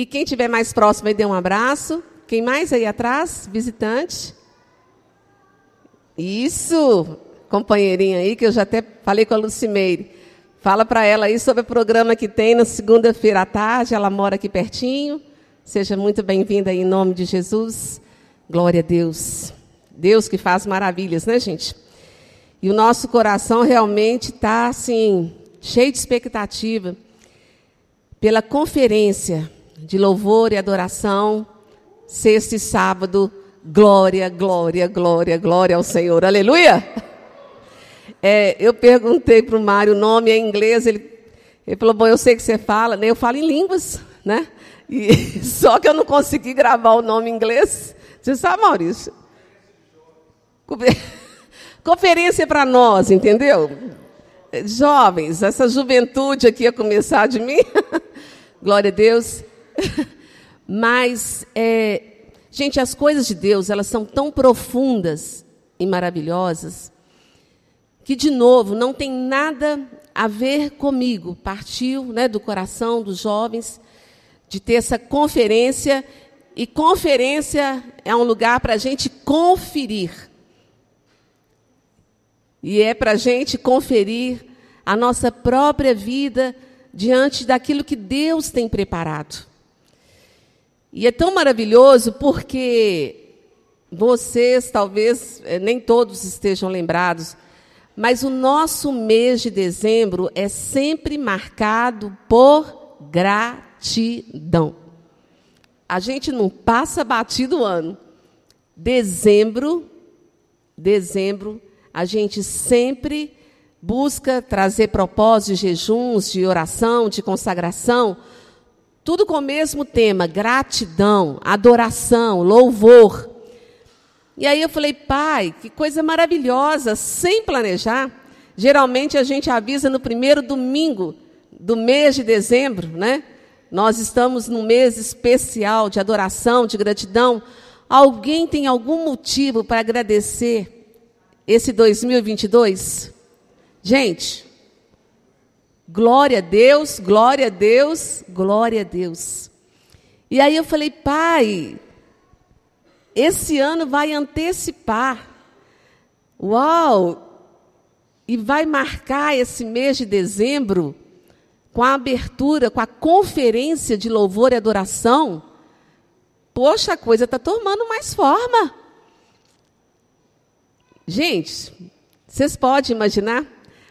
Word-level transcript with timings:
E 0.00 0.06
quem 0.06 0.24
tiver 0.24 0.48
mais 0.48 0.72
próximo 0.72 1.08
aí, 1.08 1.14
dê 1.14 1.26
um 1.26 1.34
abraço. 1.34 2.02
Quem 2.26 2.40
mais 2.40 2.72
aí 2.72 2.86
atrás? 2.86 3.46
Visitante. 3.52 4.34
Isso, 6.16 7.18
companheirinha 7.50 8.16
aí, 8.16 8.34
que 8.34 8.46
eu 8.46 8.50
já 8.50 8.62
até 8.62 8.82
falei 9.02 9.26
com 9.26 9.34
a 9.34 9.36
Lucimeire. 9.36 10.10
Fala 10.62 10.86
para 10.86 11.04
ela 11.04 11.26
aí 11.26 11.38
sobre 11.38 11.60
o 11.60 11.66
programa 11.66 12.16
que 12.16 12.28
tem 12.28 12.54
na 12.54 12.64
segunda-feira 12.64 13.42
à 13.42 13.44
tarde. 13.44 13.94
Ela 13.94 14.08
mora 14.08 14.36
aqui 14.36 14.48
pertinho. 14.48 15.20
Seja 15.62 15.98
muito 15.98 16.22
bem-vinda 16.22 16.72
em 16.72 16.82
nome 16.82 17.12
de 17.12 17.26
Jesus. 17.26 18.00
Glória 18.48 18.80
a 18.80 18.82
Deus. 18.82 19.52
Deus 19.90 20.28
que 20.28 20.38
faz 20.38 20.64
maravilhas, 20.64 21.26
né, 21.26 21.38
gente? 21.38 21.76
E 22.62 22.70
o 22.70 22.74
nosso 22.74 23.06
coração 23.06 23.60
realmente 23.60 24.30
está, 24.30 24.68
assim, 24.68 25.34
cheio 25.60 25.92
de 25.92 25.98
expectativa 25.98 26.96
pela 28.18 28.40
conferência 28.40 29.59
de 29.86 29.98
louvor 29.98 30.52
e 30.52 30.56
adoração, 30.56 31.46
sexta 32.06 32.56
e 32.56 32.58
sábado. 32.58 33.30
Glória, 33.64 34.28
glória, 34.28 34.86
glória, 34.86 35.36
glória 35.36 35.76
ao 35.76 35.82
Senhor. 35.82 36.24
Aleluia! 36.24 36.82
É, 38.22 38.56
eu 38.58 38.74
perguntei 38.74 39.42
para 39.42 39.56
o 39.56 39.60
Mário 39.60 39.94
o 39.94 39.98
nome 39.98 40.30
em 40.30 40.46
inglês, 40.46 40.86
ele, 40.86 41.10
ele 41.66 41.76
falou, 41.76 41.94
bom, 41.94 42.06
eu 42.06 42.18
sei 42.18 42.36
que 42.36 42.42
você 42.42 42.58
fala, 42.58 42.96
né? 42.96 43.06
eu 43.06 43.16
falo 43.16 43.36
em 43.38 43.46
línguas, 43.46 44.00
né? 44.24 44.46
E, 44.88 45.40
só 45.44 45.78
que 45.78 45.88
eu 45.88 45.94
não 45.94 46.04
consegui 46.04 46.52
gravar 46.52 46.94
o 46.94 47.02
nome 47.02 47.30
em 47.30 47.34
inglês. 47.34 47.94
Você 48.20 48.36
sabe, 48.36 48.62
Maurício? 48.62 49.12
Conferência 51.82 52.46
para 52.46 52.66
nós, 52.66 53.10
entendeu? 53.10 53.70
Jovens, 54.64 55.42
essa 55.42 55.68
juventude 55.68 56.46
aqui 56.46 56.66
a 56.66 56.72
começar 56.72 57.26
de 57.26 57.40
mim. 57.40 57.60
Glória 58.62 58.88
a 58.88 58.94
Deus. 58.94 59.42
Mas, 60.66 61.46
é, 61.54 62.02
gente, 62.50 62.78
as 62.78 62.94
coisas 62.94 63.26
de 63.26 63.34
Deus, 63.34 63.70
elas 63.70 63.86
são 63.86 64.04
tão 64.04 64.30
profundas 64.30 65.44
e 65.78 65.86
maravilhosas, 65.86 66.92
que, 68.04 68.14
de 68.14 68.30
novo, 68.30 68.74
não 68.74 68.92
tem 68.92 69.10
nada 69.10 69.80
a 70.14 70.26
ver 70.28 70.70
comigo. 70.70 71.36
Partiu 71.36 72.04
né, 72.04 72.28
do 72.28 72.40
coração 72.40 73.02
dos 73.02 73.18
jovens 73.18 73.80
de 74.48 74.58
ter 74.58 74.74
essa 74.74 74.98
conferência, 74.98 76.04
e 76.56 76.66
conferência 76.66 77.82
é 78.04 78.14
um 78.14 78.24
lugar 78.24 78.60
para 78.60 78.74
a 78.74 78.78
gente 78.78 79.08
conferir 79.08 80.30
e 82.62 82.82
é 82.82 82.92
para 82.94 83.12
a 83.12 83.16
gente 83.16 83.56
conferir 83.56 84.44
a 84.84 84.96
nossa 84.96 85.32
própria 85.32 85.94
vida 85.94 86.54
diante 86.92 87.46
daquilo 87.46 87.84
que 87.84 87.96
Deus 87.96 88.50
tem 88.50 88.68
preparado. 88.68 89.46
E 90.92 91.06
é 91.06 91.12
tão 91.12 91.34
maravilhoso 91.34 92.12
porque 92.12 93.34
vocês, 93.90 94.70
talvez 94.70 95.42
eh, 95.44 95.58
nem 95.58 95.80
todos 95.80 96.24
estejam 96.24 96.68
lembrados, 96.68 97.36
mas 97.96 98.22
o 98.22 98.30
nosso 98.30 98.92
mês 98.92 99.40
de 99.42 99.50
dezembro 99.50 100.30
é 100.34 100.48
sempre 100.48 101.18
marcado 101.18 102.16
por 102.28 102.96
gratidão. 103.10 104.76
A 105.88 105.98
gente 106.00 106.30
não 106.30 106.48
passa 106.48 107.02
batido 107.02 107.60
o 107.60 107.64
ano. 107.64 107.96
Dezembro, 108.76 109.90
dezembro 110.76 111.60
a 111.92 112.04
gente 112.04 112.42
sempre 112.42 113.36
busca 113.82 114.40
trazer 114.40 114.88
propósitos 114.88 115.58
de 115.58 115.68
jejuns, 115.68 116.30
de 116.30 116.46
oração, 116.46 117.08
de 117.08 117.22
consagração, 117.22 118.16
tudo 119.04 119.26
com 119.26 119.34
o 119.34 119.42
mesmo 119.42 119.84
tema: 119.84 120.26
gratidão, 120.26 121.38
adoração, 121.42 122.42
louvor. 122.42 123.28
E 124.36 124.46
aí 124.46 124.62
eu 124.62 124.68
falei, 124.68 124.92
pai, 124.94 125.54
que 125.60 125.68
coisa 125.68 126.02
maravilhosa, 126.02 126.96
sem 126.96 127.42
planejar. 127.42 128.10
Geralmente 128.56 129.18
a 129.18 129.22
gente 129.22 129.50
avisa 129.50 129.90
no 129.90 130.00
primeiro 130.00 130.42
domingo 130.42 131.14
do 131.50 131.76
mês 131.76 132.14
de 132.14 132.22
dezembro, 132.22 132.88
né? 132.88 133.22
Nós 133.70 133.98
estamos 133.98 134.48
num 134.48 134.62
mês 134.62 134.96
especial 134.98 135.88
de 135.88 136.00
adoração, 136.00 136.66
de 136.66 136.76
gratidão. 136.76 137.42
Alguém 137.88 138.46
tem 138.46 138.66
algum 138.66 139.04
motivo 139.04 139.62
para 139.62 139.80
agradecer 139.80 140.86
esse 141.46 141.72
2022? 141.72 143.12
Gente, 143.82 144.49
glória 145.92 146.38
a 146.38 146.40
Deus, 146.40 147.00
glória 147.00 147.46
a 147.46 147.50
Deus, 147.50 148.22
glória 148.28 148.82
a 148.82 148.84
Deus. 148.84 149.50
E 150.30 150.40
aí 150.40 150.54
eu 150.54 150.62
falei, 150.62 150.90
pai, 150.90 151.78
esse 153.14 153.58
ano 153.58 153.86
vai 153.86 154.12
antecipar. 154.12 155.28
Uau! 156.40 157.26
E 158.26 158.36
vai 158.36 158.64
marcar 158.64 159.36
esse 159.36 159.64
mês 159.64 159.98
de 159.98 160.06
dezembro 160.06 160.94
com 161.72 161.82
a 161.82 161.94
abertura, 161.94 162.70
com 162.70 162.80
a 162.80 162.86
conferência 162.86 163.98
de 163.98 164.08
louvor 164.08 164.52
e 164.52 164.56
adoração. 164.56 165.42
Poxa, 166.54 166.92
a 166.92 166.96
coisa 166.96 167.24
está 167.24 167.38
tomando 167.38 167.88
mais 167.88 168.14
forma. 168.14 168.72
Gente, 171.06 171.92
vocês 172.28 172.54
podem 172.54 172.94
imaginar? 172.94 173.44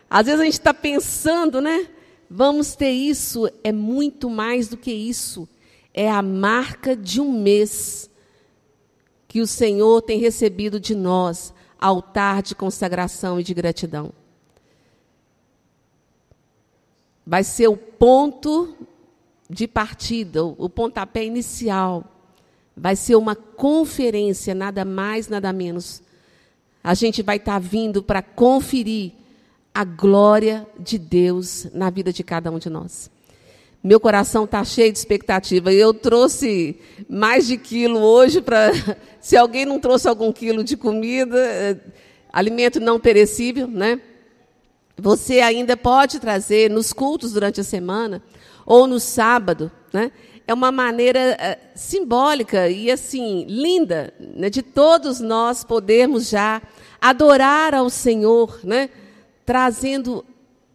Às 0.09 0.25
vezes 0.25 0.41
a 0.41 0.45
gente 0.45 0.53
está 0.53 0.73
pensando, 0.73 1.61
né? 1.61 1.87
Vamos 2.29 2.75
ter 2.75 2.91
isso. 2.91 3.49
É 3.63 3.71
muito 3.71 4.29
mais 4.29 4.67
do 4.67 4.77
que 4.77 4.91
isso. 4.91 5.47
É 5.93 6.09
a 6.09 6.21
marca 6.21 6.95
de 6.95 7.21
um 7.21 7.31
mês 7.31 8.09
que 9.27 9.41
o 9.41 9.47
Senhor 9.47 10.01
tem 10.01 10.19
recebido 10.19 10.79
de 10.79 10.95
nós 10.95 11.53
altar 11.79 12.41
de 12.41 12.55
consagração 12.55 13.39
e 13.39 13.43
de 13.43 13.53
gratidão. 13.53 14.11
Vai 17.25 17.43
ser 17.43 17.67
o 17.67 17.77
ponto 17.77 18.75
de 19.49 19.67
partida, 19.67 20.43
o 20.43 20.67
pontapé 20.67 21.23
inicial. 21.23 22.03
Vai 22.75 22.95
ser 22.95 23.15
uma 23.15 23.35
conferência, 23.35 24.55
nada 24.55 24.83
mais, 24.83 25.27
nada 25.27 25.53
menos, 25.53 26.01
a 26.83 26.93
gente 26.93 27.21
vai 27.21 27.37
estar 27.37 27.53
tá 27.53 27.59
vindo 27.59 28.01
para 28.01 28.21
conferir 28.21 29.11
a 29.73 29.83
glória 29.83 30.67
de 30.79 30.97
Deus 30.97 31.67
na 31.73 31.89
vida 31.89 32.11
de 32.11 32.23
cada 32.23 32.51
um 32.51 32.59
de 32.59 32.69
nós. 32.69 33.09
Meu 33.81 33.99
coração 33.99 34.43
está 34.43 34.63
cheio 34.65 34.91
de 34.91 34.97
expectativa. 34.97 35.71
Eu 35.71 35.93
trouxe 35.93 36.77
mais 37.07 37.47
de 37.47 37.57
quilo 37.57 37.99
hoje 37.99 38.41
para. 38.41 38.71
Se 39.21 39.37
alguém 39.37 39.65
não 39.65 39.79
trouxe 39.79 40.07
algum 40.07 40.33
quilo 40.33 40.63
de 40.65 40.75
comida, 40.75 41.37
eh, 41.37 41.77
alimento 42.31 42.79
não 42.79 42.99
perecível, 42.99 43.67
né? 43.67 44.01
Você 44.97 45.39
ainda 45.39 45.77
pode 45.77 46.19
trazer 46.19 46.69
nos 46.69 46.91
cultos 46.91 47.31
durante 47.31 47.61
a 47.61 47.63
semana 47.63 48.21
ou 48.65 48.85
no 48.85 48.99
sábado, 48.99 49.71
né? 49.93 50.11
É 50.45 50.53
uma 50.53 50.71
maneira 50.71 51.37
uh, 51.39 51.69
simbólica 51.73 52.67
e 52.69 52.91
assim 52.91 53.45
linda 53.47 54.13
né, 54.19 54.49
de 54.49 54.63
todos 54.63 55.19
nós 55.19 55.63
podermos 55.63 56.27
já 56.27 56.61
adorar 56.99 57.73
ao 57.75 57.89
Senhor, 57.89 58.59
né? 58.63 58.89
Trazendo 59.49 60.23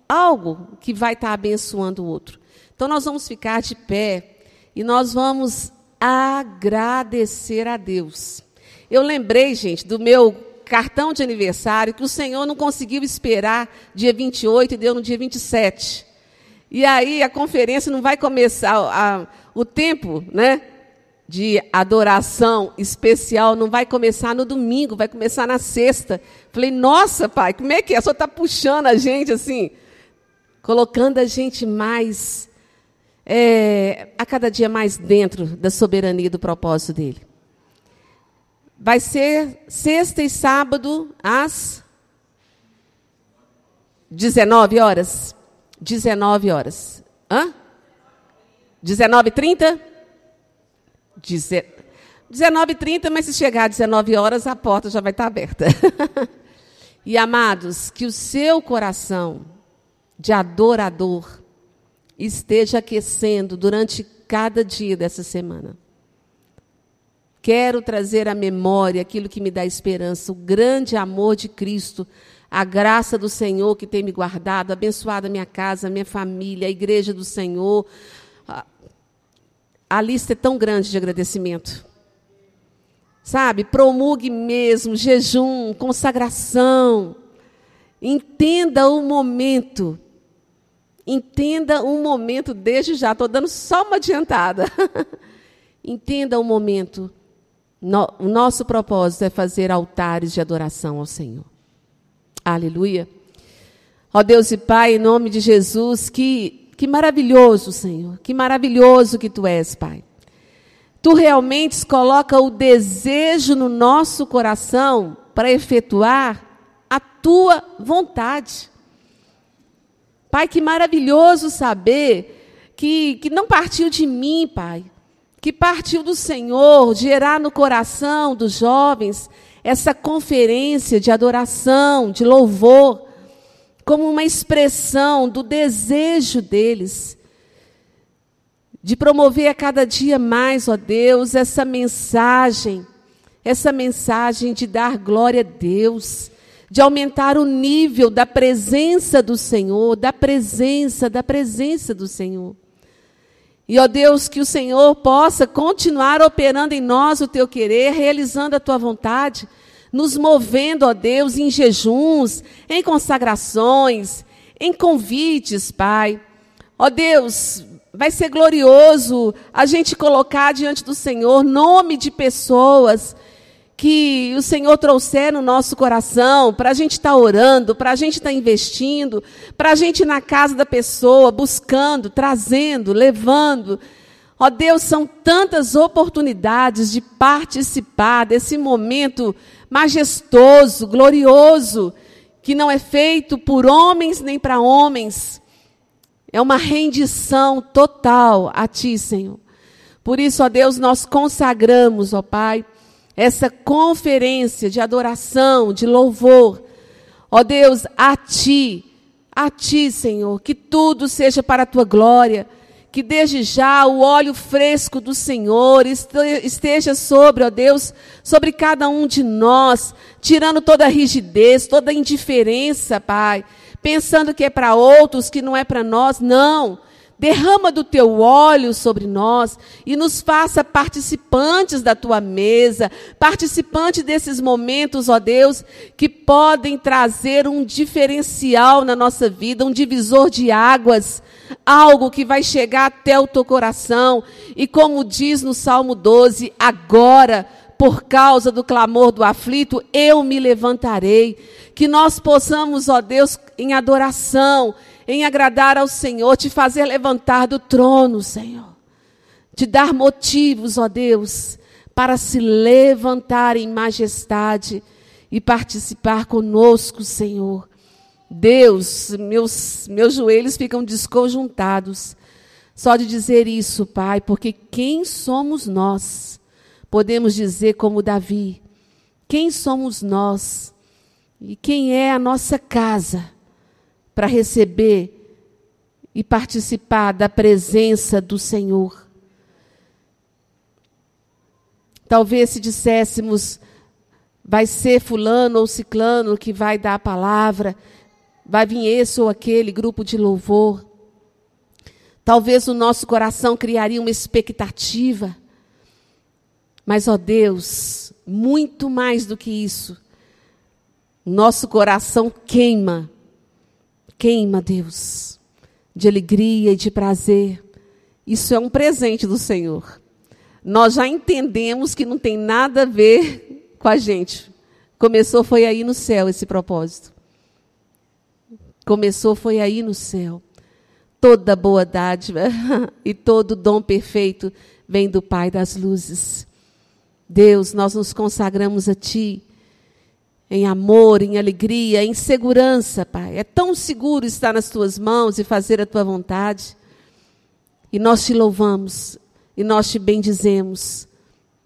algo 0.09 0.77
que 0.81 0.93
vai 0.93 1.13
estar 1.13 1.33
abençoando 1.33 2.03
o 2.03 2.07
outro. 2.09 2.41
Então 2.75 2.89
nós 2.89 3.05
vamos 3.05 3.29
ficar 3.29 3.63
de 3.63 3.77
pé 3.77 4.39
e 4.75 4.83
nós 4.83 5.15
vamos 5.15 5.73
agradecer 6.01 7.69
a 7.69 7.77
Deus. 7.77 8.43
Eu 8.91 9.01
lembrei, 9.01 9.55
gente, 9.55 9.87
do 9.87 9.97
meu 9.97 10.33
cartão 10.65 11.13
de 11.13 11.23
aniversário 11.23 11.95
que 11.95 12.03
o 12.03 12.09
Senhor 12.09 12.45
não 12.47 12.57
conseguiu 12.57 13.05
esperar 13.05 13.73
dia 13.95 14.13
28 14.13 14.75
e 14.75 14.77
deu 14.77 14.93
no 14.93 15.01
dia 15.01 15.19
27. 15.19 16.05
E 16.69 16.85
aí 16.85 17.23
a 17.23 17.29
conferência 17.29 17.93
não 17.93 18.03
vai 18.03 18.17
começar, 18.17 18.75
a, 18.75 19.29
o 19.55 19.65
tempo, 19.65 20.25
né? 20.33 20.61
De 21.27 21.63
adoração 21.73 22.73
especial 22.77 23.57
não 23.57 23.71
vai 23.71 23.87
começar 23.87 24.35
no 24.35 24.45
domingo, 24.45 24.95
vai 24.95 25.09
começar 25.09 25.47
na 25.47 25.59
sexta. 25.59 26.21
Falei, 26.53 26.71
nossa, 26.71 27.29
pai, 27.29 27.55
como 27.55 27.73
é 27.73 27.81
que 27.81 27.95
é? 27.95 28.01
Só 28.01 28.11
está 28.11 28.29
puxando 28.29 28.87
a 28.87 28.95
gente 28.97 29.33
assim, 29.33 29.71
colocando 30.63 31.19
a 31.19 31.25
gente 31.25 31.65
mais, 31.65 32.49
é, 33.25 34.09
a 34.19 34.27
cada 34.27 34.51
dia 34.51 34.69
mais 34.69 34.99
dentro 34.99 35.47
da 35.47 35.71
soberania 35.71 36.29
do 36.29 36.39
propósito 36.39 36.93
dele. 36.93 37.23
Vai 38.79 39.01
ser 39.01 39.65
sexta 39.67 40.23
e 40.23 40.29
sábado 40.29 41.15
às 41.23 41.83
19 44.11 44.79
horas. 44.79 45.35
19 45.81 46.51
horas. 46.51 47.03
Hã? 47.31 47.55
19h30? 48.85 49.94
19h30, 51.21 53.11
mas 53.11 53.27
se 53.27 53.33
chegar 53.33 53.71
às 53.71 53.77
19 53.77 54.17
horas, 54.17 54.47
a 54.47 54.57
porta 54.57 54.91
já 54.91 55.01
vai 55.01 55.11
estar 55.11 55.27
aberta. 55.27 55.67
e 57.05 57.17
amados, 57.17 57.91
que 57.91 58.07
o 58.07 58.13
seu 58.13 58.61
coração 58.61 59.45
de 60.19 60.33
adorador, 60.33 61.43
esteja 62.19 62.79
aquecendo 62.79 63.57
durante 63.57 64.05
cada 64.27 64.65
dia 64.65 64.97
dessa 64.97 65.23
semana. 65.23 65.77
Quero 67.43 67.83
trazer 67.83 68.27
à 68.29 68.35
memória 68.35 69.03
aquilo 69.03 69.29
que 69.29 69.41
me 69.41 69.51
dá 69.51 69.67
esperança, 69.67 70.33
o 70.33 70.35
grande 70.35 70.97
amor 70.97 71.37
de 71.37 71.49
Cristo, 71.49 72.07
a 72.51 72.65
graça 72.65 73.19
do 73.19 73.29
Senhor 73.29 73.77
que 73.77 73.87
tem 73.87 74.03
me 74.03 74.13
guardado, 74.13 74.73
abençoado 74.73 75.27
a 75.27 75.31
minha 75.31 75.45
casa, 75.45 75.89
a 75.89 75.91
minha 75.91 76.07
família, 76.07 76.69
a 76.69 76.71
igreja 76.71 77.13
do 77.13 77.25
Senhor. 77.25 77.85
A 79.89 80.01
lista 80.01 80.33
é 80.33 80.37
tão 80.37 80.59
grande 80.59 80.91
de 80.91 80.97
agradecimento. 80.97 81.85
Sabe, 83.23 83.65
promulgue 83.65 84.31
mesmo 84.31 84.97
jejum, 84.97 85.73
consagração. 85.75 87.17
Entenda 88.03 88.89
o 88.89 89.03
momento 89.03 89.99
Entenda 91.07 91.83
um 91.83 92.03
momento 92.03 92.55
desde 92.55 92.95
já, 92.95 93.13
estou 93.13 93.29
dando 93.29 93.49
só 93.49 93.83
uma 93.83 93.97
adiantada. 93.97 94.65
Entenda 95.85 96.41
um 96.41 96.45
momento. 96.45 97.11
No, 97.81 98.09
o 98.19 98.27
nosso 98.27 98.65
propósito 98.65 99.25
é 99.25 99.31
fazer 99.31 99.71
altares 99.71 100.33
de 100.33 100.41
adoração 100.41 100.99
ao 100.99 101.05
Senhor. 101.05 101.45
Aleluia. 102.43 103.07
Ó 104.13 104.23
Deus 104.23 104.51
e 104.51 104.57
Pai, 104.57 104.95
em 104.95 104.99
nome 104.99 105.29
de 105.29 105.41
Jesus, 105.41 106.09
que, 106.09 106.64
que 106.77 106.87
maravilhoso, 106.87 107.73
Senhor. 107.73 108.19
Que 108.23 108.35
maravilhoso 108.35 109.19
que 109.19 109.31
Tu 109.31 109.47
és, 109.47 109.75
Pai. 109.75 110.05
Tu 111.01 111.13
realmente 111.13 111.85
coloca 111.85 112.41
o 112.41 112.51
desejo 112.51 113.55
no 113.55 113.69
nosso 113.69 114.27
coração 114.27 115.17
para 115.35 115.51
efetuar 115.51 116.45
a 116.89 116.99
Tua 116.99 117.63
vontade. 117.79 118.71
Pai, 120.31 120.49
que 120.49 120.61
maravilhoso 120.61 121.51
saber 121.51 122.73
que, 122.77 123.17
que 123.17 123.31
não 123.31 123.47
partiu 123.47 123.89
de 123.89 124.07
mim, 124.07 124.51
Pai, 124.53 124.85
que 125.41 125.53
partiu 125.53 126.03
do 126.03 126.15
Senhor, 126.15 126.95
gerar 126.95 127.39
no 127.39 127.51
coração 127.51 128.35
dos 128.35 128.53
jovens 128.59 129.29
essa 129.63 129.95
conferência 129.95 130.99
de 130.99 131.11
adoração, 131.11 132.11
de 132.11 132.25
louvor, 132.25 133.04
como 133.85 134.09
uma 134.09 134.25
expressão 134.25 135.29
do 135.29 135.43
desejo 135.43 136.41
deles 136.41 137.19
de 138.85 138.97
promover 138.97 139.49
a 139.49 139.55
cada 139.55 139.87
dia 139.87 140.19
mais, 140.19 140.69
ó 140.69 140.77
Deus, 140.77 141.35
essa 141.35 141.65
mensagem, 141.65 142.87
essa 143.43 143.73
mensagem 143.73 144.53
de 144.53 144.67
dar 144.67 144.99
glória 144.99 145.41
a 145.41 145.43
Deus, 145.43 146.31
de 146.71 146.83
aumentar 146.83 147.39
o 147.39 147.47
nível 147.47 148.11
da 148.11 148.27
presença 148.27 149.23
do 149.23 149.39
Senhor, 149.39 149.97
da 149.97 150.13
presença, 150.13 151.09
da 151.09 151.23
presença 151.23 151.95
do 151.95 152.07
Senhor. 152.07 152.55
E, 153.67 153.79
ó 153.79 153.87
Deus, 153.87 154.29
que 154.29 154.41
o 154.41 154.45
Senhor 154.45 154.95
possa 154.97 155.47
continuar 155.47 156.21
operando 156.21 156.75
em 156.75 156.81
nós 156.83 157.23
o 157.23 157.29
teu 157.29 157.49
querer, 157.49 157.95
realizando 157.95 158.55
a 158.55 158.61
tua 158.61 158.77
vontade, 158.77 159.49
nos 159.95 160.17
movendo, 160.17 160.87
ó 160.87 160.93
Deus, 160.93 161.39
em 161.39 161.49
jejuns, 161.49 162.43
em 162.69 162.83
consagrações, 162.83 164.25
em 164.59 164.73
convites, 164.73 165.71
Pai. 165.71 166.21
Ó 166.77 166.91
Deus, 166.91 167.65
vai 167.93 168.11
ser 168.11 168.29
glorioso 168.29 169.33
a 169.53 169.65
gente 169.67 169.95
colocar 169.95 170.53
diante 170.53 170.83
do 170.83 170.97
Senhor 170.97 171.45
nome 171.45 171.97
de 171.97 172.11
pessoas 172.11 173.15
que 173.77 174.35
o 174.37 174.43
Senhor 174.43 174.77
trouxer 174.79 175.33
no 175.33 175.41
nosso 175.41 175.77
coração, 175.77 176.53
para 176.53 176.71
a 176.71 176.75
gente 176.75 176.93
estar 176.93 177.11
tá 177.11 177.17
orando, 177.17 177.73
para 177.73 177.93
a 177.93 177.97
gente 177.97 178.15
estar 178.15 178.31
tá 178.31 178.33
investindo, 178.33 179.23
para 179.57 179.71
a 179.71 179.75
gente 179.77 180.01
ir 180.01 180.07
na 180.07 180.21
casa 180.21 180.57
da 180.57 180.67
pessoa, 180.67 181.31
buscando, 181.31 182.11
trazendo, 182.11 182.93
levando. 182.93 183.79
Ó 184.41 184.51
Deus, 184.51 184.83
são 184.83 185.07
tantas 185.07 185.77
oportunidades 185.77 186.91
de 186.91 187.01
participar 187.01 188.27
desse 188.27 188.59
momento 188.59 189.35
majestoso, 189.69 190.87
glorioso, 190.87 191.93
que 192.43 192.55
não 192.55 192.71
é 192.71 192.79
feito 192.79 193.39
por 193.39 193.67
homens 193.67 194.21
nem 194.21 194.39
para 194.39 194.61
homens. 194.61 195.41
É 196.33 196.41
uma 196.41 196.57
rendição 196.57 197.61
total 197.61 198.51
a 198.55 198.67
Ti, 198.67 198.99
Senhor. 198.99 199.39
Por 200.03 200.21
isso, 200.21 200.45
ó 200.45 200.49
Deus, 200.49 200.79
nós 200.79 201.07
consagramos, 201.07 202.13
ó 202.13 202.21
Pai, 202.21 202.65
essa 203.17 203.49
conferência 203.49 204.69
de 204.69 204.81
adoração, 204.81 205.73
de 205.73 205.87
louvor. 205.87 206.63
Ó 207.31 207.43
Deus, 207.43 207.87
a 207.97 208.17
Ti, 208.17 208.85
a 209.35 209.49
Ti, 209.49 209.91
Senhor, 209.91 210.41
que 210.41 210.55
tudo 210.55 211.09
seja 211.09 211.43
para 211.43 211.63
a 211.63 211.67
Tua 211.67 211.85
glória, 211.85 212.47
que 212.95 213.03
desde 213.03 213.43
já 213.43 213.85
o 213.87 214.03
óleo 214.03 214.33
fresco 214.33 215.01
do 215.01 215.13
Senhor 215.13 215.85
esteja 215.85 216.95
sobre, 216.95 217.43
ó 217.43 217.51
Deus, 217.51 217.93
sobre 218.23 218.53
cada 218.53 218.89
um 218.89 219.09
de 219.09 219.21
nós, 219.25 219.93
tirando 220.21 220.61
toda 220.61 220.85
a 220.85 220.89
rigidez, 220.89 221.67
toda 221.67 221.91
a 221.91 221.95
indiferença, 221.95 223.01
Pai, 223.01 223.45
pensando 223.83 224.33
que 224.33 224.45
é 224.45 224.49
para 224.49 224.77
outros, 224.77 225.29
que 225.29 225.43
não 225.43 225.57
é 225.57 225.65
para 225.65 225.83
nós, 225.83 226.21
não. 226.21 226.79
Derrama 227.19 227.71
do 227.71 227.85
teu 227.85 228.21
óleo 228.21 228.75
sobre 228.75 229.07
nós 229.07 229.57
e 229.87 229.97
nos 229.97 230.21
faça 230.21 230.65
participantes 230.65 231.81
da 231.81 231.95
tua 231.95 232.21
mesa, 232.21 232.91
participantes 233.19 234.03
desses 234.03 234.41
momentos, 234.41 235.09
ó 235.09 235.21
Deus, 235.21 235.65
que 235.97 236.09
podem 236.09 236.77
trazer 236.77 237.47
um 237.47 237.65
diferencial 237.65 238.85
na 238.85 238.97
nossa 238.97 239.31
vida, 239.31 239.65
um 239.65 239.71
divisor 239.71 240.29
de 240.29 240.51
águas, 240.51 241.23
algo 241.65 242.11
que 242.11 242.25
vai 242.25 242.43
chegar 242.43 242.87
até 242.87 243.19
o 243.19 243.29
teu 243.29 243.45
coração. 243.45 244.25
E 244.57 244.67
como 244.67 245.05
diz 245.05 245.41
no 245.41 245.55
Salmo 245.55 245.95
12, 245.95 246.53
agora, 246.59 247.47
por 247.79 248.03
causa 248.03 248.51
do 248.51 248.65
clamor 248.65 249.13
do 249.13 249.23
aflito, 249.23 249.83
eu 249.93 250.23
me 250.23 250.41
levantarei. 250.41 251.37
Que 251.75 251.89
nós 251.89 252.19
possamos, 252.21 252.89
ó 252.89 253.01
Deus, 253.01 253.39
em 253.59 253.73
adoração, 253.73 254.75
em 255.07 255.25
agradar 255.25 255.77
ao 255.77 255.89
Senhor, 255.89 256.37
te 256.37 256.49
fazer 256.51 256.85
levantar 256.85 257.47
do 257.47 257.59
trono, 257.59 258.23
Senhor. 258.23 258.75
Te 259.55 259.67
dar 259.67 259.93
motivos, 259.93 260.79
ó 260.79 260.89
Deus, 260.89 261.59
para 261.95 262.17
se 262.17 262.41
levantar 262.41 263.57
em 263.57 263.69
majestade 263.69 264.83
e 265.31 265.41
participar 265.41 266.27
conosco, 266.27 267.05
Senhor. 267.05 267.69
Deus, 268.31 269.11
meus, 269.19 269.87
meus 269.89 270.15
joelhos 270.15 270.57
ficam 270.57 270.83
desconjuntados 270.83 272.17
só 272.75 272.97
de 272.97 273.07
dizer 273.07 273.47
isso, 273.47 273.87
Pai, 273.87 274.21
porque 274.21 274.53
quem 274.53 275.05
somos 275.05 275.67
nós? 275.67 276.41
Podemos 276.91 277.35
dizer 277.35 277.75
como 277.75 278.03
Davi: 278.03 278.61
quem 279.29 279.51
somos 279.51 280.03
nós? 280.03 280.75
E 281.41 281.55
quem 281.55 281.95
é 281.95 282.11
a 282.11 282.19
nossa 282.19 282.59
casa? 282.59 283.31
Para 284.15 284.27
receber 284.27 285.25
e 286.15 286.23
participar 286.23 287.13
da 287.13 287.29
presença 287.29 288.21
do 288.21 288.39
Senhor. 288.39 289.09
Talvez 292.07 292.51
se 292.51 292.61
disséssemos, 292.61 293.59
vai 294.45 294.67
ser 294.67 295.01
fulano 295.01 295.59
ou 295.59 295.67
ciclano 295.67 296.39
que 296.39 296.53
vai 296.53 296.79
dar 296.79 296.95
a 296.95 296.99
palavra, 296.99 297.75
vai 298.47 298.65
vir 298.65 298.87
esse 298.87 299.21
ou 299.21 299.29
aquele 299.29 299.73
grupo 299.73 300.05
de 300.05 300.17
louvor. 300.17 300.85
Talvez 302.25 302.69
o 302.69 302.75
nosso 302.75 303.07
coração 303.07 303.57
criaria 303.57 304.01
uma 304.01 304.11
expectativa. 304.11 305.37
Mas, 306.87 307.09
ó 307.09 307.17
Deus, 307.17 308.13
muito 308.27 308.89
mais 308.89 309.27
do 309.27 309.37
que 309.37 309.51
isso, 309.51 309.97
nosso 311.25 311.67
coração 311.67 312.31
queima 312.31 313.11
queima, 314.19 314.63
Deus, 314.63 315.39
de 315.95 316.09
alegria 316.09 316.73
e 316.73 316.77
de 316.77 316.91
prazer. 316.91 317.63
Isso 318.27 318.55
é 318.55 318.59
um 318.59 318.71
presente 318.71 319.27
do 319.27 319.39
Senhor. 319.39 320.01
Nós 320.65 320.95
já 320.95 321.07
entendemos 321.07 321.95
que 321.95 322.07
não 322.07 322.19
tem 322.19 322.39
nada 322.39 322.83
a 322.83 322.87
ver 322.87 323.75
com 323.79 323.89
a 323.89 323.97
gente. 323.97 324.51
Começou 324.99 325.45
foi 325.45 325.67
aí 325.67 325.85
no 325.85 325.93
céu 325.93 326.29
esse 326.29 326.47
propósito. 326.47 327.13
Começou 328.87 329.35
foi 329.35 329.61
aí 329.61 329.83
no 329.83 329.93
céu. 329.93 330.43
Toda 331.21 331.55
boa 331.55 331.85
dádiva 331.85 332.49
e 333.05 333.13
todo 333.13 333.55
dom 333.57 333.83
perfeito 333.83 334.53
vem 334.89 335.09
do 335.09 335.21
Pai 335.21 335.51
das 335.51 335.77
luzes. 335.77 336.47
Deus, 337.29 337.73
nós 337.73 337.95
nos 337.95 338.13
consagramos 338.13 338.89
a 338.89 338.95
Ti 338.95 339.43
em 340.55 340.69
amor, 340.69 341.21
em 341.21 341.37
alegria, 341.37 342.05
em 342.05 342.15
segurança, 342.15 343.05
Pai. 343.05 343.37
É 343.37 343.43
tão 343.43 343.75
seguro 343.75 344.25
estar 344.25 344.55
nas 344.55 344.71
tuas 344.71 344.97
mãos 344.97 345.37
e 345.37 345.43
fazer 345.43 345.81
a 345.81 345.87
tua 345.87 346.05
vontade. 346.05 346.77
E 347.93 347.99
nós 347.99 348.25
te 348.25 348.33
louvamos 348.33 349.19
e 349.57 349.65
nós 349.65 349.91
te 349.91 349.99
bendizemos 349.99 351.09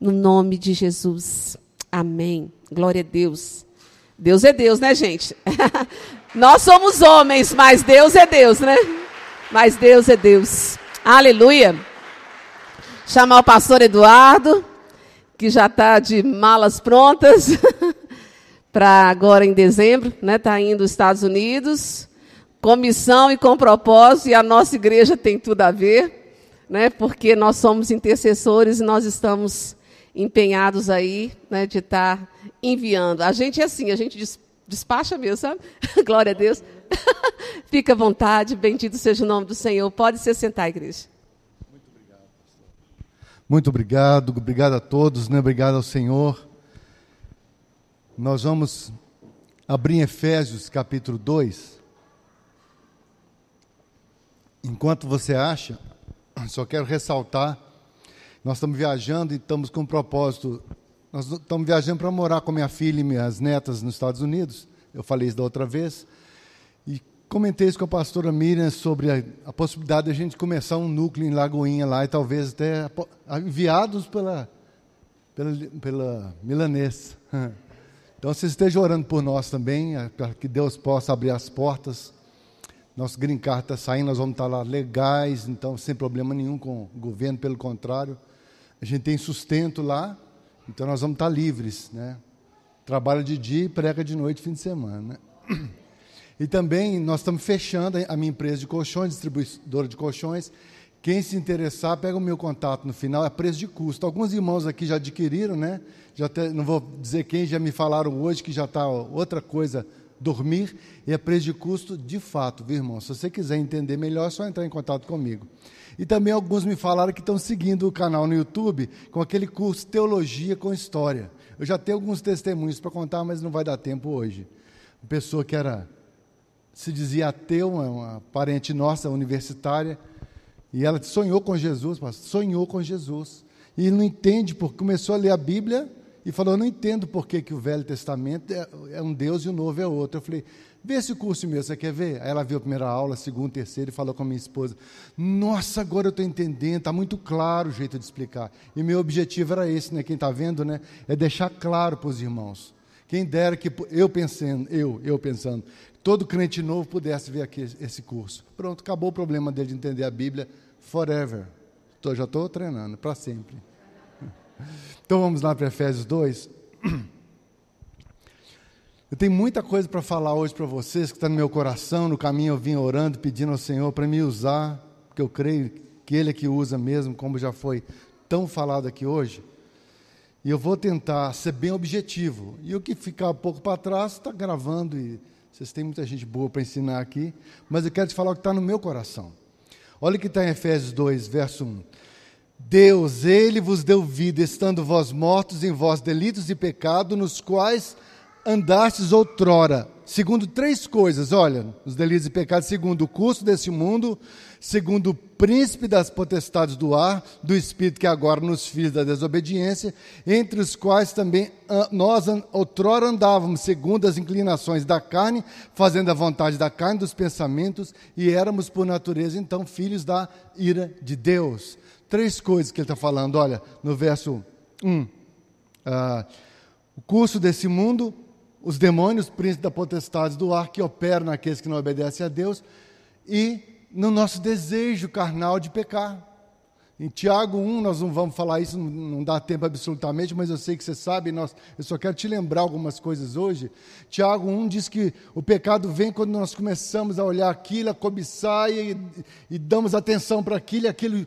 no 0.01 0.11
nome 0.11 0.57
de 0.57 0.73
Jesus. 0.73 1.55
Amém. 1.93 2.51
Glória 2.73 3.03
a 3.03 3.05
Deus. 3.05 3.67
Deus 4.17 4.43
é 4.43 4.55
Deus, 4.55 4.81
né, 4.81 4.95
gente? 4.95 5.37
nós 6.35 6.63
somos 6.63 7.03
homens, 7.03 7.53
mas 7.53 7.83
Deus 7.83 8.17
é 8.17 8.25
Deus, 8.25 8.59
né? 8.61 8.77
Mas 9.53 9.77
Deus 9.77 10.09
é 10.09 10.17
Deus. 10.17 10.79
Aleluia. 11.05 11.79
Chamar 13.07 13.41
o 13.41 13.45
pastor 13.45 13.83
Eduardo, 13.83 14.65
que 15.37 15.51
já 15.51 15.67
está 15.67 15.99
de 15.99 16.23
malas 16.23 16.81
prontas 16.81 17.49
para 18.73 19.09
agora 19.09 19.45
em 19.45 19.53
dezembro, 19.53 20.13
né? 20.21 20.37
Está 20.37 20.61
indo 20.61 20.83
aos 20.83 20.91
Estados 20.91 21.23
Unidos, 21.23 22.09
com 22.61 22.77
missão 22.77 23.31
e 23.31 23.37
com 23.37 23.57
propósito, 23.57 24.29
e 24.29 24.35
a 24.35 24.43
nossa 24.43 24.77
igreja 24.77 25.17
tem 25.17 25.39
tudo 25.39 25.63
a 25.63 25.71
ver, 25.71 26.37
né? 26.69 26.91
Porque 26.91 27.35
nós 27.35 27.57
somos 27.57 27.91
intercessores 27.91 28.81
e 28.81 28.85
nós 28.85 29.05
estamos 29.05 29.77
empenhados 30.15 30.91
aí, 30.91 31.33
né? 31.51 31.67
De 31.67 31.79
estar 31.79 32.19
tá 32.19 32.29
enviando. 32.63 33.23
A 33.23 33.33
gente 33.33 33.61
é 33.61 33.65
assim, 33.65 33.91
a 33.91 33.97
gente 33.97 34.19
despacha 34.67 35.17
mesmo, 35.17 35.37
sabe? 35.37 35.61
Glória 36.05 36.33
a 36.33 36.35
Deus. 36.35 36.63
Fica 37.67 37.93
à 37.93 37.97
vontade, 37.97 38.55
bendito 38.55 38.97
seja 38.97 39.25
o 39.25 39.29
nome 39.29 39.47
do 39.47 39.55
Senhor. 39.55 39.91
Pode 39.91 40.19
se 40.19 40.33
sentar, 40.35 40.69
igreja. 40.69 41.07
Muito 41.71 41.89
obrigado, 41.91 42.21
pastor. 42.39 42.67
Muito 43.49 43.71
obrigado, 43.71 44.31
obrigado 44.31 44.73
a 44.75 44.81
todos, 44.81 45.29
né? 45.29 45.39
obrigado 45.39 45.77
ao 45.77 45.83
Senhor. 45.83 46.48
Nós 48.19 48.43
vamos 48.43 48.93
abrir 49.69 50.01
Efésios 50.01 50.69
capítulo 50.69 51.17
2. 51.19 51.79
Enquanto 54.65 55.07
você 55.07 55.37
acha, 55.37 55.79
só 56.51 56.67
quero 56.67 56.85
ressaltar, 56.85 57.57
nós 58.45 58.57
estamos 58.57 58.77
viajando 58.77 59.33
e 59.33 59.37
estamos 59.37 59.71
com 59.71 59.83
um 59.83 59.87
propósito. 59.87 60.61
Nós 61.13 61.31
estamos 61.31 61.65
viajando 61.65 62.01
para 62.01 62.11
morar 62.11 62.41
com 62.41 62.51
minha 62.51 62.69
filha 62.69 62.99
e 62.99 63.05
minhas 63.05 63.39
netas 63.39 63.83
nos 63.83 63.95
Estados 63.95 64.21
Unidos. 64.21 64.67
Eu 64.93 65.05
falei 65.05 65.29
isso 65.29 65.37
da 65.37 65.45
outra 65.45 65.65
vez. 65.65 66.05
E 66.89 67.01
comentei 67.29 67.69
isso 67.69 67.79
com 67.79 67.85
a 67.85 67.89
pastora 67.89 68.33
Miriam 68.33 68.71
sobre 68.71 69.13
a, 69.13 69.23
a 69.47 69.53
possibilidade 69.53 70.07
de 70.07 70.11
a 70.11 70.15
gente 70.15 70.37
começar 70.37 70.77
um 70.77 70.89
núcleo 70.89 71.25
em 71.25 71.31
Lagoinha 71.31 71.87
lá 71.87 72.05
e 72.05 72.09
talvez 72.09 72.51
até 72.51 72.91
enviados 73.39 74.09
pela, 74.09 74.51
pela, 75.37 75.55
pela 75.81 76.37
milanês. 76.43 77.17
Então, 78.19 78.35
você 78.35 78.47
esteja 78.47 78.81
orando 78.81 79.07
por 79.07 79.23
nós 79.23 79.49
também, 79.49 79.95
para 80.17 80.35
que 80.35 80.49
Deus 80.49 80.77
possa 80.77 81.13
abrir 81.13 81.31
as 81.31 81.49
portas. 81.49 82.13
Nosso 82.97 83.17
green 83.17 83.39
card 83.39 83.63
está 83.63 83.77
saindo, 83.77 84.07
nós 84.07 84.19
vamos 84.19 84.33
estar 84.33 84.49
lá 84.49 84.61
legais, 84.63 85.47
então 85.47 85.77
sem 85.79 85.95
problema 85.95 86.35
nenhum 86.35 86.59
com 86.59 86.83
o 86.83 86.91
governo, 86.99 87.39
pelo 87.39 87.57
contrário. 87.57 88.19
A 88.83 88.85
gente 88.85 89.03
tem 89.03 89.17
sustento 89.17 89.83
lá, 89.83 90.19
então 90.69 90.85
nós 90.85 91.01
vamos 91.01 91.15
estar 91.15 91.29
livres, 91.29 91.91
né? 91.93 92.17
Trabalha 92.85 93.23
de 93.23 93.39
dia 93.39 93.67
e 93.67 93.69
prega 93.69 94.03
de 94.03 94.17
noite, 94.17 94.43
fim 94.43 94.53
de 94.53 94.59
semana, 94.59 95.01
né? 95.01 95.69
E 96.41 96.47
também 96.49 96.99
nós 96.99 97.21
estamos 97.21 97.43
fechando 97.45 97.99
a 98.09 98.17
minha 98.17 98.31
empresa 98.31 98.59
de 98.59 98.67
colchões, 98.67 99.11
distribuidora 99.11 99.87
de 99.87 99.97
colchões. 99.97 100.51
Quem 101.01 101.23
se 101.23 101.37
interessar, 101.37 101.97
pega 101.97 102.17
o 102.17 102.21
meu 102.21 102.37
contato 102.37 102.87
no 102.87 102.93
final, 102.93 103.25
é 103.25 103.31
preço 103.31 103.59
de 103.59 103.69
custo. 103.69 104.05
Alguns 104.05 104.33
irmãos 104.33 104.67
aqui 104.67 104.85
já 104.85 104.97
adquiriram, 104.97 105.57
né? 105.57 105.81
Já 106.15 106.29
te, 106.29 106.49
não 106.49 106.65
vou 106.65 106.81
dizer 107.01 107.25
quem, 107.25 107.47
já 107.47 107.59
me 107.59 107.71
falaram 107.71 108.21
hoje 108.21 108.43
que 108.43 108.51
já 108.51 108.65
está 108.65 108.87
outra 108.89 109.41
coisa, 109.41 109.87
dormir, 110.21 110.77
e 111.07 111.13
é 111.13 111.19
preço 111.19 111.45
de 111.45 111.55
custo 111.55 111.97
de 111.97 112.19
fato, 112.19 112.65
viu, 112.65 112.77
irmão? 112.77 113.01
Se 113.01 113.09
você 113.09 113.31
quiser 113.31 113.57
entender 113.57 113.97
melhor, 113.97 114.27
é 114.27 114.31
só 114.31 114.47
entrar 114.47 114.67
em 114.67 114.69
contato 114.69 115.07
comigo. 115.07 115.47
E 115.97 116.05
também 116.05 116.33
alguns 116.33 116.65
me 116.65 116.75
falaram 116.77 117.13
que 117.13 117.21
estão 117.21 117.39
seguindo 117.39 117.87
o 117.87 117.93
canal 117.93 118.27
no 118.27 118.35
YouTube 118.35 118.89
com 119.11 119.21
aquele 119.21 119.47
curso 119.47 119.87
Teologia 119.87 120.57
com 120.57 120.73
História. 120.73 121.31
Eu 121.59 121.67
já 121.67 121.79
tenho 121.79 121.99
alguns 121.99 122.21
testemunhos 122.21 122.79
para 122.79 122.91
contar, 122.91 123.25
mas 123.25 123.41
não 123.41 123.51
vai 123.51 123.65
dar 123.65 123.77
tempo 123.77 124.11
hoje. 124.11 124.47
Uma 125.03 125.09
pessoa 125.09 125.45
que 125.45 125.57
era, 125.57 125.89
se 126.73 126.93
dizia 126.93 127.29
ateu, 127.29 127.73
uma, 127.73 127.89
uma 127.89 128.23
parente 128.33 128.73
nossa, 128.73 129.09
universitária, 129.09 129.99
e 130.73 130.85
ela 130.85 131.03
sonhou 131.03 131.41
com 131.41 131.57
Jesus, 131.57 131.99
sonhou 132.15 132.67
com 132.67 132.83
Jesus. 132.83 133.45
E 133.77 133.91
não 133.91 134.03
entende, 134.03 134.55
porque 134.55 134.77
começou 134.77 135.15
a 135.15 135.19
ler 135.19 135.31
a 135.31 135.37
Bíblia 135.37 135.91
e 136.27 136.33
falou: 136.33 136.57
não 136.57 136.67
entendo 136.67 137.07
por 137.07 137.27
que, 137.27 137.41
que 137.41 137.55
o 137.55 137.59
Velho 137.59 137.85
Testamento 137.85 138.53
é, 138.53 138.69
é, 138.93 139.03
um 139.03 139.15
Deus 139.15 139.45
e 139.45 139.49
o 139.49 139.53
Novo 139.53 139.81
é 139.81 139.87
outro. 139.87 140.19
Eu 140.19 140.23
falei: 140.23 140.45
Vê 140.85 140.95
esse 140.95 141.15
curso 141.15 141.47
meu, 141.49 141.63
você 141.63 141.77
quer 141.77 141.93
ver? 141.93 142.21
Aí 142.21 142.29
ela 142.29 142.43
viu 142.43 142.59
a 142.59 142.61
primeira 142.61 142.87
aula, 142.87 143.15
a 143.15 143.17
segunda, 143.17 143.49
a 143.49 143.53
terceira 143.53 143.91
e 143.91 143.93
falou 143.93 144.13
com 144.13 144.23
a 144.23 144.27
minha 144.27 144.37
esposa: 144.37 144.77
Nossa, 145.17 145.81
agora 145.81 146.09
eu 146.09 146.11
estou 146.11 146.25
entendendo, 146.25 146.79
está 146.79 146.93
muito 146.93 147.17
claro 147.17 147.69
o 147.69 147.73
jeito 147.73 147.99
de 147.99 148.05
explicar. 148.05 148.53
E 148.77 148.83
meu 148.83 148.99
objetivo 148.99 149.55
era 149.55 149.71
esse, 149.71 149.95
né? 149.95 150.03
Quem 150.03 150.15
está 150.15 150.31
vendo, 150.31 150.65
né? 150.65 150.81
É 151.07 151.17
deixar 151.17 151.49
claro 151.49 151.97
para 151.97 152.09
os 152.09 152.21
irmãos. 152.21 152.75
Quem 153.09 153.25
dera 153.25 153.57
que 153.57 153.73
eu 153.91 154.07
pensando, 154.07 154.69
eu, 154.69 155.01
eu 155.03 155.19
pensando, 155.19 155.65
todo 156.09 156.25
crente 156.25 156.63
novo 156.63 156.89
pudesse 156.89 157.31
ver 157.31 157.43
aqui 157.43 157.61
esse 157.61 158.01
curso. 158.01 158.43
Pronto, 158.57 158.81
acabou 158.81 159.11
o 159.11 159.13
problema 159.13 159.53
dele 159.53 159.69
de 159.69 159.75
entender 159.75 160.05
a 160.05 160.11
Bíblia 160.11 160.49
forever. 160.81 161.47
Tô, 162.01 162.15
já 162.15 162.25
estou 162.25 162.49
treinando, 162.49 162.97
para 162.97 163.15
sempre. 163.15 163.55
Então 165.05 165.21
vamos 165.21 165.43
lá 165.43 165.55
para 165.55 165.67
Efésios 165.67 166.07
2. 166.07 166.49
Eu 169.11 169.19
tenho 169.19 169.33
muita 169.33 169.63
coisa 169.63 169.87
para 169.87 170.01
falar 170.01 170.33
hoje 170.33 170.55
para 170.55 170.65
vocês 170.65 171.13
que 171.13 171.19
está 171.19 171.29
no 171.29 171.35
meu 171.35 171.49
coração. 171.51 172.09
No 172.09 172.17
caminho 172.17 172.55
eu 172.55 172.59
vim 172.59 172.77
orando, 172.77 173.19
pedindo 173.19 173.53
ao 173.53 173.59
Senhor 173.59 173.93
para 173.93 174.07
me 174.07 174.23
usar, 174.23 174.83
porque 175.09 175.21
eu 175.21 175.29
creio 175.29 175.71
que 176.07 176.17
Ele 176.17 176.31
é 176.31 176.33
que 176.33 176.49
usa 176.49 176.79
mesmo, 176.79 177.15
como 177.15 177.39
já 177.39 177.53
foi 177.53 177.83
tão 178.27 178.49
falado 178.49 178.89
aqui 178.89 179.05
hoje. 179.05 179.45
E 180.43 180.49
eu 180.49 180.59
vou 180.59 180.77
tentar 180.77 181.35
ser 181.35 181.53
bem 181.53 181.71
objetivo. 181.71 182.59
E 182.63 182.75
o 182.75 182.81
que 182.81 182.95
ficar 182.95 183.31
um 183.31 183.35
pouco 183.35 183.61
para 183.61 183.77
trás 183.77 184.13
está 184.13 184.33
gravando 184.33 184.99
e 184.99 185.21
vocês 185.59 185.73
têm 185.73 185.83
muita 185.83 186.07
gente 186.07 186.25
boa 186.25 186.49
para 186.49 186.63
ensinar 186.63 187.01
aqui, 187.01 187.35
mas 187.69 187.85
eu 187.85 187.91
quero 187.91 188.07
te 188.07 188.15
falar 188.15 188.31
o 188.31 188.35
que 188.35 188.39
está 188.39 188.53
no 188.53 188.63
meu 188.63 188.79
coração. 188.79 189.33
Olha 190.01 190.15
o 190.15 190.21
que 190.21 190.29
está 190.29 190.45
em 190.45 190.51
Efésios 190.51 190.93
2, 190.93 191.27
verso 191.27 191.65
1. 191.65 191.83
Deus, 192.57 193.25
Ele 193.25 193.61
vos 193.61 193.83
deu 193.83 194.05
vida, 194.05 194.41
estando 194.41 194.85
vós 194.85 195.11
mortos 195.11 195.65
em 195.65 195.73
vós 195.73 196.01
delitos 196.01 196.49
e 196.49 196.55
pecado, 196.55 197.17
nos 197.17 197.41
quais 197.41 197.97
andastes 198.47 199.11
outrora, 199.11 199.89
segundo 200.07 200.47
três 200.47 200.87
coisas, 200.87 201.33
olha, 201.33 201.75
os 201.85 201.97
delitos 201.97 202.29
e 202.29 202.31
pecados, 202.31 202.69
segundo 202.69 203.03
o 203.03 203.09
curso 203.09 203.45
desse 203.45 203.69
mundo, 203.69 204.17
segundo 204.61 205.11
o 205.11 205.15
príncipe 205.15 205.87
das 205.87 206.11
potestades 206.11 206.77
do 206.77 206.95
ar, 206.95 207.25
do 207.43 207.57
espírito 207.57 208.01
que 208.01 208.07
agora 208.07 208.41
nos 208.41 208.67
filhos 208.67 208.93
da 208.93 209.05
desobediência, 209.05 209.95
entre 210.27 210.61
os 210.61 210.75
quais 210.75 211.13
também 211.13 211.51
ah, 211.69 211.89
nós 211.93 212.27
outrora 212.53 213.07
andávamos 213.07 213.61
segundo 213.61 214.07
as 214.07 214.19
inclinações 214.19 214.85
da 214.85 215.01
carne, 215.01 215.45
fazendo 215.75 216.11
a 216.11 216.15
vontade 216.15 216.57
da 216.57 216.71
carne, 216.71 217.01
dos 217.01 217.15
pensamentos, 217.15 217.95
e 218.17 218.31
éramos 218.31 218.69
por 218.69 218.85
natureza 218.85 219.39
então 219.39 219.67
filhos 219.67 220.05
da 220.05 220.29
ira 220.57 220.93
de 221.03 221.15
Deus 221.15 221.79
três 222.09 222.41
coisas 222.41 222.73
que 222.73 222.81
ele 222.81 222.85
está 222.85 222.97
falando. 222.97 223.37
Olha, 223.37 223.61
no 223.83 223.95
verso 223.95 224.45
1. 224.83 225.07
Ah, 225.85 226.27
o 226.97 227.01
curso 227.03 227.39
desse 227.39 227.69
mundo, 227.69 228.13
os 228.63 228.79
demônios, 228.79 229.29
príncipes 229.29 229.63
da 229.63 229.71
potestade 229.71 230.37
do 230.37 230.53
ar, 230.53 230.69
que 230.69 230.83
operam 230.83 231.27
naqueles 231.27 231.61
que 231.61 231.69
não 231.69 231.77
obedecem 231.77 232.25
a 232.27 232.29
Deus, 232.29 232.63
e 233.27 233.61
no 233.91 234.11
nosso 234.11 234.41
desejo 234.41 235.09
carnal 235.09 235.59
de 235.59 235.71
pecar. 235.71 236.27
Em 237.01 237.09
Tiago 237.09 237.59
1, 237.59 237.81
nós 237.81 238.01
não 238.01 238.13
vamos 238.13 238.35
falar 238.35 238.59
isso, 238.61 238.77
não 238.77 239.23
dá 239.23 239.39
tempo 239.39 239.65
absolutamente, 239.65 240.35
mas 240.35 240.51
eu 240.51 240.57
sei 240.57 240.77
que 240.77 240.83
você 240.83 240.97
sabe, 240.97 241.31
nós, 241.31 241.55
eu 241.79 241.85
só 241.85 241.97
quero 241.97 242.13
te 242.13 242.27
lembrar 242.27 242.63
algumas 242.63 242.99
coisas 242.99 243.37
hoje. 243.37 243.71
Tiago 244.11 244.49
1 244.49 244.67
diz 244.67 244.89
que 244.89 245.15
o 245.33 245.41
pecado 245.41 245.93
vem 245.93 246.11
quando 246.11 246.31
nós 246.31 246.57
começamos 246.57 247.21
a 247.21 247.25
olhar 247.25 247.51
aquilo, 247.51 247.91
a 247.91 247.95
cobiçar 247.95 248.69
e, 248.73 248.97
e 249.49 249.59
damos 249.61 249.95
atenção 249.95 250.43
para 250.43 250.57
aquilo, 250.57 250.87
e 250.87 250.89
aquilo 250.89 251.25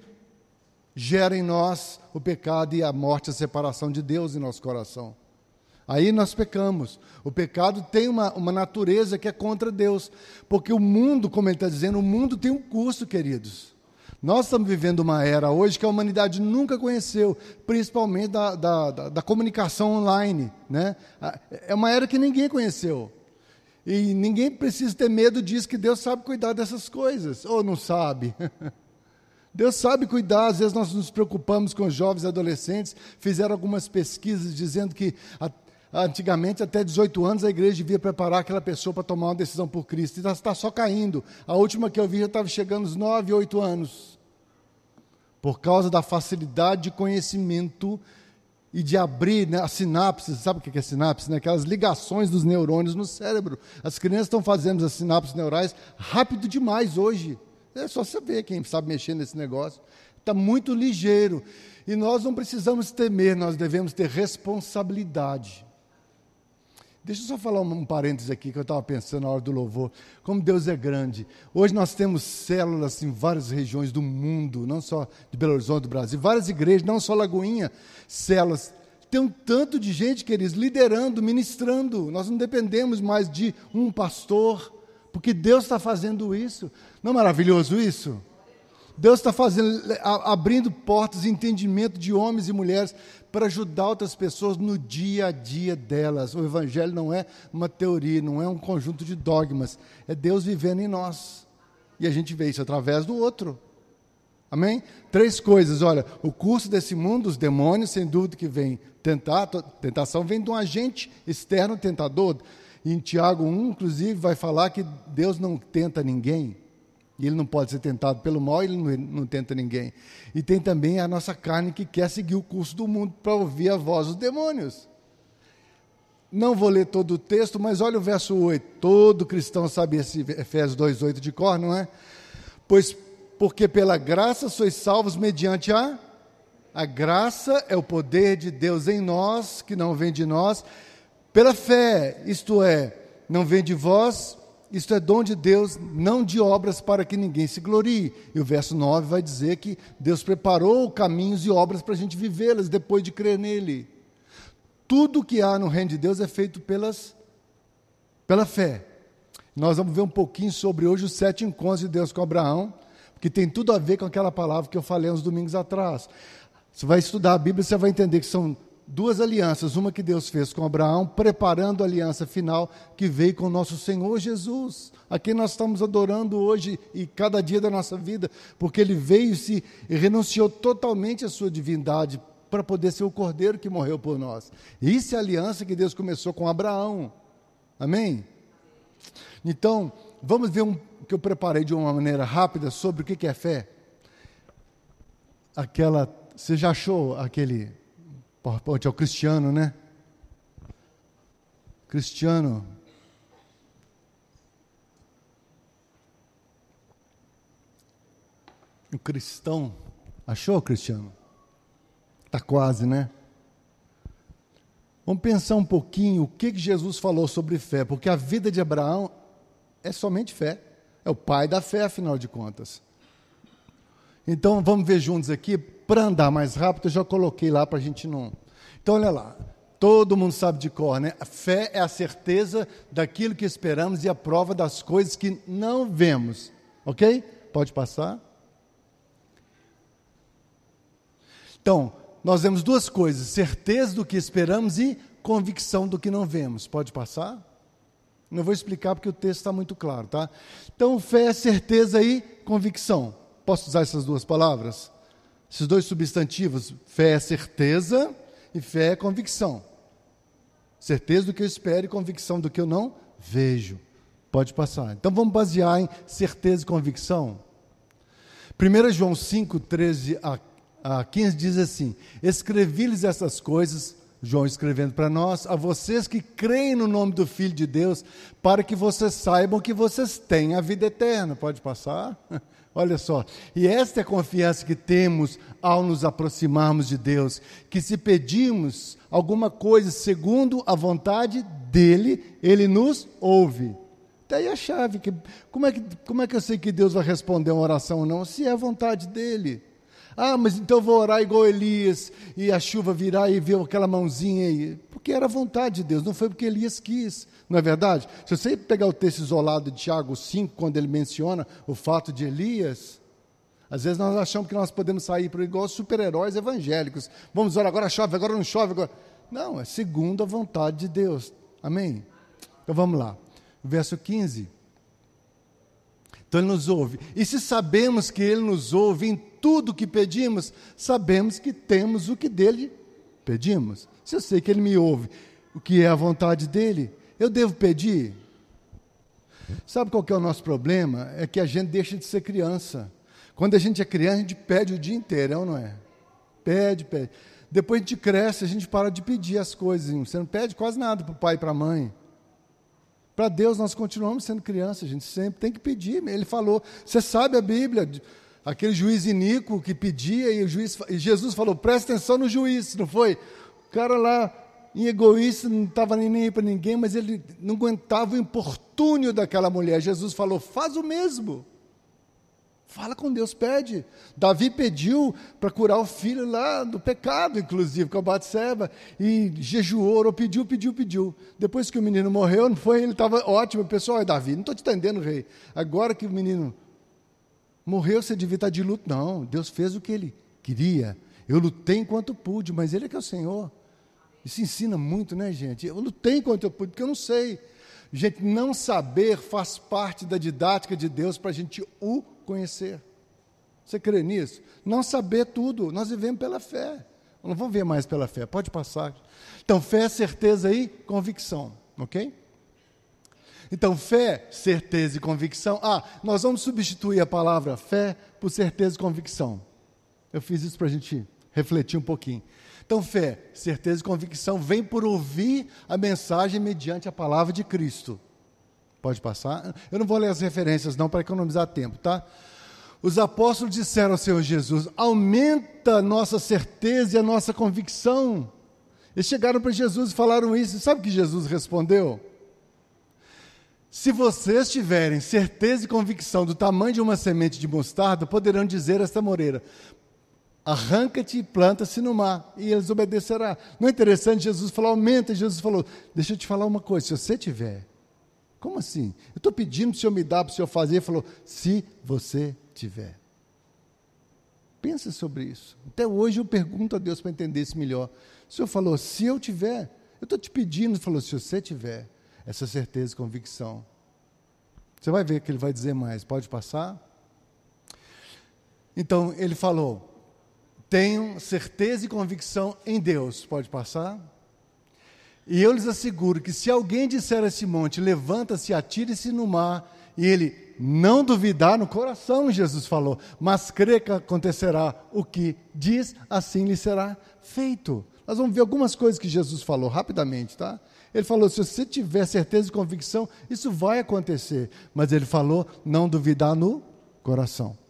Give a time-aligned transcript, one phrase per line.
[0.94, 5.16] gera em nós o pecado e a morte, a separação de Deus em nosso coração.
[5.88, 7.00] Aí nós pecamos.
[7.24, 10.12] O pecado tem uma, uma natureza que é contra Deus.
[10.48, 13.76] Porque o mundo, como ele está dizendo, o mundo tem um curso, queridos.
[14.22, 17.36] Nós estamos vivendo uma era hoje que a humanidade nunca conheceu,
[17.66, 20.52] principalmente da, da, da, da comunicação online.
[20.70, 20.96] Né?
[21.68, 23.12] É uma era que ninguém conheceu.
[23.84, 27.46] E ninguém precisa ter medo disso, que Deus sabe cuidar dessas coisas.
[27.46, 28.36] Ou não sabe?
[29.54, 32.96] Deus sabe cuidar, às vezes nós nos preocupamos com jovens adolescentes.
[33.20, 35.14] Fizeram algumas pesquisas dizendo que
[35.94, 39.86] antigamente, até 18 anos, a igreja devia preparar aquela pessoa para tomar uma decisão por
[39.86, 40.18] Cristo.
[40.18, 41.24] E está só caindo.
[41.46, 44.20] A última que eu vi já estava chegando aos 9, 8 anos.
[45.42, 48.00] Por causa da facilidade de conhecimento
[48.74, 51.30] e de abrir né, as sinapses, sabe o que é sinapse?
[51.30, 51.38] Né?
[51.38, 53.60] Aquelas ligações dos neurônios no cérebro.
[53.84, 57.38] As crianças estão fazendo as sinapses neurais rápido demais hoje.
[57.76, 59.82] É só saber quem sabe mexer nesse negócio.
[60.20, 61.44] Está muito ligeiro.
[61.88, 65.66] E nós não precisamos temer, nós devemos ter responsabilidade.
[67.04, 69.92] Deixa eu só falar um, parênteses aqui que eu estava pensando na hora do louvor.
[70.22, 71.26] Como Deus é grande.
[71.52, 75.90] Hoje nós temos células em várias regiões do mundo, não só de Belo Horizonte do
[75.90, 77.72] Brasil, várias igrejas, não só Lagoinha,
[78.08, 78.72] células.
[79.10, 82.12] Tem um tanto de gente, queridos, liderando, ministrando.
[82.12, 84.72] Nós não dependemos mais de um pastor,
[85.12, 86.72] porque Deus está fazendo isso.
[87.02, 88.22] Não é maravilhoso isso?
[89.02, 92.94] Deus está fazendo, abrindo portas entendimento de homens e mulheres
[93.32, 96.36] para ajudar outras pessoas no dia a dia delas.
[96.36, 100.82] O Evangelho não é uma teoria, não é um conjunto de dogmas, é Deus vivendo
[100.82, 101.48] em nós.
[102.00, 103.58] E a gente vê isso através do outro.
[104.52, 104.84] Amém?
[105.12, 105.82] Três coisas.
[105.82, 110.52] Olha, o curso desse mundo, os demônios, sem dúvida que vem tentar, tentação vem de
[110.52, 112.38] um agente externo tentador.
[112.86, 116.61] Em Tiago 1, inclusive, vai falar que Deus não tenta ninguém.
[117.22, 119.94] E ele não pode ser tentado pelo mal, ele não, não, tenta ninguém.
[120.34, 123.70] E tem também a nossa carne que quer seguir o curso do mundo para ouvir
[123.70, 124.90] a voz dos demônios.
[126.32, 128.80] Não vou ler todo o texto, mas olha o verso 8.
[128.82, 131.88] Todo cristão sabe esse Efésios 2,8 de cor, não é?
[132.68, 132.98] Pois
[133.38, 136.00] porque pela graça sois salvos mediante a
[136.74, 140.64] a graça é o poder de Deus em nós, que não vem de nós,
[141.34, 142.96] pela fé, isto é,
[143.28, 144.38] não vem de vós,
[144.72, 148.14] isto é dom de Deus, não de obras para que ninguém se glorie.
[148.34, 152.16] E o verso 9 vai dizer que Deus preparou caminhos e obras para a gente
[152.16, 153.88] vivê-las depois de crer nele.
[154.88, 157.16] Tudo que há no reino de Deus é feito pelas,
[158.26, 158.86] pela fé.
[159.56, 162.74] Nós vamos ver um pouquinho sobre hoje os sete encontros de Deus com Abraão,
[163.20, 166.08] que tem tudo a ver com aquela palavra que eu falei uns domingos atrás.
[166.72, 168.56] Você vai estudar a Bíblia, você vai entender que são
[168.94, 173.46] duas alianças, uma que Deus fez com Abraão, preparando a aliança final que veio com
[173.46, 177.96] o nosso Senhor Jesus, a quem nós estamos adorando hoje e cada dia da nossa
[177.96, 178.30] vida,
[178.60, 183.58] porque ele veio se e renunciou totalmente à sua divindade para poder ser o cordeiro
[183.58, 184.52] que morreu por nós.
[184.82, 187.14] Isso é a aliança que Deus começou com Abraão.
[187.80, 188.26] Amém?
[189.44, 189.90] Então,
[190.22, 193.70] vamos ver um que eu preparei de uma maneira rápida sobre o que é fé.
[195.56, 197.81] Aquela, você já achou aquele
[198.42, 199.74] PowerPoint é o Cristiano, né?
[201.88, 202.66] Cristiano.
[208.94, 209.74] O cristão.
[210.26, 211.12] Achou, Cristiano?
[212.26, 213.10] Está quase, né?
[215.06, 218.62] Vamos pensar um pouquinho o que, que Jesus falou sobre fé, porque a vida de
[218.62, 219.12] Abraão
[219.84, 220.62] é somente fé.
[221.04, 222.82] É o pai da fé, afinal de contas.
[224.28, 227.82] Então vamos ver juntos aqui para andar mais rápido, eu já coloquei lá para a
[227.82, 228.32] gente não.
[228.82, 229.36] Então, olha lá.
[229.78, 231.14] Todo mundo sabe de cor, né?
[231.20, 235.92] A fé é a certeza daquilo que esperamos e a prova das coisas que não
[235.92, 236.52] vemos.
[236.86, 237.22] Ok?
[237.52, 238.20] Pode passar.
[241.60, 241.92] Então,
[242.24, 246.68] nós vemos duas coisas: certeza do que esperamos e convicção do que não vemos.
[246.68, 247.44] Pode passar?
[248.30, 250.30] Não vou explicar porque o texto está muito claro, tá?
[250.76, 253.21] Então, fé é certeza e convicção.
[253.46, 254.92] Posso usar essas duas palavras?
[255.50, 258.14] Esses dois substantivos, fé é certeza
[258.54, 259.64] e fé é convicção.
[260.80, 263.80] Certeza do que eu espero e convicção do que eu não vejo.
[264.32, 264.94] Pode passar.
[264.94, 267.40] Então vamos basear em certeza e convicção.
[268.60, 270.20] 1 João 5, 13
[270.84, 276.76] a 15 diz assim: Escrevi-lhes essas coisas, João escrevendo para nós, a vocês que creem
[276.76, 278.04] no nome do Filho de Deus,
[278.42, 281.36] para que vocês saibam que vocês têm a vida eterna.
[281.36, 282.18] Pode passar?
[282.74, 287.82] Olha só, e esta é a confiança que temos ao nos aproximarmos de Deus, que
[287.82, 293.76] se pedimos alguma coisa segundo a vontade dEle, Ele nos ouve.
[294.30, 295.14] Daí a chave, que,
[295.52, 298.06] como, é que, como é que eu sei que Deus vai responder uma oração ou
[298.06, 298.24] não?
[298.24, 299.62] Se é a vontade dEle.
[300.16, 303.88] Ah, mas então eu vou orar igual Elias, e a chuva virá e ver aquela
[303.88, 304.80] mãozinha aí.
[304.90, 307.28] Porque era a vontade de Deus, não foi porque Elias quis.
[307.52, 308.08] Não é verdade?
[308.26, 312.24] Se você pegar o texto isolado de Tiago 5, quando ele menciona o fato de
[312.24, 313.02] Elias,
[313.70, 317.10] às vezes nós achamos que nós podemos sair para igual super-heróis evangélicos.
[317.34, 318.72] Vamos orar, agora chove, agora não chove.
[318.72, 318.90] Agora...
[319.30, 321.34] Não, é segundo a vontade de Deus.
[321.62, 322.06] Amém?
[322.64, 323.18] Então vamos lá.
[323.62, 324.48] Verso 15.
[326.30, 327.02] Então ele nos ouve.
[327.14, 332.16] E se sabemos que ele nos ouve em tudo que pedimos, sabemos que temos o
[332.16, 332.72] que dele
[333.26, 333.90] pedimos.
[334.06, 335.10] Se eu sei que ele me ouve,
[335.54, 338.14] o que é a vontade dele, eu devo pedir?
[339.68, 341.12] Sabe qual que é o nosso problema?
[341.16, 342.92] É que a gente deixa de ser criança.
[343.36, 345.76] Quando a gente é criança, a gente pede o dia inteiro, é não é?
[346.44, 347.10] Pede, pede.
[347.50, 349.94] Depois a gente cresce, a gente para de pedir as coisas.
[349.94, 351.94] Você não pede quase nada para o pai e para a mãe.
[353.16, 356.02] Para Deus nós continuamos sendo crianças, a gente sempre tem que pedir.
[356.08, 357.88] Ele falou, você sabe a Bíblia,
[358.44, 362.76] aquele juiz iníquo que pedia e, o juiz, e Jesus falou, presta atenção no juiz,
[362.76, 363.18] não foi?
[363.68, 364.34] O cara lá,
[364.74, 369.50] em egoísta, não estava nem aí para ninguém, mas ele não aguentava o importúnio daquela
[369.50, 369.82] mulher.
[369.82, 371.46] Jesus falou, faz o mesmo.
[372.72, 373.84] Fala com Deus, pede.
[374.16, 379.94] Davi pediu para curar o filho lá do pecado, inclusive, com a Batseba, e jejuou,
[379.94, 381.14] orou, pediu, pediu, pediu.
[381.38, 383.66] Depois que o menino morreu, não foi, ele estava ótimo.
[383.66, 385.26] Pessoal, é Davi, não estou te entendendo, rei.
[385.54, 386.54] Agora que o menino
[387.66, 388.88] morreu, você devia estar de luto.
[388.88, 390.98] Não, Deus fez o que ele queria.
[391.28, 393.52] Eu lutei enquanto pude, mas ele é que é o Senhor.
[394.24, 395.66] Isso ensina muito, né, gente?
[395.66, 397.40] Eu lutei enquanto eu pude, porque eu não sei.
[397.92, 402.82] Gente, não saber faz parte da didática de Deus para a gente o conhecer.
[403.66, 404.42] Você crê nisso?
[404.66, 406.86] Não saber tudo, nós vivemos pela fé.
[407.24, 408.96] Não vamos ver mais pela fé, pode passar.
[409.44, 412.14] Então, fé, certeza e convicção, ok?
[413.52, 415.60] Então, fé, certeza e convicção.
[415.62, 419.42] Ah, nós vamos substituir a palavra fé por certeza e convicção.
[420.12, 422.24] Eu fiz isso para a gente refletir um pouquinho.
[422.66, 428.00] Então, fé, certeza e convicção vem por ouvir a mensagem mediante a palavra de Cristo.
[428.82, 429.54] Pode passar?
[429.72, 432.04] Eu não vou ler as referências, não, para economizar tempo, tá?
[432.82, 438.32] Os apóstolos disseram ao Senhor Jesus: aumenta a nossa certeza e a nossa convicção.
[438.96, 440.60] Eles chegaram para Jesus e falaram isso.
[440.60, 442.00] Sabe o que Jesus respondeu?
[443.70, 448.82] Se vocês tiverem certeza e convicção do tamanho de uma semente de mostarda, poderão dizer
[448.82, 449.42] a esta moreira:
[450.46, 453.38] arranca-te e planta-se no mar, e eles obedecerão.
[453.60, 454.24] Não é interessante?
[454.24, 455.14] Jesus falou: aumenta.
[455.14, 457.72] Jesus falou: deixa eu te falar uma coisa, se você tiver
[458.42, 458.92] como assim?
[459.10, 460.78] Eu estou pedindo para o Senhor me dar, para o Senhor fazer.
[460.78, 463.00] Ele falou: se você tiver.
[464.60, 465.56] Pensa sobre isso.
[465.68, 467.88] Até hoje eu pergunto a Deus para entender isso melhor.
[468.28, 469.70] O Senhor falou: se eu tiver,
[470.02, 470.72] eu estou te pedindo.
[470.72, 471.88] Ele falou: se você tiver
[472.26, 473.64] essa certeza e convicção.
[474.82, 476.04] Você vai ver que ele vai dizer mais.
[476.04, 476.82] Pode passar?
[478.76, 479.91] Então, ele falou:
[480.72, 483.26] tenham certeza e convicção em Deus.
[483.26, 484.00] Pode passar?
[485.28, 489.70] E eu lhes asseguro que se alguém disser a esse monte, levanta-se, atire-se no mar,
[489.98, 495.94] e ele não duvidar no coração, Jesus falou, mas crê que acontecerá o que diz,
[496.10, 497.86] assim lhe será feito.
[498.08, 500.58] Nós vamos ver algumas coisas que Jesus falou rapidamente, tá?
[500.94, 504.50] Ele falou: se você tiver certeza e convicção, isso vai acontecer.
[504.74, 506.64] Mas ele falou: não duvidar no
[507.04, 507.61] coração.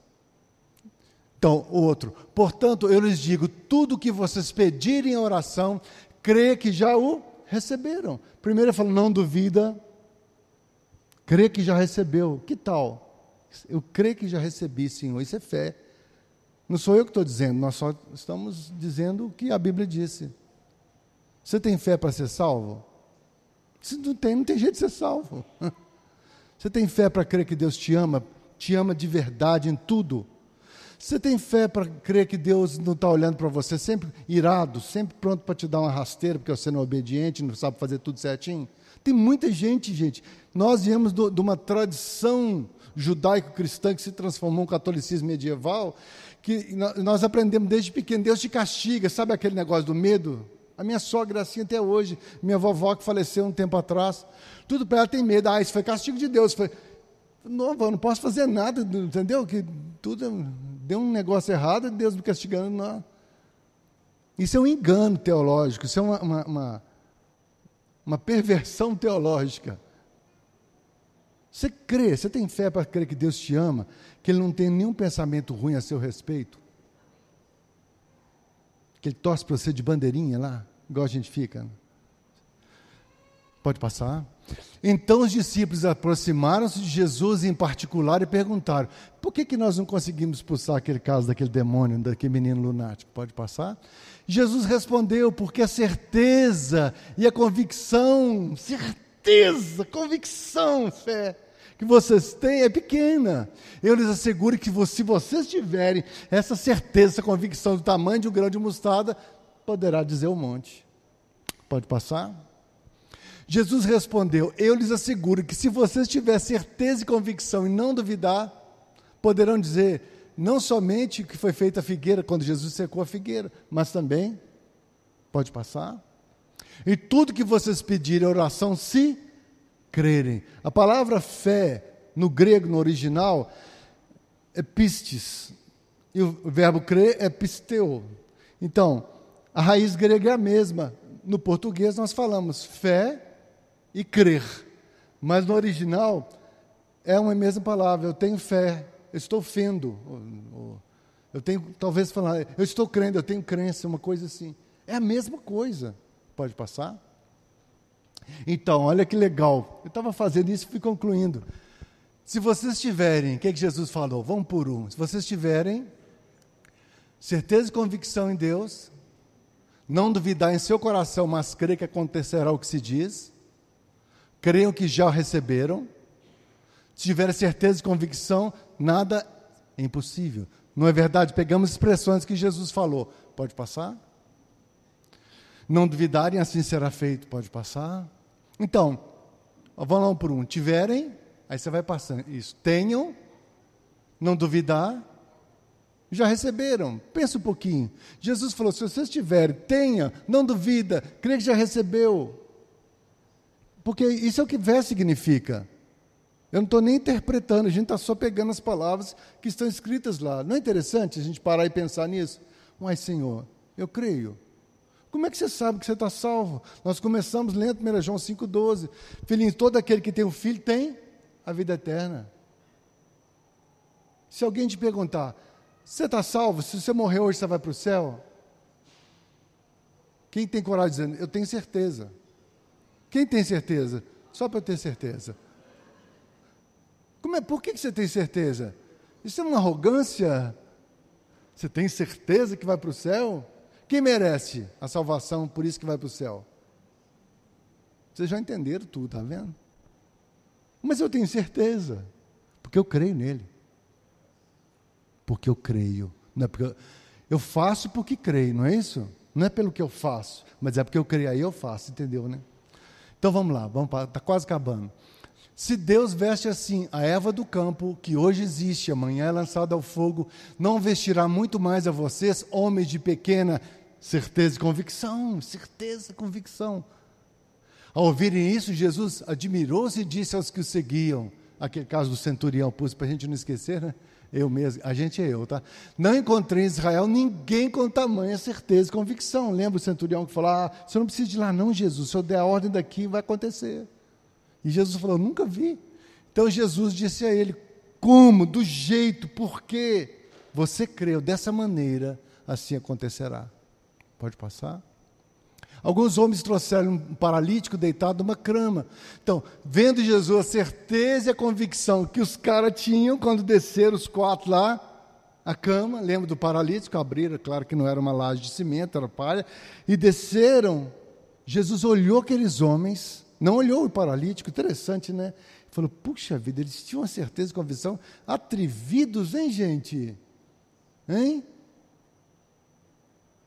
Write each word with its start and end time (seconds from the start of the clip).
Então, 1.41 1.65
outro. 1.71 2.13
Portanto, 2.35 2.87
eu 2.87 2.99
lhes 2.99 3.17
digo: 3.17 3.47
tudo 3.47 3.97
que 3.97 4.11
vocês 4.11 4.51
pedirem 4.51 5.13
em 5.13 5.17
oração, 5.17 5.81
crê 6.21 6.55
que 6.55 6.71
já 6.71 6.95
o 6.95 7.19
receberam. 7.47 8.19
Primeiro 8.43 8.69
ele 8.69 8.77
falou, 8.77 8.93
não 8.93 9.11
duvida, 9.11 9.75
crê 11.25 11.49
que 11.49 11.63
já 11.63 11.75
recebeu. 11.75 12.43
Que 12.45 12.55
tal? 12.55 13.33
Eu 13.67 13.83
creio 13.91 14.15
que 14.15 14.27
já 14.27 14.37
recebi, 14.37 14.87
Senhor. 14.87 15.19
Isso 15.19 15.35
é 15.35 15.39
fé. 15.39 15.75
Não 16.69 16.77
sou 16.77 16.95
eu 16.95 17.03
que 17.03 17.09
estou 17.09 17.23
dizendo, 17.23 17.59
nós 17.59 17.73
só 17.73 17.91
estamos 18.13 18.71
dizendo 18.77 19.25
o 19.25 19.31
que 19.31 19.51
a 19.51 19.57
Bíblia 19.57 19.87
disse. 19.87 20.31
Você 21.43 21.59
tem 21.59 21.75
fé 21.75 21.97
para 21.97 22.11
ser 22.11 22.27
salvo? 22.27 22.85
Se 23.81 23.97
não 23.97 24.13
tem, 24.13 24.35
não 24.35 24.43
tem 24.43 24.59
jeito 24.59 24.73
de 24.73 24.77
ser 24.79 24.91
salvo. 24.91 25.43
Você 26.55 26.69
tem 26.69 26.87
fé 26.87 27.09
para 27.09 27.25
crer 27.25 27.43
que 27.43 27.55
Deus 27.55 27.75
te 27.75 27.95
ama, 27.95 28.23
te 28.59 28.75
ama 28.75 28.93
de 28.93 29.07
verdade 29.07 29.67
em 29.67 29.75
tudo? 29.75 30.27
Você 31.01 31.19
tem 31.19 31.35
fé 31.39 31.67
para 31.67 31.87
crer 31.87 32.27
que 32.27 32.37
Deus 32.37 32.77
não 32.77 32.93
está 32.93 33.09
olhando 33.09 33.35
para 33.35 33.47
você, 33.47 33.75
sempre 33.75 34.07
irado, 34.29 34.79
sempre 34.79 35.17
pronto 35.19 35.41
para 35.41 35.55
te 35.55 35.67
dar 35.67 35.79
uma 35.79 35.89
rasteira, 35.89 36.37
porque 36.37 36.51
você 36.51 36.69
não 36.69 36.79
é 36.79 36.83
obediente, 36.83 37.43
não 37.43 37.55
sabe 37.55 37.79
fazer 37.79 37.97
tudo 37.97 38.19
certinho? 38.19 38.69
Tem 39.03 39.11
muita 39.11 39.51
gente, 39.51 39.95
gente. 39.95 40.23
Nós 40.53 40.83
viemos 40.83 41.11
de 41.11 41.41
uma 41.41 41.57
tradição 41.57 42.69
judaico-cristã 42.95 43.95
que 43.95 44.01
se 44.01 44.11
transformou 44.11 44.63
em 44.63 44.67
catolicismo 44.67 45.27
medieval, 45.27 45.95
que 46.39 46.71
nós 46.97 47.23
aprendemos 47.23 47.67
desde 47.67 47.91
pequeno, 47.91 48.23
Deus 48.23 48.39
te 48.39 48.47
castiga, 48.47 49.09
sabe 49.09 49.33
aquele 49.33 49.55
negócio 49.55 49.85
do 49.85 49.95
medo? 49.95 50.45
A 50.77 50.83
minha 50.83 50.99
sogra 50.99 51.39
é 51.39 51.41
assim 51.41 51.61
até 51.61 51.81
hoje, 51.81 52.15
minha 52.43 52.59
vovó 52.59 52.93
que 52.93 53.03
faleceu 53.03 53.43
um 53.43 53.51
tempo 53.51 53.75
atrás, 53.75 54.23
tudo 54.67 54.85
para 54.85 54.99
ela 54.99 55.07
tem 55.07 55.23
medo, 55.23 55.49
ah, 55.49 55.59
isso 55.59 55.73
foi 55.73 55.81
castigo 55.81 56.19
de 56.19 56.27
Deus, 56.27 56.53
foi... 56.53 56.69
Não, 57.43 57.71
eu 57.71 57.89
não 57.89 57.97
posso 57.97 58.21
fazer 58.21 58.45
nada, 58.45 58.81
entendeu? 58.81 59.47
Que 59.47 59.65
tudo 59.99 60.45
deu 60.91 60.99
um 60.99 61.09
negócio 61.09 61.53
errado, 61.53 61.89
Deus 61.89 62.17
me 62.17 62.21
castigando. 62.21 62.69
Não. 62.69 63.01
Isso 64.37 64.57
é 64.57 64.59
um 64.59 64.67
engano 64.67 65.17
teológico, 65.17 65.85
isso 65.85 65.97
é 65.97 66.01
uma, 66.01 66.21
uma, 66.21 66.43
uma, 66.45 66.83
uma 68.05 68.17
perversão 68.17 68.93
teológica. 68.93 69.79
Você 71.49 71.69
crê, 71.69 72.17
você 72.17 72.29
tem 72.29 72.45
fé 72.49 72.69
para 72.69 72.83
crer 72.83 73.07
que 73.07 73.15
Deus 73.15 73.39
te 73.39 73.55
ama, 73.55 73.87
que 74.21 74.31
Ele 74.31 74.39
não 74.39 74.51
tem 74.51 74.69
nenhum 74.69 74.93
pensamento 74.93 75.53
ruim 75.53 75.75
a 75.75 75.81
seu 75.81 75.97
respeito? 75.97 76.59
Que 78.99 79.07
Ele 79.07 79.15
torce 79.15 79.45
para 79.45 79.55
você 79.55 79.71
de 79.71 79.81
bandeirinha 79.81 80.37
lá, 80.37 80.67
igual 80.89 81.05
a 81.05 81.09
gente 81.09 81.31
fica? 81.31 81.65
Pode 83.63 83.79
passar? 83.79 84.25
Então 84.83 85.21
os 85.21 85.31
discípulos 85.31 85.85
aproximaram-se 85.85 86.79
de 86.79 86.89
Jesus 86.89 87.43
em 87.43 87.53
particular 87.53 88.21
e 88.21 88.25
perguntaram: 88.25 88.87
por 89.21 89.31
que, 89.31 89.45
que 89.45 89.57
nós 89.57 89.77
não 89.77 89.85
conseguimos 89.85 90.37
expulsar 90.37 90.77
aquele 90.77 90.99
caso 90.99 91.27
daquele 91.27 91.49
demônio, 91.49 91.99
daquele 91.99 92.33
menino 92.33 92.61
lunático? 92.61 93.11
Pode 93.13 93.33
passar? 93.33 93.77
Jesus 94.25 94.65
respondeu: 94.65 95.31
porque 95.31 95.61
a 95.61 95.67
certeza 95.67 96.93
e 97.17 97.27
a 97.27 97.31
convicção, 97.31 98.55
certeza, 98.55 99.85
convicção, 99.85 100.91
fé, 100.91 101.37
que 101.77 101.85
vocês 101.85 102.33
têm 102.33 102.63
é 102.63 102.69
pequena. 102.69 103.49
Eu 103.83 103.93
lhes 103.93 104.07
asseguro 104.07 104.57
que 104.57 104.71
se 104.87 105.03
vocês 105.03 105.47
tiverem 105.47 106.03
essa 106.29 106.55
certeza, 106.55 107.13
essa 107.13 107.21
convicção 107.21 107.75
do 107.75 107.83
tamanho 107.83 108.19
de 108.19 108.27
um 108.27 108.31
grão 108.31 108.49
de 108.49 108.57
mostarda, 108.57 109.15
poderá 109.65 110.03
dizer 110.03 110.27
um 110.27 110.35
monte. 110.35 110.85
Pode 111.69 111.85
passar? 111.87 112.50
Jesus 113.53 113.83
respondeu: 113.83 114.53
Eu 114.57 114.73
lhes 114.73 114.91
asseguro 114.91 115.43
que 115.43 115.53
se 115.53 115.67
vocês 115.67 116.07
tiverem 116.07 116.39
certeza 116.39 117.03
e 117.03 117.05
convicção 117.05 117.67
e 117.67 117.69
não 117.69 117.93
duvidar, 117.93 118.49
poderão 119.21 119.59
dizer 119.59 120.31
não 120.37 120.57
somente 120.57 121.21
que 121.21 121.35
foi 121.35 121.51
feita 121.51 121.81
a 121.81 121.83
figueira 121.83 122.23
quando 122.23 122.45
Jesus 122.45 122.73
secou 122.73 123.03
a 123.03 123.05
figueira, 123.05 123.51
mas 123.69 123.91
também 123.91 124.39
pode 125.33 125.51
passar. 125.51 126.01
E 126.85 126.95
tudo 126.95 127.33
que 127.33 127.43
vocês 127.43 127.81
pedirem 127.81 128.25
oração, 128.25 128.73
se 128.73 129.17
crerem. 129.91 130.43
A 130.63 130.71
palavra 130.71 131.19
fé 131.19 131.83
no 132.15 132.29
grego, 132.29 132.69
no 132.69 132.77
original, 132.77 133.51
é 134.53 134.61
pistes. 134.61 135.53
E 136.15 136.21
o 136.21 136.39
verbo 136.45 136.79
crer 136.79 137.17
é 137.19 137.29
pisteu. 137.29 138.01
Então, 138.61 139.05
a 139.53 139.61
raiz 139.61 139.93
grega 139.97 140.29
é 140.29 140.33
a 140.35 140.37
mesma. 140.37 140.93
No 141.21 141.37
português 141.37 141.97
nós 141.97 142.13
falamos 142.13 142.63
fé 142.63 143.27
e 143.93 144.03
crer. 144.03 144.43
Mas 145.21 145.45
no 145.45 145.53
original 145.53 146.29
é 147.03 147.19
uma 147.19 147.35
mesma 147.35 147.61
palavra. 147.61 148.07
Eu 148.07 148.13
tenho 148.13 148.37
fé, 148.37 148.85
eu 149.11 149.17
estou 149.17 149.41
fendo. 149.41 149.97
Eu 151.33 151.41
tenho, 151.41 151.61
talvez 151.79 152.11
falar, 152.11 152.45
eu 152.57 152.63
estou 152.63 152.87
crendo, 152.87 153.17
eu 153.17 153.23
tenho 153.23 153.41
crença, 153.41 153.87
uma 153.87 153.99
coisa 153.99 154.25
assim. 154.25 154.55
É 154.85 154.95
a 154.95 154.99
mesma 154.99 155.37
coisa. 155.37 155.95
Pode 156.35 156.53
passar? 156.53 156.99
Então, 158.45 158.81
olha 158.81 159.05
que 159.05 159.15
legal. 159.15 159.81
Eu 159.83 159.87
estava 159.87 160.11
fazendo 160.11 160.49
isso 160.49 160.65
e 160.65 160.71
fui 160.71 160.79
concluindo. 160.79 161.43
Se 162.25 162.39
vocês 162.39 162.79
tiverem, 162.79 163.35
o 163.35 163.39
que, 163.39 163.47
é 163.47 163.53
que 163.53 163.59
Jesus 163.59 163.89
falou? 163.89 164.23
Vamos 164.23 164.47
por 164.47 164.69
um. 164.69 164.89
Se 164.89 164.97
vocês 164.97 165.25
tiverem 165.25 165.87
certeza 167.19 167.69
e 167.69 167.71
convicção 167.71 168.31
em 168.31 168.35
Deus, 168.35 168.91
não 169.87 170.11
duvidar 170.11 170.53
em 170.53 170.59
seu 170.59 170.79
coração, 170.79 171.27
mas 171.27 171.53
crer 171.53 171.77
que 171.77 171.83
acontecerá 171.83 172.51
o 172.51 172.57
que 172.57 172.65
se 172.65 172.79
diz, 172.79 173.30
creiam 174.41 174.73
que 174.73 174.87
já 174.87 175.09
receberam, 175.09 175.87
se 176.95 177.03
tiverem 177.03 177.33
certeza 177.33 177.79
e 177.79 177.83
convicção, 177.83 178.51
nada 178.77 179.25
é 179.77 179.83
impossível. 179.83 180.47
Não 180.75 180.87
é 180.87 180.91
verdade? 180.91 181.33
Pegamos 181.33 181.71
expressões 181.71 182.25
que 182.25 182.35
Jesus 182.35 182.71
falou. 182.71 183.13
Pode 183.35 183.53
passar? 183.53 183.95
Não 185.67 185.87
duvidarem, 185.87 186.39
assim 186.39 186.61
será 186.61 186.89
feito. 186.91 187.27
Pode 187.27 187.49
passar? 187.49 188.07
Então, 188.59 188.99
vamos 189.75 190.03
lá 190.03 190.09
um 190.09 190.15
por 190.15 190.31
um. 190.31 190.43
Tiverem, 190.43 191.15
aí 191.47 191.57
você 191.57 191.69
vai 191.69 191.83
passando. 191.83 192.25
Isso. 192.27 192.55
Tenham, 192.55 193.15
não 194.19 194.35
duvidar, 194.35 195.01
já 196.11 196.27
receberam. 196.27 196.99
Pensa 197.13 197.37
um 197.37 197.41
pouquinho. 197.41 197.91
Jesus 198.19 198.53
falou: 198.53 198.71
se 198.71 198.81
vocês 198.81 199.09
tiverem, 199.09 199.55
tenha, 199.55 200.11
não 200.27 200.43
duvida, 200.45 201.01
crê 201.21 201.37
que 201.37 201.43
já 201.43 201.53
recebeu. 201.53 202.40
Porque 203.83 204.05
isso 204.05 204.41
é 204.41 204.43
o 204.43 204.47
que 204.47 204.57
vé 204.57 204.81
significa. 204.81 205.67
Eu 206.51 206.57
não 206.57 206.65
estou 206.65 206.81
nem 206.81 206.95
interpretando, 206.95 207.67
a 207.67 207.69
gente 207.69 207.83
está 207.83 207.97
só 207.97 208.13
pegando 208.13 208.51
as 208.51 208.59
palavras 208.59 209.15
que 209.41 209.47
estão 209.47 209.67
escritas 209.67 210.19
lá. 210.19 210.43
Não 210.43 210.55
é 210.55 210.59
interessante 210.59 211.19
a 211.19 211.23
gente 211.23 211.39
parar 211.39 211.65
e 211.65 211.69
pensar 211.69 212.07
nisso? 212.07 212.41
Mas, 212.79 212.99
Senhor, 212.99 213.47
eu 213.77 213.87
creio. 213.87 214.37
Como 215.09 215.25
é 215.25 215.29
que 215.29 215.37
você 215.37 215.47
sabe 215.47 215.79
que 215.79 215.85
você 215.85 215.93
está 215.93 216.09
salvo? 216.09 216.61
Nós 216.83 216.99
começamos 216.99 217.53
lendo 217.53 217.79
1 217.81 218.01
João 218.01 218.17
5,12. 218.17 218.89
Filhinho, 219.25 219.53
todo 219.53 219.77
aquele 219.77 220.01
que 220.01 220.11
tem 220.11 220.25
um 220.25 220.31
filho 220.31 220.59
tem 220.59 220.97
a 221.45 221.53
vida 221.53 221.73
eterna. 221.73 222.29
Se 224.29 224.43
alguém 224.43 224.67
te 224.67 224.77
perguntar, 224.77 225.35
você 225.83 226.05
está 226.05 226.21
salvo? 226.21 226.61
Se 226.61 226.79
você 226.79 226.93
morrer 226.93 227.19
hoje, 227.19 227.37
você 227.37 227.47
vai 227.47 227.59
para 227.59 227.71
o 227.71 227.73
céu? 227.73 228.23
Quem 230.29 230.47
tem 230.47 230.63
coragem 230.63 230.91
dizendo, 230.91 231.15
eu 231.15 231.27
tenho 231.27 231.45
certeza. 231.45 232.11
Quem 233.11 233.27
tem 233.27 233.43
certeza? 233.43 234.01
Só 234.31 234.47
para 234.47 234.59
eu 234.59 234.63
ter 234.63 234.77
certeza. 234.77 235.35
Como 237.21 237.35
é, 237.35 237.41
por 237.41 237.61
que 237.61 237.75
você 237.77 237.91
tem 237.91 238.07
certeza? 238.07 238.73
Isso 239.23 239.41
é 239.41 239.43
uma 239.43 239.57
arrogância? 239.57 240.55
Você 241.53 241.67
tem 241.67 241.87
certeza 241.89 242.55
que 242.55 242.65
vai 242.65 242.77
para 242.77 242.89
o 242.89 242.93
céu? 242.93 243.45
Quem 243.87 243.99
merece 243.99 244.65
a 244.79 244.87
salvação, 244.87 245.45
por 245.45 245.65
isso 245.65 245.77
que 245.77 245.85
vai 245.85 245.97
para 245.97 246.07
o 246.07 246.09
céu? 246.09 246.45
Vocês 248.13 248.29
já 248.29 248.39
entenderam 248.39 248.85
tudo, 248.85 249.09
tá 249.09 249.21
vendo? 249.21 249.53
Mas 250.81 251.01
eu 251.01 251.09
tenho 251.09 251.27
certeza, 251.27 252.05
porque 252.63 252.79
eu 252.79 252.85
creio 252.85 253.13
nele. 253.13 253.45
Porque 255.25 255.49
eu 255.49 255.55
creio. 255.55 256.11
Não 256.33 256.45
é 256.45 256.47
porque 256.47 256.63
eu, 256.63 256.75
eu 257.29 257.37
faço 257.37 257.89
porque 257.89 258.15
creio, 258.15 258.53
não 258.53 258.65
é 258.65 258.73
isso? 258.73 259.07
Não 259.35 259.45
é 259.45 259.49
pelo 259.49 259.71
que 259.71 259.81
eu 259.81 259.89
faço, 259.89 260.45
mas 260.61 260.77
é 260.77 260.83
porque 260.83 260.97
eu 260.97 261.05
creio, 261.05 261.29
aí 261.29 261.41
eu 261.41 261.51
faço, 261.51 261.91
entendeu, 261.91 262.27
né? 262.29 262.39
Então 263.21 263.31
vamos 263.31 263.53
lá, 263.53 263.67
vamos 263.67 263.87
está 264.03 264.19
quase 264.19 264.45
acabando. 264.45 264.91
Se 265.55 265.77
Deus 265.77 266.11
veste 266.11 266.47
assim 266.47 266.89
a 266.91 267.03
erva 267.03 267.31
do 267.31 267.45
campo, 267.45 267.95
que 268.01 268.17
hoje 268.17 268.41
existe, 268.41 268.91
amanhã 268.91 269.25
é 269.25 269.31
lançada 269.31 269.75
ao 269.75 269.81
fogo, 269.83 270.27
não 270.57 270.79
vestirá 270.79 271.27
muito 271.27 271.59
mais 271.59 271.85
a 271.85 271.91
vocês, 271.91 272.43
homens 272.49 272.87
de 272.87 272.97
pequena 272.97 273.61
Certeza 273.99 274.55
e 274.55 274.59
convicção, 274.59 275.39
certeza 275.39 276.11
e 276.11 276.15
convicção. 276.15 276.83
Ao 277.93 278.05
ouvirem 278.05 278.49
isso, 278.49 278.73
Jesus 278.73 279.21
admirou-se 279.27 280.01
e 280.01 280.03
disse 280.03 280.35
aos 280.35 280.49
que 280.49 280.59
o 280.59 280.63
seguiam, 280.63 281.31
aquele 281.59 281.85
caso 281.85 282.09
do 282.09 282.15
centurião, 282.15 282.71
pus 282.71 282.95
para 282.95 283.05
a 283.05 283.09
gente 283.11 283.27
não 283.27 283.35
esquecer, 283.35 283.79
né? 283.79 283.93
Eu 284.31 284.49
mesmo, 284.49 284.81
a 284.85 284.93
gente 284.93 285.21
é 285.21 285.27
eu, 285.27 285.45
tá? 285.45 285.61
Não 285.97 286.15
encontrei 286.15 286.63
em 286.63 286.67
Israel 286.67 287.05
ninguém 287.05 287.69
com 287.69 287.89
tamanha 287.89 288.37
certeza 288.37 288.87
e 288.87 288.91
convicção. 288.91 289.51
Lembra 289.51 289.77
o 289.77 289.79
centurião 289.79 290.25
que 290.25 290.31
falou: 290.31 290.49
ah, 290.49 290.71
você 290.87 290.97
não 290.97 291.05
precisa 291.05 291.27
de 291.27 291.35
ir 291.35 291.39
lá, 291.39 291.51
não, 291.51 291.73
Jesus. 291.73 292.09
Se 292.09 292.15
eu 292.15 292.23
der 292.23 292.37
a 292.37 292.45
ordem 292.45 292.71
daqui, 292.71 293.07
vai 293.07 293.19
acontecer. 293.19 293.87
E 294.63 294.69
Jesus 294.69 294.95
falou: 295.01 295.17
nunca 295.17 295.45
vi. 295.45 295.77
Então 296.31 296.49
Jesus 296.49 296.93
disse 296.93 297.25
a 297.25 297.33
ele: 297.33 297.53
como? 297.99 298.45
Do 298.45 298.63
jeito, 298.63 299.27
por 299.27 299.61
quê? 299.61 300.29
Você 300.53 300.87
creu 300.87 301.19
dessa 301.19 301.51
maneira, 301.51 302.19
assim 302.47 302.75
acontecerá. 302.75 303.49
Pode 304.17 304.37
passar? 304.37 304.81
Alguns 305.83 306.17
homens 306.17 306.43
trouxeram 306.43 306.93
um 306.93 307.15
paralítico 307.15 307.75
deitado 307.75 308.23
numa 308.23 308.35
cama. 308.35 308.85
Então, 309.23 309.41
vendo 309.65 310.03
Jesus 310.03 310.39
a 310.39 310.43
certeza 310.43 311.29
e 311.29 311.31
a 311.31 311.35
convicção 311.35 312.05
que 312.05 312.21
os 312.21 312.35
caras 312.35 312.79
tinham 312.79 313.17
quando 313.17 313.41
desceram 313.41 313.95
os 313.95 314.07
quatro 314.07 314.51
lá, 314.51 314.79
a 315.43 315.55
cama, 315.55 315.99
lembra 315.99 316.27
do 316.27 316.35
paralítico? 316.35 316.97
Abriram, 316.97 317.37
claro 317.37 317.65
que 317.65 317.75
não 317.75 317.87
era 317.87 317.99
uma 317.99 318.11
laje 318.11 318.41
de 318.41 318.51
cimento, 318.51 318.97
era 318.97 319.07
palha, 319.07 319.45
e 319.87 319.97
desceram. 319.97 320.91
Jesus 321.45 321.83
olhou 321.83 322.19
aqueles 322.19 322.61
homens, 322.61 323.25
não 323.39 323.55
olhou 323.55 323.85
o 323.85 323.89
paralítico, 323.89 324.49
interessante, 324.49 325.11
né? 325.11 325.33
Falou: 325.71 325.89
puxa 325.89 326.37
vida, 326.37 326.61
eles 326.61 326.83
tinham 326.83 327.03
a 327.03 327.07
certeza 327.07 327.51
e 327.51 327.55
convicção, 327.55 327.99
atrevidos, 328.27 329.33
hein, 329.33 329.51
gente? 329.51 330.15
Hein? 331.09 331.43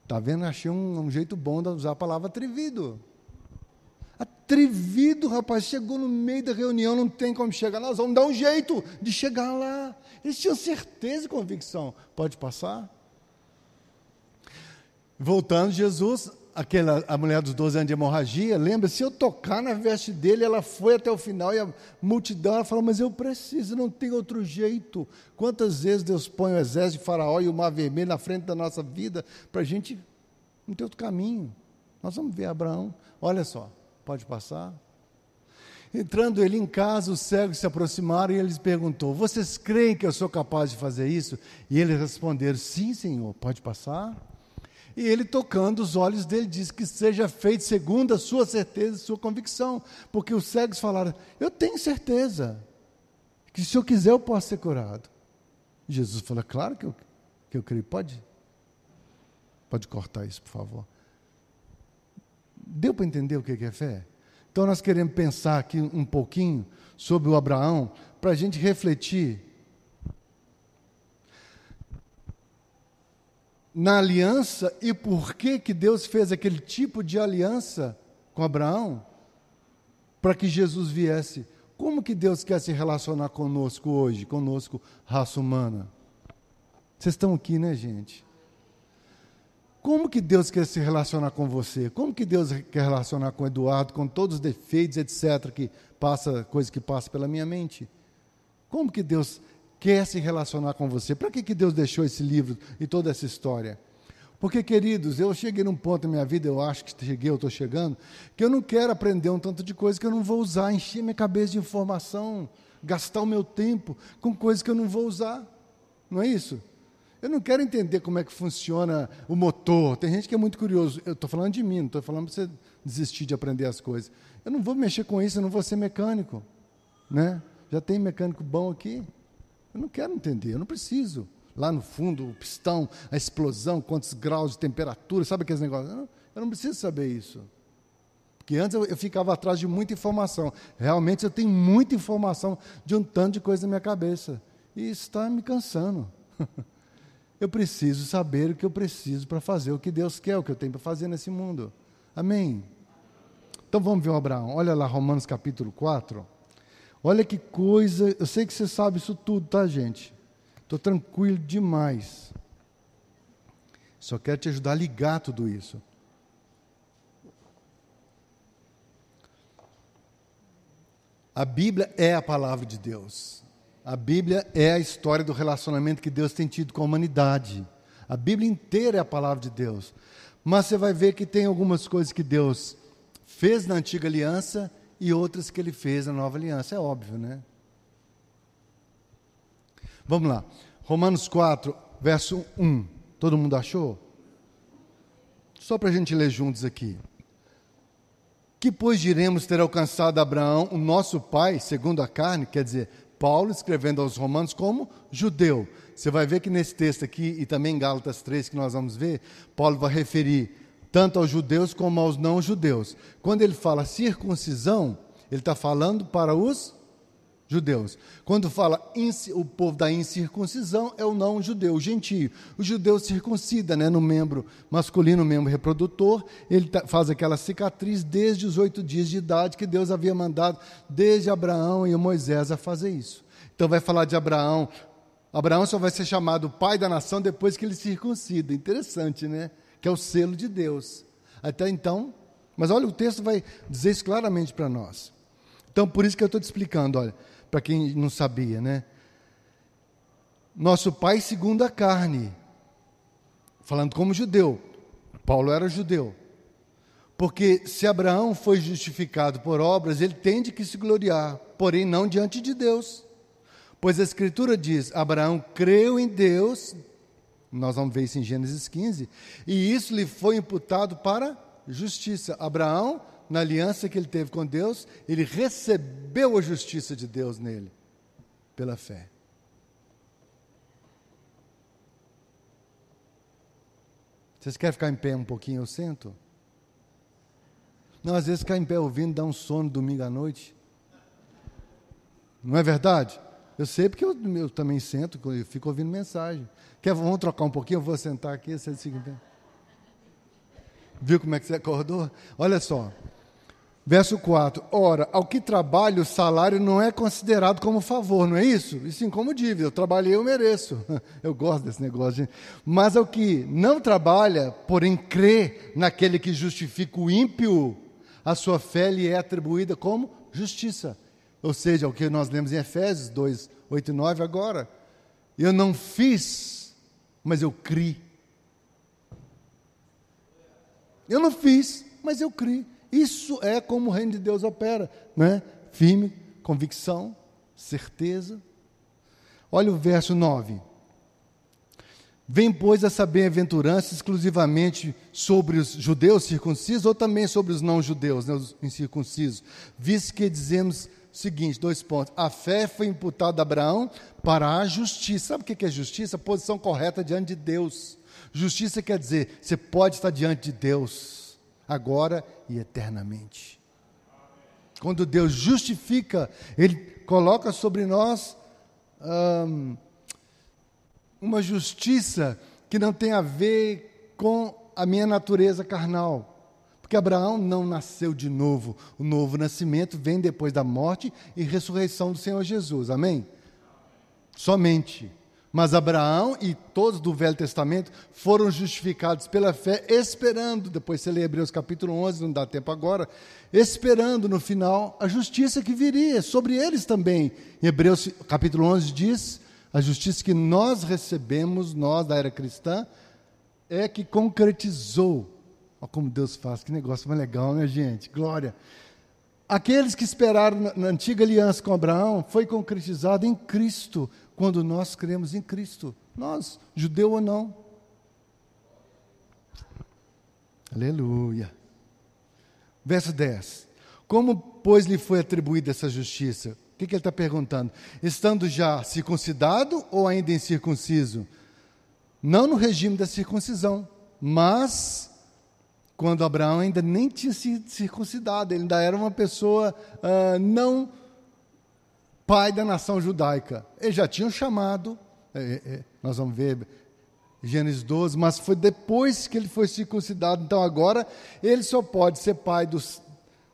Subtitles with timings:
[0.05, 0.45] Está vendo?
[0.45, 3.01] Achei um, um, jeito bom de usar a palavra atrevido.
[4.19, 8.33] Atrevido, rapaz, chegou no meio da reunião, não tem como chegar, nós vamos dar um
[8.33, 9.97] jeito de chegar lá.
[10.23, 11.95] Eles tinham certeza e convicção.
[12.15, 12.89] Pode passar?
[15.19, 18.89] Voltando, Jesus aquela, a mulher dos 12 anos de hemorragia, lembra?
[18.89, 21.69] Se eu tocar na veste dele, ela foi até o final e a
[22.01, 25.07] multidão, ela falou, mas eu preciso, não tem outro jeito.
[25.37, 28.55] Quantas vezes Deus põe o exército de faraó e o mar vermelho na frente da
[28.55, 29.99] nossa vida para a gente
[30.67, 31.55] não ter outro caminho.
[32.03, 33.71] Nós vamos ver Abraão, olha só,
[34.05, 34.73] pode passar.
[35.93, 40.05] Entrando ele em casa, os cegos se aproximaram e ele lhes perguntou: Vocês creem que
[40.05, 41.39] eu sou capaz de fazer isso?
[41.71, 44.13] E eles responderam: Sim, Senhor, pode passar.
[44.97, 49.01] E ele, tocando os olhos dele, diz que seja feito segundo a sua certeza e
[49.01, 49.83] sua convicção.
[50.13, 52.65] Porque os cegos falaram: Eu tenho certeza
[53.53, 55.09] que se eu quiser eu posso ser curado.
[55.89, 56.95] Jesus falou: Claro que eu,
[57.51, 57.83] que eu creio.
[57.83, 58.23] Pode?
[59.69, 60.87] Pode cortar isso, por favor.
[62.57, 64.07] Deu para entender o que é fé?
[64.51, 66.65] Então nós queremos pensar aqui um pouquinho
[66.97, 69.44] sobre o Abraão, para a gente refletir
[73.75, 77.99] na aliança e por que, que Deus fez aquele tipo de aliança
[78.33, 79.05] com Abraão
[80.23, 81.47] para que Jesus viesse.
[81.77, 85.89] Como que Deus quer se relacionar conosco hoje, conosco, raça humana?
[86.99, 88.25] Vocês estão aqui, né, gente?
[89.83, 91.91] Como que Deus quer se relacionar com você?
[91.91, 96.73] Como que Deus quer relacionar com Eduardo, com todos os defeitos, etc., que passa, coisa
[96.73, 97.87] que passa pela minha mente?
[98.71, 99.43] Como que Deus
[99.85, 101.15] quer se relacionar com você.
[101.15, 103.79] Para que, que Deus deixou esse livro e toda essa história?
[104.41, 107.51] Porque, queridos, eu cheguei num ponto na minha vida, eu acho que cheguei, eu estou
[107.51, 107.95] chegando,
[108.35, 111.03] que eu não quero aprender um tanto de coisa que eu não vou usar, encher
[111.03, 112.49] minha cabeça de informação,
[112.83, 115.47] gastar o meu tempo com coisas que eu não vou usar.
[116.11, 116.63] Não é isso?
[117.21, 119.99] Eu não quero entender como é que funciona o motor.
[119.99, 121.03] Tem gente que é muito curioso.
[121.05, 122.51] Eu estou falando de mim, não estou falando para você
[122.83, 124.11] desistir de aprender as coisas.
[124.47, 126.43] Eu não vou mexer com isso, eu não vou ser mecânico.
[127.11, 127.43] Né?
[127.71, 129.03] Já tem mecânico bom aqui.
[129.75, 134.13] Eu não quero entender, eu não preciso lá no fundo, o pistão, a explosão, quantos
[134.13, 135.91] graus de temperatura, sabe aqueles negócios?
[135.91, 137.43] Eu não, eu não preciso saber isso.
[138.39, 140.53] Porque antes eu, eu, ficava atrás de muita informação.
[140.77, 144.41] Realmente eu tenho muita informação de um tanto de coisa na minha cabeça.
[144.77, 146.11] E isso está me cansando.
[147.41, 150.51] eu preciso saber o que eu preciso para fazer o que Deus quer, o que
[150.51, 151.73] eu tenho para fazer nesse mundo.
[152.15, 152.63] Amém?
[153.67, 154.55] Então vamos ver o Abraão.
[154.55, 156.27] Olha lá, Romanos capítulo 4.
[157.07, 158.17] Olha que coisa.
[158.19, 160.15] Eu sei que você sabe isso tudo, tá, gente?
[160.63, 162.33] Estou tranquilo demais.
[164.01, 165.81] Só quero te ajudar a ligar tudo isso.
[171.35, 173.45] A Bíblia é a palavra de Deus.
[173.85, 177.67] A Bíblia é a história do relacionamento que Deus tem tido com a humanidade.
[178.09, 179.93] A Bíblia inteira é a palavra de Deus.
[180.43, 182.77] Mas você vai ver que tem algumas coisas que Deus
[183.27, 186.75] fez na antiga aliança e outras que ele fez na nova aliança.
[186.75, 187.43] É óbvio, né?
[190.07, 190.45] Vamos lá.
[190.83, 192.85] Romanos 4, verso 1.
[193.19, 193.99] Todo mundo achou?
[195.59, 196.99] Só para a gente ler juntos aqui.
[198.61, 203.51] Que, pois, diremos ter alcançado Abraão, o nosso pai, segundo a carne, quer dizer, Paulo
[203.51, 205.69] escrevendo aos Romanos como judeu.
[205.95, 208.97] Você vai ver que nesse texto aqui, e também em Gálatas 3, que nós vamos
[208.97, 209.21] ver,
[209.57, 210.64] Paulo vai referir
[210.95, 212.97] tanto aos judeus como aos não-judeus.
[213.21, 214.97] Quando ele fala circuncisão,
[215.29, 216.73] ele está falando para os
[217.49, 217.99] judeus.
[218.25, 218.81] Quando fala
[219.35, 222.31] o povo da incircuncisão, é o não judeu, o gentio.
[222.57, 228.05] O judeu circuncida né, no membro masculino, no membro reprodutor, ele tá, faz aquela cicatriz
[228.05, 232.57] desde os oito dias de idade que Deus havia mandado desde Abraão e Moisés a
[232.57, 233.25] fazer isso.
[233.53, 234.69] Então vai falar de Abraão.
[235.33, 238.55] Abraão só vai ser chamado pai da nação depois que ele circuncida.
[238.55, 239.51] Interessante, né?
[239.85, 241.05] Que é o selo de Deus.
[241.43, 242.15] Até então,
[242.57, 245.13] mas olha, o texto vai dizer isso claramente para nós.
[245.71, 247.15] Então, por isso que eu estou te explicando, olha
[247.51, 248.83] para quem não sabia, né?
[250.57, 252.33] Nosso pai segundo a carne,
[253.61, 254.59] falando como judeu.
[255.27, 256.15] Paulo era judeu.
[257.15, 262.09] Porque se Abraão foi justificado por obras, ele tem de que se gloriar, porém não
[262.09, 263.05] diante de Deus.
[263.83, 266.75] Pois a Escritura diz: Abraão creu em Deus,
[267.55, 269.09] nós vamos ver isso em Gênesis 15,
[269.47, 271.39] e isso lhe foi imputado para
[271.69, 272.37] justiça.
[272.39, 277.73] Abraão na aliança que ele teve com Deus, ele recebeu a justiça de Deus nele,
[278.55, 279.09] pela fé.
[284.39, 285.63] Vocês querem ficar em pé um pouquinho?
[285.63, 286.15] Eu sento?
[288.03, 290.55] Não, às vezes ficar em pé ouvindo dá um sono domingo à noite.
[292.43, 293.19] Não é verdade?
[293.57, 296.47] Eu sei porque eu, eu também sento, eu fico ouvindo mensagem.
[296.85, 297.79] Quer, vamos trocar um pouquinho?
[297.79, 299.19] Eu vou sentar aqui, você fica.
[301.01, 302.11] Viu como é que você acordou?
[302.37, 302.93] Olha só.
[303.87, 308.45] Verso 4: Ora, ao que trabalho, o salário não é considerado como favor, não é
[308.45, 308.77] isso?
[308.85, 309.63] E sim como dívida.
[309.63, 310.85] Eu trabalhei, eu mereço.
[311.25, 312.17] Eu gosto desse negócio.
[312.17, 312.31] Gente.
[312.67, 317.75] Mas ao que não trabalha, porém crê naquele que justifica o ímpio,
[318.23, 320.99] a sua fé lhe é atribuída como justiça.
[321.43, 324.69] Ou seja, o que nós lemos em Efésios 2, 8 e 9 agora.
[325.39, 326.64] Eu não fiz,
[327.25, 327.97] mas eu criei.
[331.09, 332.67] Eu não fiz, mas eu criei.
[332.93, 335.43] Isso é como o reino de Deus opera, né?
[335.73, 337.17] Firme, convicção,
[337.57, 338.41] certeza.
[339.51, 340.61] Olha o verso 9.
[342.27, 348.35] Vem, pois, essa bem-aventurança exclusivamente sobre os judeus circuncisos ou também sobre os não-judeus, né,
[348.35, 349.43] os incircuncisos,
[349.79, 352.13] visto que dizemos seguinte: dois pontos.
[352.17, 353.91] A fé foi imputada a Abraão
[354.23, 355.29] para a justiça.
[355.29, 356.19] Sabe o que é justiça?
[356.19, 357.97] Posição correta diante de Deus.
[358.33, 363.61] Justiça quer dizer, você pode estar diante de Deus agora e eternamente.
[364.81, 366.29] Quando Deus justifica,
[366.59, 366.75] Ele
[367.07, 368.37] coloca sobre nós
[369.01, 369.77] hum,
[371.21, 376.34] uma justiça que não tem a ver com a minha natureza carnal.
[376.85, 378.77] Porque Abraão não nasceu de novo.
[378.99, 382.91] O novo nascimento vem depois da morte e ressurreição do Senhor Jesus.
[382.91, 383.27] Amém?
[384.37, 385.11] Somente.
[385.51, 391.23] Mas Abraão e todos do Velho Testamento foram justificados pela fé, esperando, depois você lê
[391.23, 393.09] Hebreus capítulo 11, não dá tempo agora,
[393.51, 397.33] esperando no final a justiça que viria sobre eles também.
[397.63, 399.41] Em Hebreus capítulo 11 diz:
[399.73, 402.87] a justiça que nós recebemos, nós da era cristã,
[403.71, 405.34] é que concretizou.
[405.85, 408.09] Olha como Deus faz, que negócio mais legal, né, gente?
[408.09, 408.55] Glória.
[409.47, 415.35] Aqueles que esperaram na, antiga aliança com Abraão foi concretizado em Cristo, quando nós cremos
[415.35, 415.95] em Cristo.
[416.17, 417.55] Nós, judeu ou não.
[420.75, 421.53] Aleluia.
[422.83, 423.69] Verso 10.
[424.09, 426.57] Como, pois, lhe foi atribuída essa justiça?
[426.75, 427.71] O que, que ele está perguntando?
[428.03, 431.27] Estando já circuncidado ou ainda incircunciso?
[432.23, 433.87] Não no regime da circuncisão,
[434.19, 435.14] mas
[435.97, 440.89] quando Abraão ainda nem tinha sido circuncidado, ele ainda era uma pessoa uh, não
[442.27, 443.65] pai da nação judaica.
[443.81, 444.99] Eles já tinham chamado,
[445.35, 446.67] é, é, nós vamos ver
[447.43, 450.43] Gênesis 12, mas foi depois que ele foi circuncidado.
[450.43, 451.07] Então agora
[451.43, 453.01] ele só pode ser pai dos,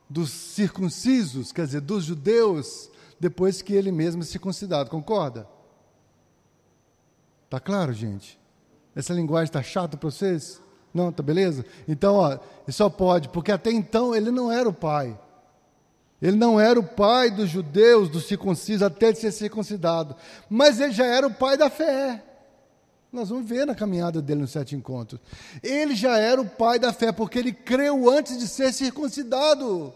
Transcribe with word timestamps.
dos 0.09 0.31
circuncisos, 0.31 1.53
quer 1.53 1.67
dizer, 1.67 1.81
dos 1.81 2.05
judeus, 2.05 2.91
depois 3.19 3.61
que 3.61 3.75
ele 3.75 3.93
mesmo 3.93 4.23
é 4.23 4.25
circuncidado. 4.25 4.89
Concorda? 4.89 5.47
Tá 7.51 7.59
claro, 7.59 7.93
gente? 7.93 8.39
Essa 8.95 9.13
linguagem 9.13 9.47
está 9.47 9.63
chata 9.63 9.97
para 9.97 10.11
vocês? 10.11 10.63
Não, 10.93 11.13
tá 11.13 11.23
beleza? 11.23 11.65
Então, 11.87 12.17
ó, 12.17 12.33
ele 12.33 12.73
só 12.73 12.89
pode, 12.89 13.29
porque 13.29 13.53
até 13.53 13.71
então 13.71 14.15
ele 14.15 14.31
não 14.31 14.51
era 14.51 14.69
o 14.69 14.73
pai. 14.73 15.19
Ele 16.21 16.37
não 16.37 16.61
era 16.61 16.79
o 16.79 16.83
pai 16.83 17.31
dos 17.31 17.49
judeus, 17.49 18.11
dos 18.11 18.27
circuncisos, 18.27 18.83
até 18.83 19.09
ele 19.09 19.17
ser 19.17 19.33
circuncidado. 19.33 20.15
Mas 20.49 20.79
ele 20.79 20.93
já 20.93 21.07
era 21.07 21.27
o 21.27 21.33
pai 21.33 21.57
da 21.57 21.71
fé. 21.71 22.23
Nós 23.13 23.31
vamos 23.31 23.49
ver 23.49 23.67
na 23.67 23.75
caminhada 23.75 24.21
dele 24.21 24.43
nos 24.43 24.51
sete 24.51 24.77
encontros. 24.77 25.21
Ele 25.63 25.95
já 25.95 26.19
era 26.19 26.41
o 26.41 26.49
pai 26.49 26.79
da 26.79 26.93
fé, 26.93 27.11
porque 27.11 27.39
ele 27.39 27.53
creu 27.53 28.09
antes 28.11 28.39
de 28.39 28.47
ser 28.47 28.73
circuncidado. 28.73 29.93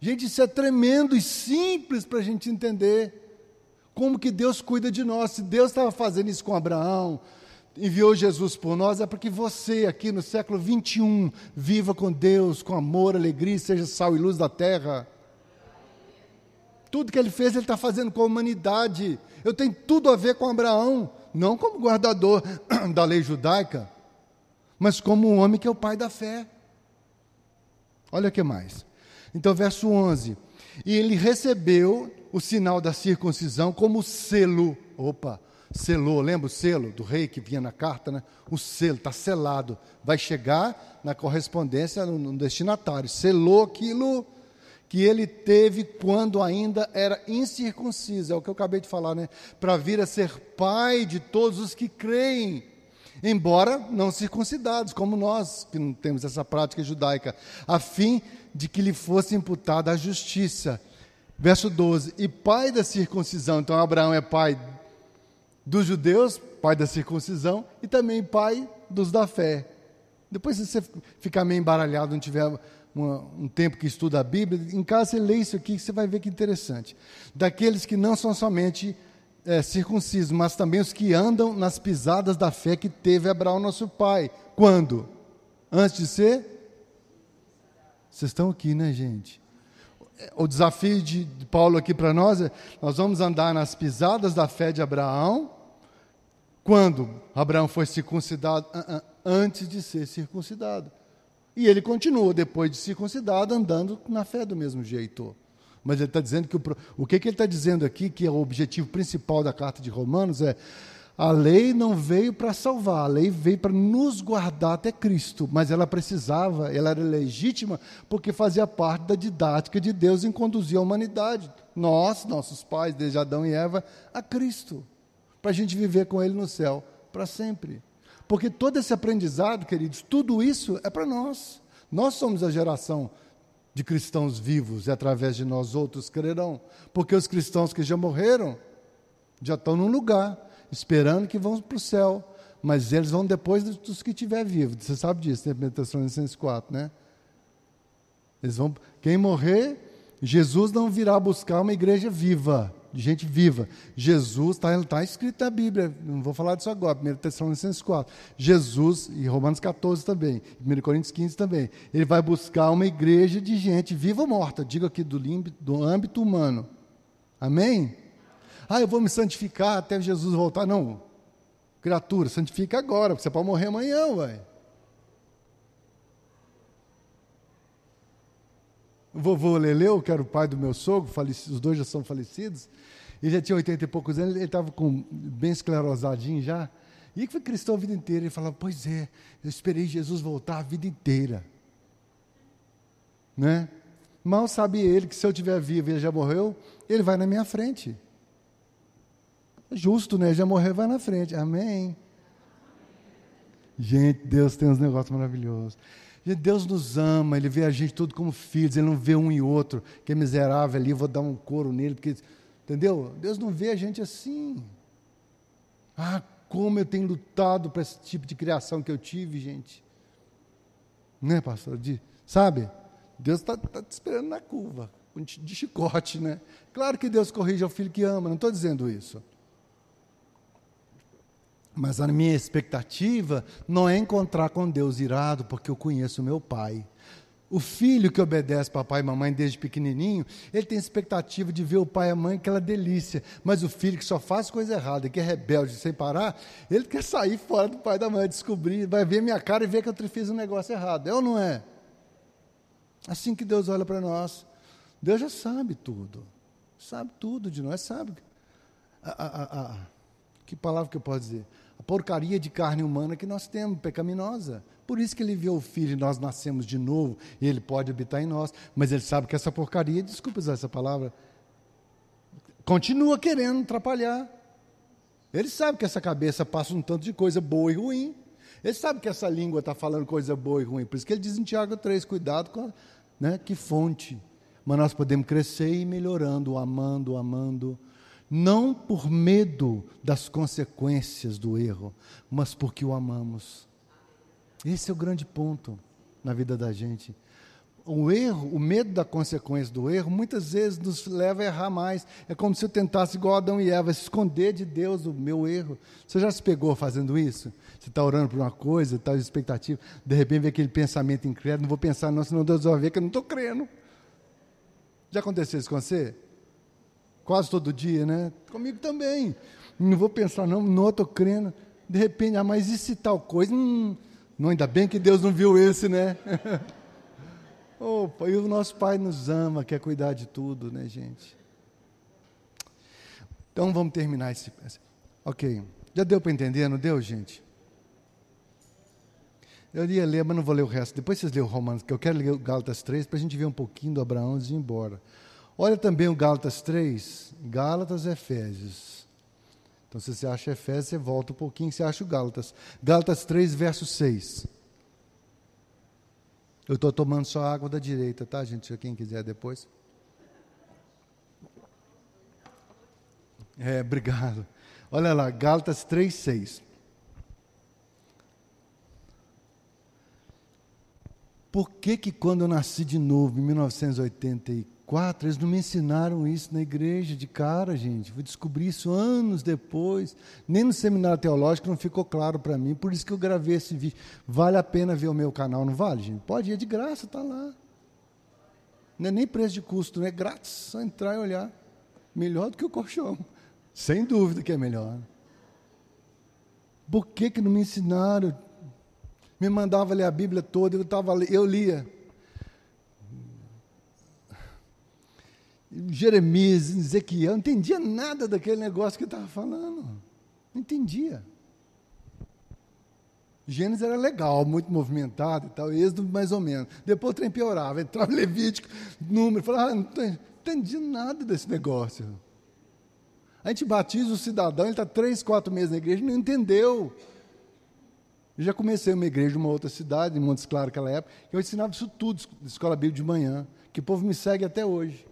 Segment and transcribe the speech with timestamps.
[0.00, 3.14] Gente, isso é tremendo e simples para a gente entender.
[3.94, 5.32] Como que Deus cuida de nós.
[5.32, 7.20] Se Deus estava fazendo isso com Abraão,
[7.80, 12.62] enviou Jesus por nós, é para que você, aqui no século 21, viva com Deus,
[12.62, 15.06] com amor, alegria, seja sal e luz da terra.
[16.90, 19.18] Tudo que ele fez, ele está fazendo com a humanidade.
[19.44, 22.42] Eu tenho tudo a ver com Abraão não como guardador
[22.94, 23.90] da lei judaica,
[24.78, 26.46] mas como um homem que é o pai da fé.
[28.10, 28.86] Olha o que mais.
[29.34, 30.36] Então, verso 11.
[30.84, 34.76] E ele recebeu o sinal da circuncisão como selo.
[34.96, 35.40] Opa,
[35.72, 38.22] selou, lembra o selo do rei que vinha na carta, né?
[38.50, 43.08] O selo está selado, vai chegar na correspondência no, destinatário.
[43.08, 44.26] Selou aquilo
[44.88, 49.28] que ele teve quando ainda era incircunciso, é o que eu acabei de falar, né?
[49.60, 52.64] Para vir a ser pai de todos os que creem,
[53.22, 58.22] embora não circuncidados, como nós, que não temos essa prática judaica, a fim
[58.54, 60.80] de que lhe fosse imputada a justiça.
[61.38, 64.58] Verso 12: E pai da circuncisão, então Abraão é pai
[65.68, 69.68] dos judeus, pai da circuncisão, e também pai dos da fé.
[70.30, 70.82] Depois, se você
[71.20, 72.44] ficar meio embaralhado, não tiver
[72.96, 76.20] um tempo que estuda a Bíblia, em casa você lê isso aqui, você vai ver
[76.20, 76.96] que interessante.
[77.34, 78.96] Daqueles que não são somente
[79.44, 83.86] é, circuncisos, mas também os que andam nas pisadas da fé que teve Abraão, nosso
[83.86, 84.30] pai.
[84.56, 85.06] Quando?
[85.70, 86.46] Antes de ser?
[88.10, 89.40] Vocês estão aqui, né, gente?
[90.34, 92.50] O desafio de, de Paulo aqui para nós é:
[92.80, 95.57] nós vamos andar nas pisadas da fé de Abraão.
[96.68, 98.66] Quando Abraão foi circuncidado?
[99.24, 100.92] Antes de ser circuncidado.
[101.56, 105.34] E ele continua, depois de circuncidado, andando na fé do mesmo jeito.
[105.82, 106.62] Mas ele está dizendo que o,
[106.98, 109.88] o que, que ele está dizendo aqui, que é o objetivo principal da carta de
[109.88, 110.56] Romanos, é
[111.16, 115.70] a lei não veio para salvar, a lei veio para nos guardar até Cristo, mas
[115.70, 120.82] ela precisava, ela era legítima, porque fazia parte da didática de Deus em conduzir a
[120.82, 124.84] humanidade, nós, nossos pais, desde Adão e Eva, a Cristo,
[125.40, 127.82] para a gente viver com Ele no céu para sempre.
[128.26, 131.62] Porque todo esse aprendizado, queridos, tudo isso é para nós.
[131.90, 133.10] Nós somos a geração
[133.72, 136.60] de cristãos vivos e através de nós outros crerão.
[136.92, 138.58] Porque os cristãos que já morreram
[139.40, 140.38] já estão num lugar,
[140.70, 142.22] esperando que vão para o céu.
[142.62, 144.76] Mas eles vão depois dos que estiver vivo.
[144.78, 145.70] Você sabe disso, né?
[145.70, 146.90] Tessalonicenses 4, né?
[148.42, 149.78] Eles vão, quem morrer,
[150.20, 153.68] Jesus não virá buscar uma igreja viva gente viva.
[153.96, 158.12] Jesus, está tá escrito na Bíblia, não vou falar disso agora, 1 Tessalonicenses 4.
[158.36, 161.70] Jesus, e Romanos 14 também, 1 Coríntios 15 também.
[161.92, 165.82] Ele vai buscar uma igreja de gente viva ou morta, digo aqui do, limbo, do
[165.82, 166.66] âmbito humano.
[167.40, 167.94] Amém?
[168.68, 170.66] Ah, eu vou me santificar até Jesus voltar.
[170.66, 171.00] Não.
[171.80, 174.40] Criatura, santifica agora, porque você pode morrer amanhã, ué.
[179.14, 182.68] O vovô Leleu, que era o pai do meu sogro, os dois já são falecidos,
[183.22, 186.68] ele já tinha 80 e poucos anos, ele estava com, bem esclerosadinho já.
[187.16, 188.24] E foi cristão a vida inteira.
[188.24, 189.08] Ele falava: Pois é,
[189.42, 191.44] eu esperei Jesus voltar a vida inteira.
[193.36, 193.68] Né?
[194.22, 196.56] Mal sabe ele que se eu estiver vivo e ele já morreu,
[196.88, 197.96] ele vai na minha frente.
[199.70, 200.32] Justo, né?
[200.32, 201.34] Já morreu, vai na frente.
[201.34, 201.96] Amém.
[203.78, 205.78] Gente, Deus tem uns negócios maravilhosos.
[206.34, 209.40] Deus nos ama, Ele vê a gente tudo como filhos, Ele não vê um e
[209.40, 212.16] outro, que é miserável ali, vou dar um couro nele, porque,
[212.68, 213.14] entendeu?
[213.18, 214.62] Deus não vê a gente assim.
[215.96, 219.82] Ah, como eu tenho lutado para esse tipo de criação que eu tive, gente.
[221.20, 221.78] Né, pastor?
[221.78, 222.70] De, sabe?
[223.18, 226.40] Deus está tá te esperando na curva, de chicote, né?
[226.72, 229.22] Claro que Deus corrige ao filho que ama, não estou dizendo isso.
[231.74, 236.86] Mas a minha expectativa não é encontrar com Deus irado, porque eu conheço meu pai.
[237.50, 241.86] O filho que obedece papai e mamãe desde pequenininho, ele tem expectativa de ver o
[241.86, 243.22] pai e a mãe aquela delícia.
[243.42, 246.38] Mas o filho que só faz coisa errada, que é rebelde sem parar,
[246.70, 249.66] ele quer sair fora do pai e da mãe, descobrir, vai ver minha cara e
[249.66, 251.08] ver que eu fiz um negócio errado.
[251.08, 251.62] É ou não é?
[253.06, 254.46] Assim que Deus olha para nós,
[255.00, 256.26] Deus já sabe tudo.
[256.78, 258.12] Sabe tudo de nós, sabe.
[259.02, 259.86] A,
[260.44, 261.46] que palavra que eu posso dizer?
[261.78, 264.62] A porcaria de carne humana que nós temos, pecaminosa.
[264.88, 267.90] Por isso que ele enviou o Filho e nós nascemos de novo e ele pode
[267.90, 268.54] habitar em nós.
[268.74, 271.12] Mas ele sabe que essa porcaria, desculpa usar essa palavra,
[272.64, 274.26] continua querendo atrapalhar.
[275.30, 278.14] Ele sabe que essa cabeça passa um tanto de coisa boa e ruim.
[278.64, 280.86] Ele sabe que essa língua está falando coisa boa e ruim.
[280.86, 282.72] Por isso que ele diz em Tiago 3, cuidado com a,
[283.20, 284.18] né, que fonte.
[284.64, 287.78] Mas nós podemos crescer e ir melhorando, amando, amando.
[288.30, 291.94] Não por medo das consequências do erro,
[292.30, 293.68] mas porque o amamos.
[294.64, 295.78] Esse é o grande ponto
[296.22, 297.14] na vida da gente.
[297.84, 302.06] O erro, o medo da consequência do erro, muitas vezes nos leva a errar mais.
[302.28, 305.78] É como se eu tentasse, igual Adão e Eva, esconder de Deus o meu erro.
[306.06, 307.50] Você já se pegou fazendo isso?
[307.80, 311.68] Você está orando por uma coisa, está expectativa, de repente vem aquele pensamento incrédulo, não
[311.68, 313.66] vou pensar não, senão Deus vai ver que eu não estou crendo.
[315.10, 316.14] Já aconteceu isso com você?
[317.24, 318.30] Quase todo dia, né?
[318.50, 319.34] Comigo também.
[319.78, 321.54] Não vou pensar não, não estou crendo.
[321.88, 323.54] De repente, ah, mas e se tal coisa?
[323.54, 323.96] Hum,
[324.38, 326.16] não, ainda bem que Deus não viu esse, né?
[327.80, 331.36] Opa, e o nosso Pai nos ama, quer cuidar de tudo, né, gente?
[333.52, 334.52] Então vamos terminar esse.
[335.24, 335.62] Ok.
[335.92, 337.42] Já deu para entender, não deu, gente?
[339.74, 340.94] Eu ia ler, mas não vou ler o resto.
[340.94, 343.36] Depois vocês lêem o Romanos, que eu quero ler o Gálatas 3 para a gente
[343.36, 345.00] ver um pouquinho do Abraão de ir embora.
[345.56, 348.97] Olha também o Gálatas 3, Gálatas e Efésios.
[349.88, 352.54] Então, se você acha Efésios, você volta um pouquinho, você acha o Gálatas.
[352.82, 354.46] Gálatas 3, verso 6.
[356.68, 358.66] Eu estou tomando só água da direita, tá, gente?
[358.66, 359.66] Se quem quiser depois.
[363.58, 364.46] É, obrigado.
[364.90, 366.62] Olha lá, Gálatas 3, 6.
[371.50, 376.26] Por que que quando eu nasci de novo, em 1984, quatro, eles não me ensinaram
[376.26, 378.10] isso na igreja de cara, gente.
[378.10, 380.16] Fui descobrir isso anos depois.
[380.48, 382.74] Nem no seminário teológico não ficou claro para mim.
[382.74, 383.98] Por isso que eu gravei esse vídeo.
[384.26, 386.22] Vale a pena ver o meu canal, não vale, gente?
[386.22, 387.52] Pode ir, é de graça, está lá.
[388.98, 390.50] Não é nem preço de custo, é grátis.
[390.50, 391.52] Só entrar e olhar.
[392.14, 393.18] Melhor do que o colchão.
[393.74, 394.98] Sem dúvida que é melhor.
[396.90, 398.34] Por que, que não me ensinaram?
[399.38, 401.86] Me mandava ler a Bíblia toda, eu, tava, eu lia.
[405.70, 409.84] Jeremias, Ezequiel, não entendia nada daquele negócio que estava falando.
[410.54, 411.22] Não entendia.
[413.46, 416.68] Gênesis era legal, muito movimentado e tal, Êxodo mais ou menos.
[416.84, 418.68] Depois o trem piorava, entrava Levítico,
[419.00, 422.06] número, falava, ah, não entendi nada desse negócio.
[423.42, 426.92] A gente batiza o cidadão, ele está três, quatro meses na igreja, não entendeu.
[428.36, 431.34] Eu já comecei uma igreja em uma outra cidade, em Montes Claros, naquela época, que
[431.34, 435.07] eu ensinava isso tudo, escola bíblica de manhã, que o povo me segue até hoje.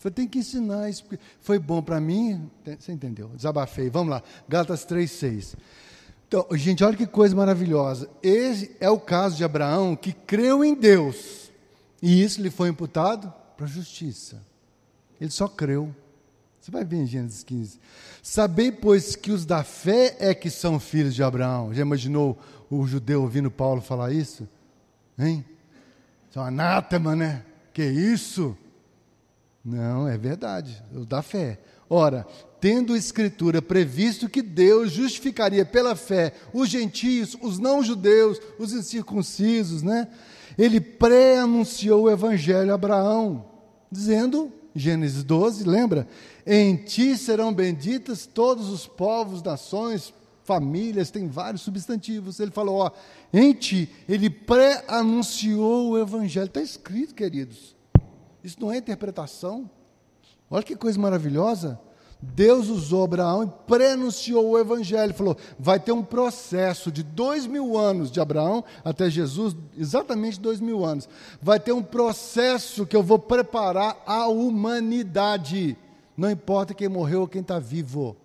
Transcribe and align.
Falei, 0.00 0.14
tem 0.14 0.26
que 0.26 0.38
ensinar 0.38 0.88
isso, 0.88 1.04
porque 1.04 1.22
foi 1.42 1.58
bom 1.58 1.82
para 1.82 2.00
mim. 2.00 2.50
Você 2.78 2.90
entendeu? 2.90 3.28
Desabafei. 3.34 3.90
Vamos 3.90 4.08
lá. 4.10 4.22
Gálatas 4.48 4.82
3, 4.86 5.10
6. 5.10 5.56
Então, 6.26 6.46
gente, 6.52 6.82
olha 6.82 6.96
que 6.96 7.06
coisa 7.06 7.36
maravilhosa. 7.36 8.08
Esse 8.22 8.74
é 8.80 8.88
o 8.88 8.98
caso 8.98 9.36
de 9.36 9.44
Abraão 9.44 9.94
que 9.94 10.14
creu 10.14 10.64
em 10.64 10.74
Deus. 10.74 11.50
E 12.00 12.22
isso 12.22 12.40
lhe 12.40 12.48
foi 12.48 12.70
imputado 12.70 13.30
para 13.58 13.66
justiça. 13.66 14.42
Ele 15.20 15.30
só 15.30 15.46
creu. 15.46 15.94
Você 16.58 16.70
vai 16.70 16.82
ver 16.82 16.96
em 16.96 17.06
Gênesis 17.06 17.42
15. 17.42 17.78
Sabei, 18.22 18.72
pois, 18.72 19.14
que 19.14 19.30
os 19.30 19.44
da 19.44 19.62
fé 19.62 20.16
é 20.18 20.34
que 20.34 20.48
são 20.48 20.80
filhos 20.80 21.14
de 21.14 21.22
Abraão. 21.22 21.74
Já 21.74 21.82
imaginou 21.82 22.38
o 22.70 22.86
judeu 22.86 23.20
ouvindo 23.20 23.50
Paulo 23.50 23.82
falar 23.82 24.12
isso? 24.12 24.48
Hein? 25.18 25.44
São 26.30 26.42
anátema, 26.42 27.14
né? 27.14 27.44
Que 27.74 27.84
isso? 27.84 28.56
Não, 29.64 30.08
é 30.08 30.16
verdade, 30.16 30.82
o 30.94 31.04
da 31.04 31.22
fé. 31.22 31.60
Ora, 31.88 32.26
tendo 32.60 32.94
a 32.94 32.98
Escritura 32.98 33.60
previsto 33.60 34.28
que 34.28 34.42
Deus 34.42 34.92
justificaria 34.92 35.64
pela 35.64 35.94
fé 35.94 36.32
os 36.52 36.68
gentios, 36.68 37.36
os 37.42 37.58
não-judeus, 37.58 38.40
os 38.58 38.72
incircuncisos, 38.72 39.82
né? 39.82 40.08
Ele 40.56 40.80
pré-anunciou 40.80 42.04
o 42.04 42.10
Evangelho 42.10 42.70
a 42.70 42.74
Abraão, 42.74 43.44
dizendo, 43.90 44.52
Gênesis 44.74 45.24
12, 45.24 45.64
lembra? 45.64 46.08
Em 46.46 46.76
ti 46.76 47.16
serão 47.16 47.52
benditas 47.52 48.26
todos 48.26 48.68
os 48.70 48.86
povos, 48.86 49.42
nações, 49.42 50.12
famílias, 50.44 51.10
tem 51.10 51.28
vários 51.28 51.62
substantivos. 51.62 52.40
Ele 52.40 52.50
falou, 52.50 52.76
ó, 52.76 52.90
em 53.32 53.52
ti, 53.52 53.88
ele 54.08 54.30
pré-anunciou 54.30 55.90
o 55.90 55.98
Evangelho. 55.98 56.46
Está 56.46 56.62
escrito, 56.62 57.14
queridos. 57.14 57.74
Isso 58.42 58.56
não 58.60 58.72
é 58.72 58.78
interpretação. 58.78 59.70
Olha 60.50 60.62
que 60.62 60.76
coisa 60.76 60.98
maravilhosa. 60.98 61.78
Deus 62.22 62.68
usou 62.68 63.04
Abraão 63.04 63.44
e 63.44 63.66
prenunciou 63.66 64.50
o 64.50 64.58
Evangelho. 64.58 65.14
Falou: 65.14 65.36
vai 65.58 65.80
ter 65.80 65.92
um 65.92 66.02
processo 66.02 66.92
de 66.92 67.02
dois 67.02 67.46
mil 67.46 67.78
anos 67.78 68.10
de 68.10 68.20
Abraão 68.20 68.62
até 68.84 69.08
Jesus, 69.08 69.56
exatamente 69.76 70.38
dois 70.38 70.60
mil 70.60 70.84
anos. 70.84 71.08
Vai 71.40 71.58
ter 71.58 71.72
um 71.72 71.82
processo 71.82 72.84
que 72.84 72.96
eu 72.96 73.02
vou 73.02 73.18
preparar 73.18 74.02
a 74.04 74.26
humanidade. 74.26 75.76
Não 76.16 76.30
importa 76.30 76.74
quem 76.74 76.88
morreu 76.88 77.22
ou 77.22 77.28
quem 77.28 77.40
está 77.40 77.58
vivo. 77.58 78.16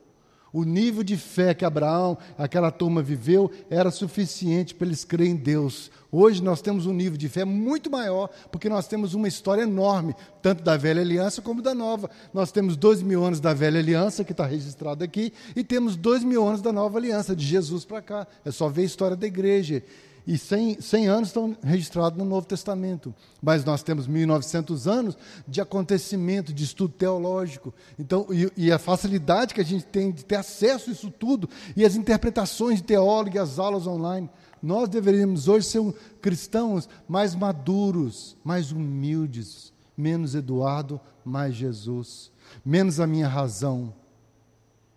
O 0.51 0.63
nível 0.63 1.03
de 1.03 1.18
fé 1.18 1.53
que 1.53 1.66
Abraão, 1.66 2.18
aquela 2.38 2.72
turma 2.72 3.01
viveu, 3.01 3.51
era 3.70 3.91
suficiente 3.91 4.74
para 4.74 4.88
eles 4.88 5.03
crerem 5.03 5.34
em 5.34 5.36
Deus. 5.36 5.91
Hoje 6.18 6.41
nós 6.41 6.61
temos 6.61 6.86
um 6.86 6.93
nível 6.93 7.18
de 7.18 7.28
fé 7.28 7.43
muito 7.43 7.91
maior, 7.91 8.30
porque 8.49 8.70
nós 8.70 8.88
temos 8.88 9.13
uma 9.13 9.28
história 9.28 9.63
enorme, 9.63 10.16
tanto 10.41 10.63
da 10.63 10.78
velha 10.78 11.01
aliança 11.01 11.41
como 11.41 11.61
da 11.61 11.76
nova. 11.76 12.09
Nós 12.34 12.53
temos 12.53 12.78
dois 12.78 13.01
mil 13.01 13.22
anos 13.26 13.41
da 13.41 13.53
velha 13.53 13.82
aliança, 13.82 14.24
que 14.24 14.32
está 14.32 14.45
registrado 14.45 15.03
aqui, 15.03 15.34
e 15.57 15.61
temos 15.61 15.97
dois 15.97 16.24
mil 16.24 16.47
anos 16.47 16.61
da 16.61 16.72
nova 16.72 16.97
aliança, 16.97 17.36
de 17.36 17.45
Jesus 17.45 17.84
para 17.84 18.01
cá. 18.01 18.28
É 18.45 18.51
só 18.51 18.70
ver 18.70 18.84
a 18.84 18.86
história 18.86 19.18
da 19.18 19.28
igreja 19.28 19.84
e 20.28 20.38
100, 20.38 20.82
100 20.82 21.07
anos 21.07 21.30
estão 21.30 21.55
registrados 21.61 22.18
no 22.18 22.26
Novo 22.26 22.47
Testamento. 22.47 23.13
Mas 23.41 23.63
nós 23.63 23.84
temos 23.84 24.07
1.900 24.07 24.89
anos 24.89 25.18
de 25.45 25.61
acontecimento, 25.61 26.53
de 26.53 26.63
estudo 26.63 26.93
teológico. 26.93 27.74
Então, 27.99 28.26
e, 28.32 28.49
e, 28.55 28.72
a 28.72 28.80
facilidade 28.80 29.53
que 29.53 29.61
a 29.61 29.66
gente 29.66 29.86
tem 29.86 30.11
de 30.11 30.26
ter 30.26 30.38
acesso 30.38 30.89
a 30.89 30.93
isso 30.93 31.11
tudo, 31.11 31.49
e 31.76 31.86
as 31.86 31.95
interpretações 31.95 32.78
de 32.78 32.86
teólogo 32.86 33.36
e 33.36 33.39
as 33.39 33.59
aulas 33.59 33.86
online. 33.86 34.30
Nós 34.62 34.89
deveríamos 34.89 35.47
hoje 35.47 35.68
ser 35.68 35.82
cristãos 36.22 36.89
mais 37.08 37.36
maduros, 37.36 38.36
mais 38.43 38.72
humildes, 38.72 39.74
menos 39.95 40.36
Eduardo, 40.36 40.99
mais 41.24 41.56
Jesus, 41.56 42.32
menos 42.64 42.99
a 42.99 43.08
minha 43.08 43.28
razão, 43.28 43.93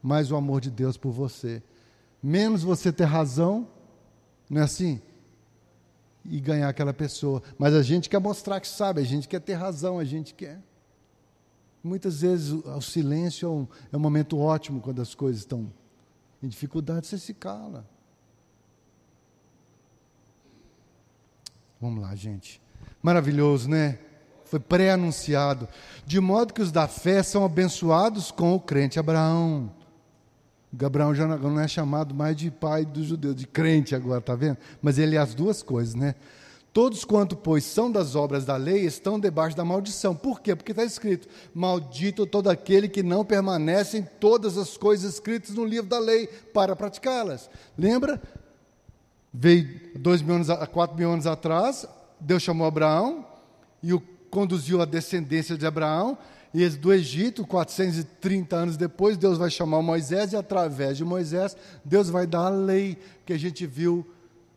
mais 0.02 0.30
o 0.30 0.36
amor 0.36 0.60
de 0.60 0.70
Deus 0.70 0.96
por 0.96 1.10
você. 1.10 1.62
Menos 2.22 2.62
você 2.62 2.92
ter 2.92 3.04
razão, 3.04 3.68
não 4.48 4.60
é 4.60 4.64
assim? 4.64 5.00
e 6.24 6.40
ganhar 6.40 6.68
aquela 6.68 6.92
pessoa. 6.92 7.42
Mas 7.58 7.74
a 7.74 7.82
gente 7.82 8.08
quer 8.08 8.20
mostrar 8.20 8.60
que 8.60 8.68
sabe, 8.68 9.00
a 9.00 9.04
gente 9.04 9.26
quer 9.26 9.40
ter 9.40 9.54
razão, 9.54 9.98
a 9.98 10.04
gente 10.04 10.34
quer. 10.34 10.60
Muitas 11.82 12.20
vezes 12.20 12.52
o, 12.52 12.80
silêncio 12.80 13.46
é 13.46 13.50
um, 13.50 13.68
é 13.92 13.96
um 13.96 14.00
momento 14.00 14.38
ótimo 14.38 14.80
quando 14.80 15.00
as 15.00 15.14
coisas 15.14 15.40
estão 15.40 15.72
em 16.42 16.48
dificuldade, 16.48 17.06
você 17.06 17.18
se 17.18 17.32
cala. 17.32 17.88
Vamos 21.80 22.02
lá, 22.02 22.14
gente. 22.14 22.60
Maravilhoso, 23.02 23.68
né? 23.68 23.98
Foi 24.44 24.58
pré-anunciado. 24.58 25.68
De 26.04 26.18
modo 26.20 26.52
que 26.52 26.62
os 26.62 26.72
da 26.72 26.88
fé 26.88 27.22
são 27.22 27.44
abençoados 27.44 28.30
com 28.30 28.54
o 28.54 28.60
crente 28.60 28.98
Abraão. 28.98 29.70
Gabriel 30.72 31.14
já 31.14 31.26
não 31.26 31.60
é 31.60 31.68
chamado 31.68 32.14
mais 32.14 32.36
de 32.36 32.50
pai 32.50 32.84
dos 32.84 33.06
judeus, 33.06 33.36
de 33.36 33.46
crente 33.46 33.94
agora, 33.94 34.18
está 34.18 34.34
vendo? 34.34 34.58
Mas 34.82 34.98
ele 34.98 35.16
é 35.16 35.18
as 35.18 35.34
duas 35.34 35.62
coisas, 35.62 35.94
né? 35.94 36.14
Todos 36.72 37.04
quanto, 37.04 37.34
pois, 37.34 37.64
são 37.64 37.90
das 37.90 38.14
obras 38.14 38.44
da 38.44 38.56
lei, 38.56 38.84
estão 38.84 39.18
debaixo 39.18 39.56
da 39.56 39.64
maldição. 39.64 40.14
Por 40.14 40.40
quê? 40.40 40.54
Porque 40.54 40.72
está 40.72 40.84
escrito: 40.84 41.26
Maldito 41.54 42.26
todo 42.26 42.50
aquele 42.50 42.88
que 42.88 43.02
não 43.02 43.24
permanece 43.24 43.98
em 43.98 44.02
todas 44.02 44.58
as 44.58 44.76
coisas 44.76 45.14
escritas 45.14 45.54
no 45.54 45.64
livro 45.64 45.88
da 45.88 45.98
lei 45.98 46.26
para 46.26 46.76
praticá-las. 46.76 47.48
Lembra? 47.76 48.20
Veio 49.40 49.68
dois 49.94 50.20
mil 50.20 50.34
anos, 50.34 50.48
quatro 50.72 50.96
mil 50.96 51.12
anos 51.12 51.24
atrás, 51.24 51.86
Deus 52.18 52.42
chamou 52.42 52.66
Abraão 52.66 53.24
e 53.80 53.94
o 53.94 54.00
conduziu 54.28 54.82
à 54.82 54.84
descendência 54.84 55.56
de 55.56 55.64
Abraão 55.64 56.18
e 56.52 56.68
do 56.70 56.92
Egito, 56.92 57.46
430 57.46 58.56
anos 58.56 58.76
depois, 58.76 59.16
Deus 59.16 59.38
vai 59.38 59.48
chamar 59.48 59.80
Moisés 59.80 60.32
e 60.32 60.36
através 60.36 60.96
de 60.96 61.04
Moisés, 61.04 61.56
Deus 61.84 62.10
vai 62.10 62.26
dar 62.26 62.46
a 62.46 62.48
lei 62.48 62.98
que 63.24 63.32
a 63.32 63.38
gente 63.38 63.64
viu 63.64 64.04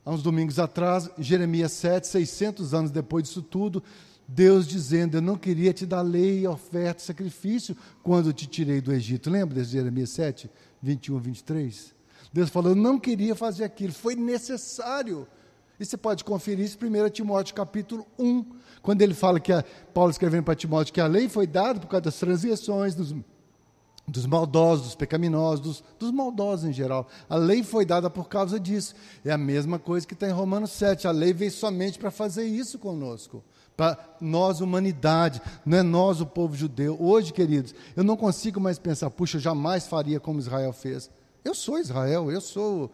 há 0.03 0.09
uns 0.09 0.23
domingos 0.23 0.57
atrás, 0.57 1.07
Jeremias 1.19 1.73
7, 1.73 2.07
600 2.07 2.73
anos 2.73 2.89
depois 2.89 3.25
disso 3.25 3.43
tudo, 3.43 3.83
Deus 4.27 4.65
dizendo: 4.67 5.17
Eu 5.17 5.21
não 5.21 5.37
queria 5.37 5.73
te 5.73 5.85
dar 5.85 6.01
lei, 6.01 6.47
oferta, 6.47 7.03
sacrifício 7.03 7.77
quando 8.01 8.33
te 8.33 8.47
tirei 8.47 8.81
do 8.81 8.91
Egito. 8.91 9.29
Lembra 9.29 9.61
de 9.61 9.69
Jeremias 9.69 10.09
7, 10.09 10.49
21, 10.81 11.19
23? 11.19 12.00
Deus 12.31 12.49
falou: 12.49 12.71
Eu 12.71 12.75
não 12.75 12.99
queria 12.99 13.35
fazer 13.35 13.63
aquilo, 13.63 13.93
foi 13.93 14.15
necessário. 14.15 15.27
E 15.79 15.85
você 15.85 15.97
pode 15.97 16.23
conferir 16.23 16.63
isso 16.63 16.77
em 16.85 17.03
1 17.05 17.09
Timóteo 17.09 17.55
capítulo 17.55 18.05
1, 18.19 18.45
quando 18.83 19.01
ele 19.01 19.15
fala 19.15 19.39
que 19.39 19.51
a, 19.51 19.65
Paulo 19.93 20.11
escrevendo 20.11 20.43
para 20.43 20.53
Timóteo 20.53 20.93
que 20.93 21.01
a 21.01 21.07
lei 21.07 21.27
foi 21.27 21.47
dada 21.47 21.79
por 21.79 21.87
causa 21.87 22.03
das 22.03 22.19
transgressões, 22.19 22.93
dos, 22.93 23.15
dos 24.07 24.25
maldosos, 24.27 24.85
dos 24.85 24.95
pecaminosos, 24.95 25.59
dos, 25.59 25.83
dos, 25.97 26.11
maldosos 26.11 26.69
em 26.69 26.73
geral. 26.73 27.07
A 27.27 27.35
lei 27.35 27.63
foi 27.63 27.83
dada 27.83 28.11
por 28.11 28.29
causa 28.29 28.59
disso. 28.59 28.93
É 29.25 29.31
a 29.31 29.39
mesma 29.39 29.79
coisa 29.79 30.05
que 30.05 30.13
está 30.13 30.27
em 30.27 30.31
Romanos 30.31 30.69
7. 30.69 31.07
A 31.07 31.11
lei 31.11 31.33
veio 31.33 31.51
somente 31.51 31.97
para 31.97 32.11
fazer 32.11 32.43
isso 32.45 32.77
conosco. 32.77 33.43
Para 33.75 33.97
nós, 34.21 34.61
humanidade, 34.61 35.41
não 35.65 35.79
é 35.79 35.81
nós, 35.81 36.21
o 36.21 36.27
povo 36.27 36.55
judeu. 36.55 36.95
Hoje, 36.99 37.33
queridos, 37.33 37.73
eu 37.95 38.03
não 38.03 38.15
consigo 38.15 38.59
mais 38.59 38.77
pensar, 38.77 39.09
puxa, 39.09 39.37
eu 39.37 39.41
jamais 39.41 39.87
faria 39.87 40.19
como 40.19 40.37
Israel 40.37 40.73
fez. 40.73 41.09
Eu 41.43 41.55
sou 41.55 41.79
Israel, 41.79 42.31
eu 42.31 42.41
sou 42.41 42.91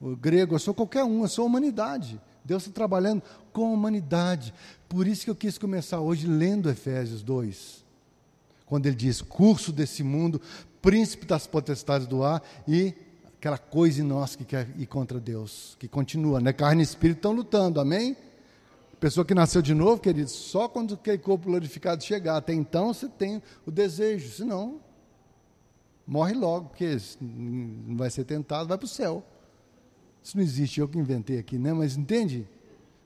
o 0.00 0.16
grego, 0.16 0.54
eu 0.54 0.58
sou 0.58 0.74
qualquer 0.74 1.04
um, 1.04 1.22
eu 1.22 1.28
sou 1.28 1.44
a 1.44 1.46
humanidade. 1.46 2.20
Deus 2.44 2.64
está 2.64 2.74
trabalhando 2.74 3.22
com 3.52 3.66
a 3.66 3.70
humanidade. 3.70 4.52
Por 4.88 5.06
isso 5.06 5.24
que 5.24 5.30
eu 5.30 5.36
quis 5.36 5.58
começar 5.58 6.00
hoje 6.00 6.26
lendo 6.26 6.68
Efésios 6.70 7.22
2. 7.22 7.84
Quando 8.66 8.86
ele 8.86 8.96
diz: 8.96 9.22
curso 9.22 9.72
desse 9.72 10.02
mundo, 10.02 10.40
príncipe 10.80 11.26
das 11.26 11.46
potestades 11.46 12.06
do 12.06 12.24
ar 12.24 12.42
e 12.66 12.94
aquela 13.36 13.58
coisa 13.58 14.00
em 14.00 14.04
nós 14.04 14.34
que 14.34 14.44
quer 14.44 14.68
ir 14.76 14.86
contra 14.86 15.20
Deus, 15.20 15.76
que 15.78 15.86
continua, 15.86 16.40
né? 16.40 16.52
Carne 16.52 16.82
e 16.82 16.84
espírito 16.84 17.18
estão 17.18 17.32
lutando, 17.32 17.80
amém? 17.80 18.16
Pessoa 18.98 19.24
que 19.24 19.34
nasceu 19.34 19.60
de 19.60 19.74
novo, 19.74 20.00
querido, 20.00 20.30
só 20.30 20.68
quando 20.68 20.94
aquele 20.94 21.18
corpo 21.18 21.46
glorificado 21.46 22.04
chegar. 22.04 22.36
Até 22.36 22.54
então 22.54 22.94
você 22.94 23.08
tem 23.08 23.42
o 23.66 23.70
desejo, 23.70 24.30
senão 24.32 24.80
morre 26.12 26.34
logo, 26.34 26.68
porque 26.68 26.98
não 27.18 27.96
vai 27.96 28.10
ser 28.10 28.24
tentado, 28.24 28.68
vai 28.68 28.76
para 28.76 28.84
o 28.84 28.88
céu. 28.88 29.24
Isso 30.22 30.36
não 30.36 30.44
existe, 30.44 30.78
eu 30.78 30.86
que 30.86 30.98
inventei 30.98 31.38
aqui, 31.38 31.56
né? 31.58 31.72
Mas 31.72 31.96
entende? 31.96 32.46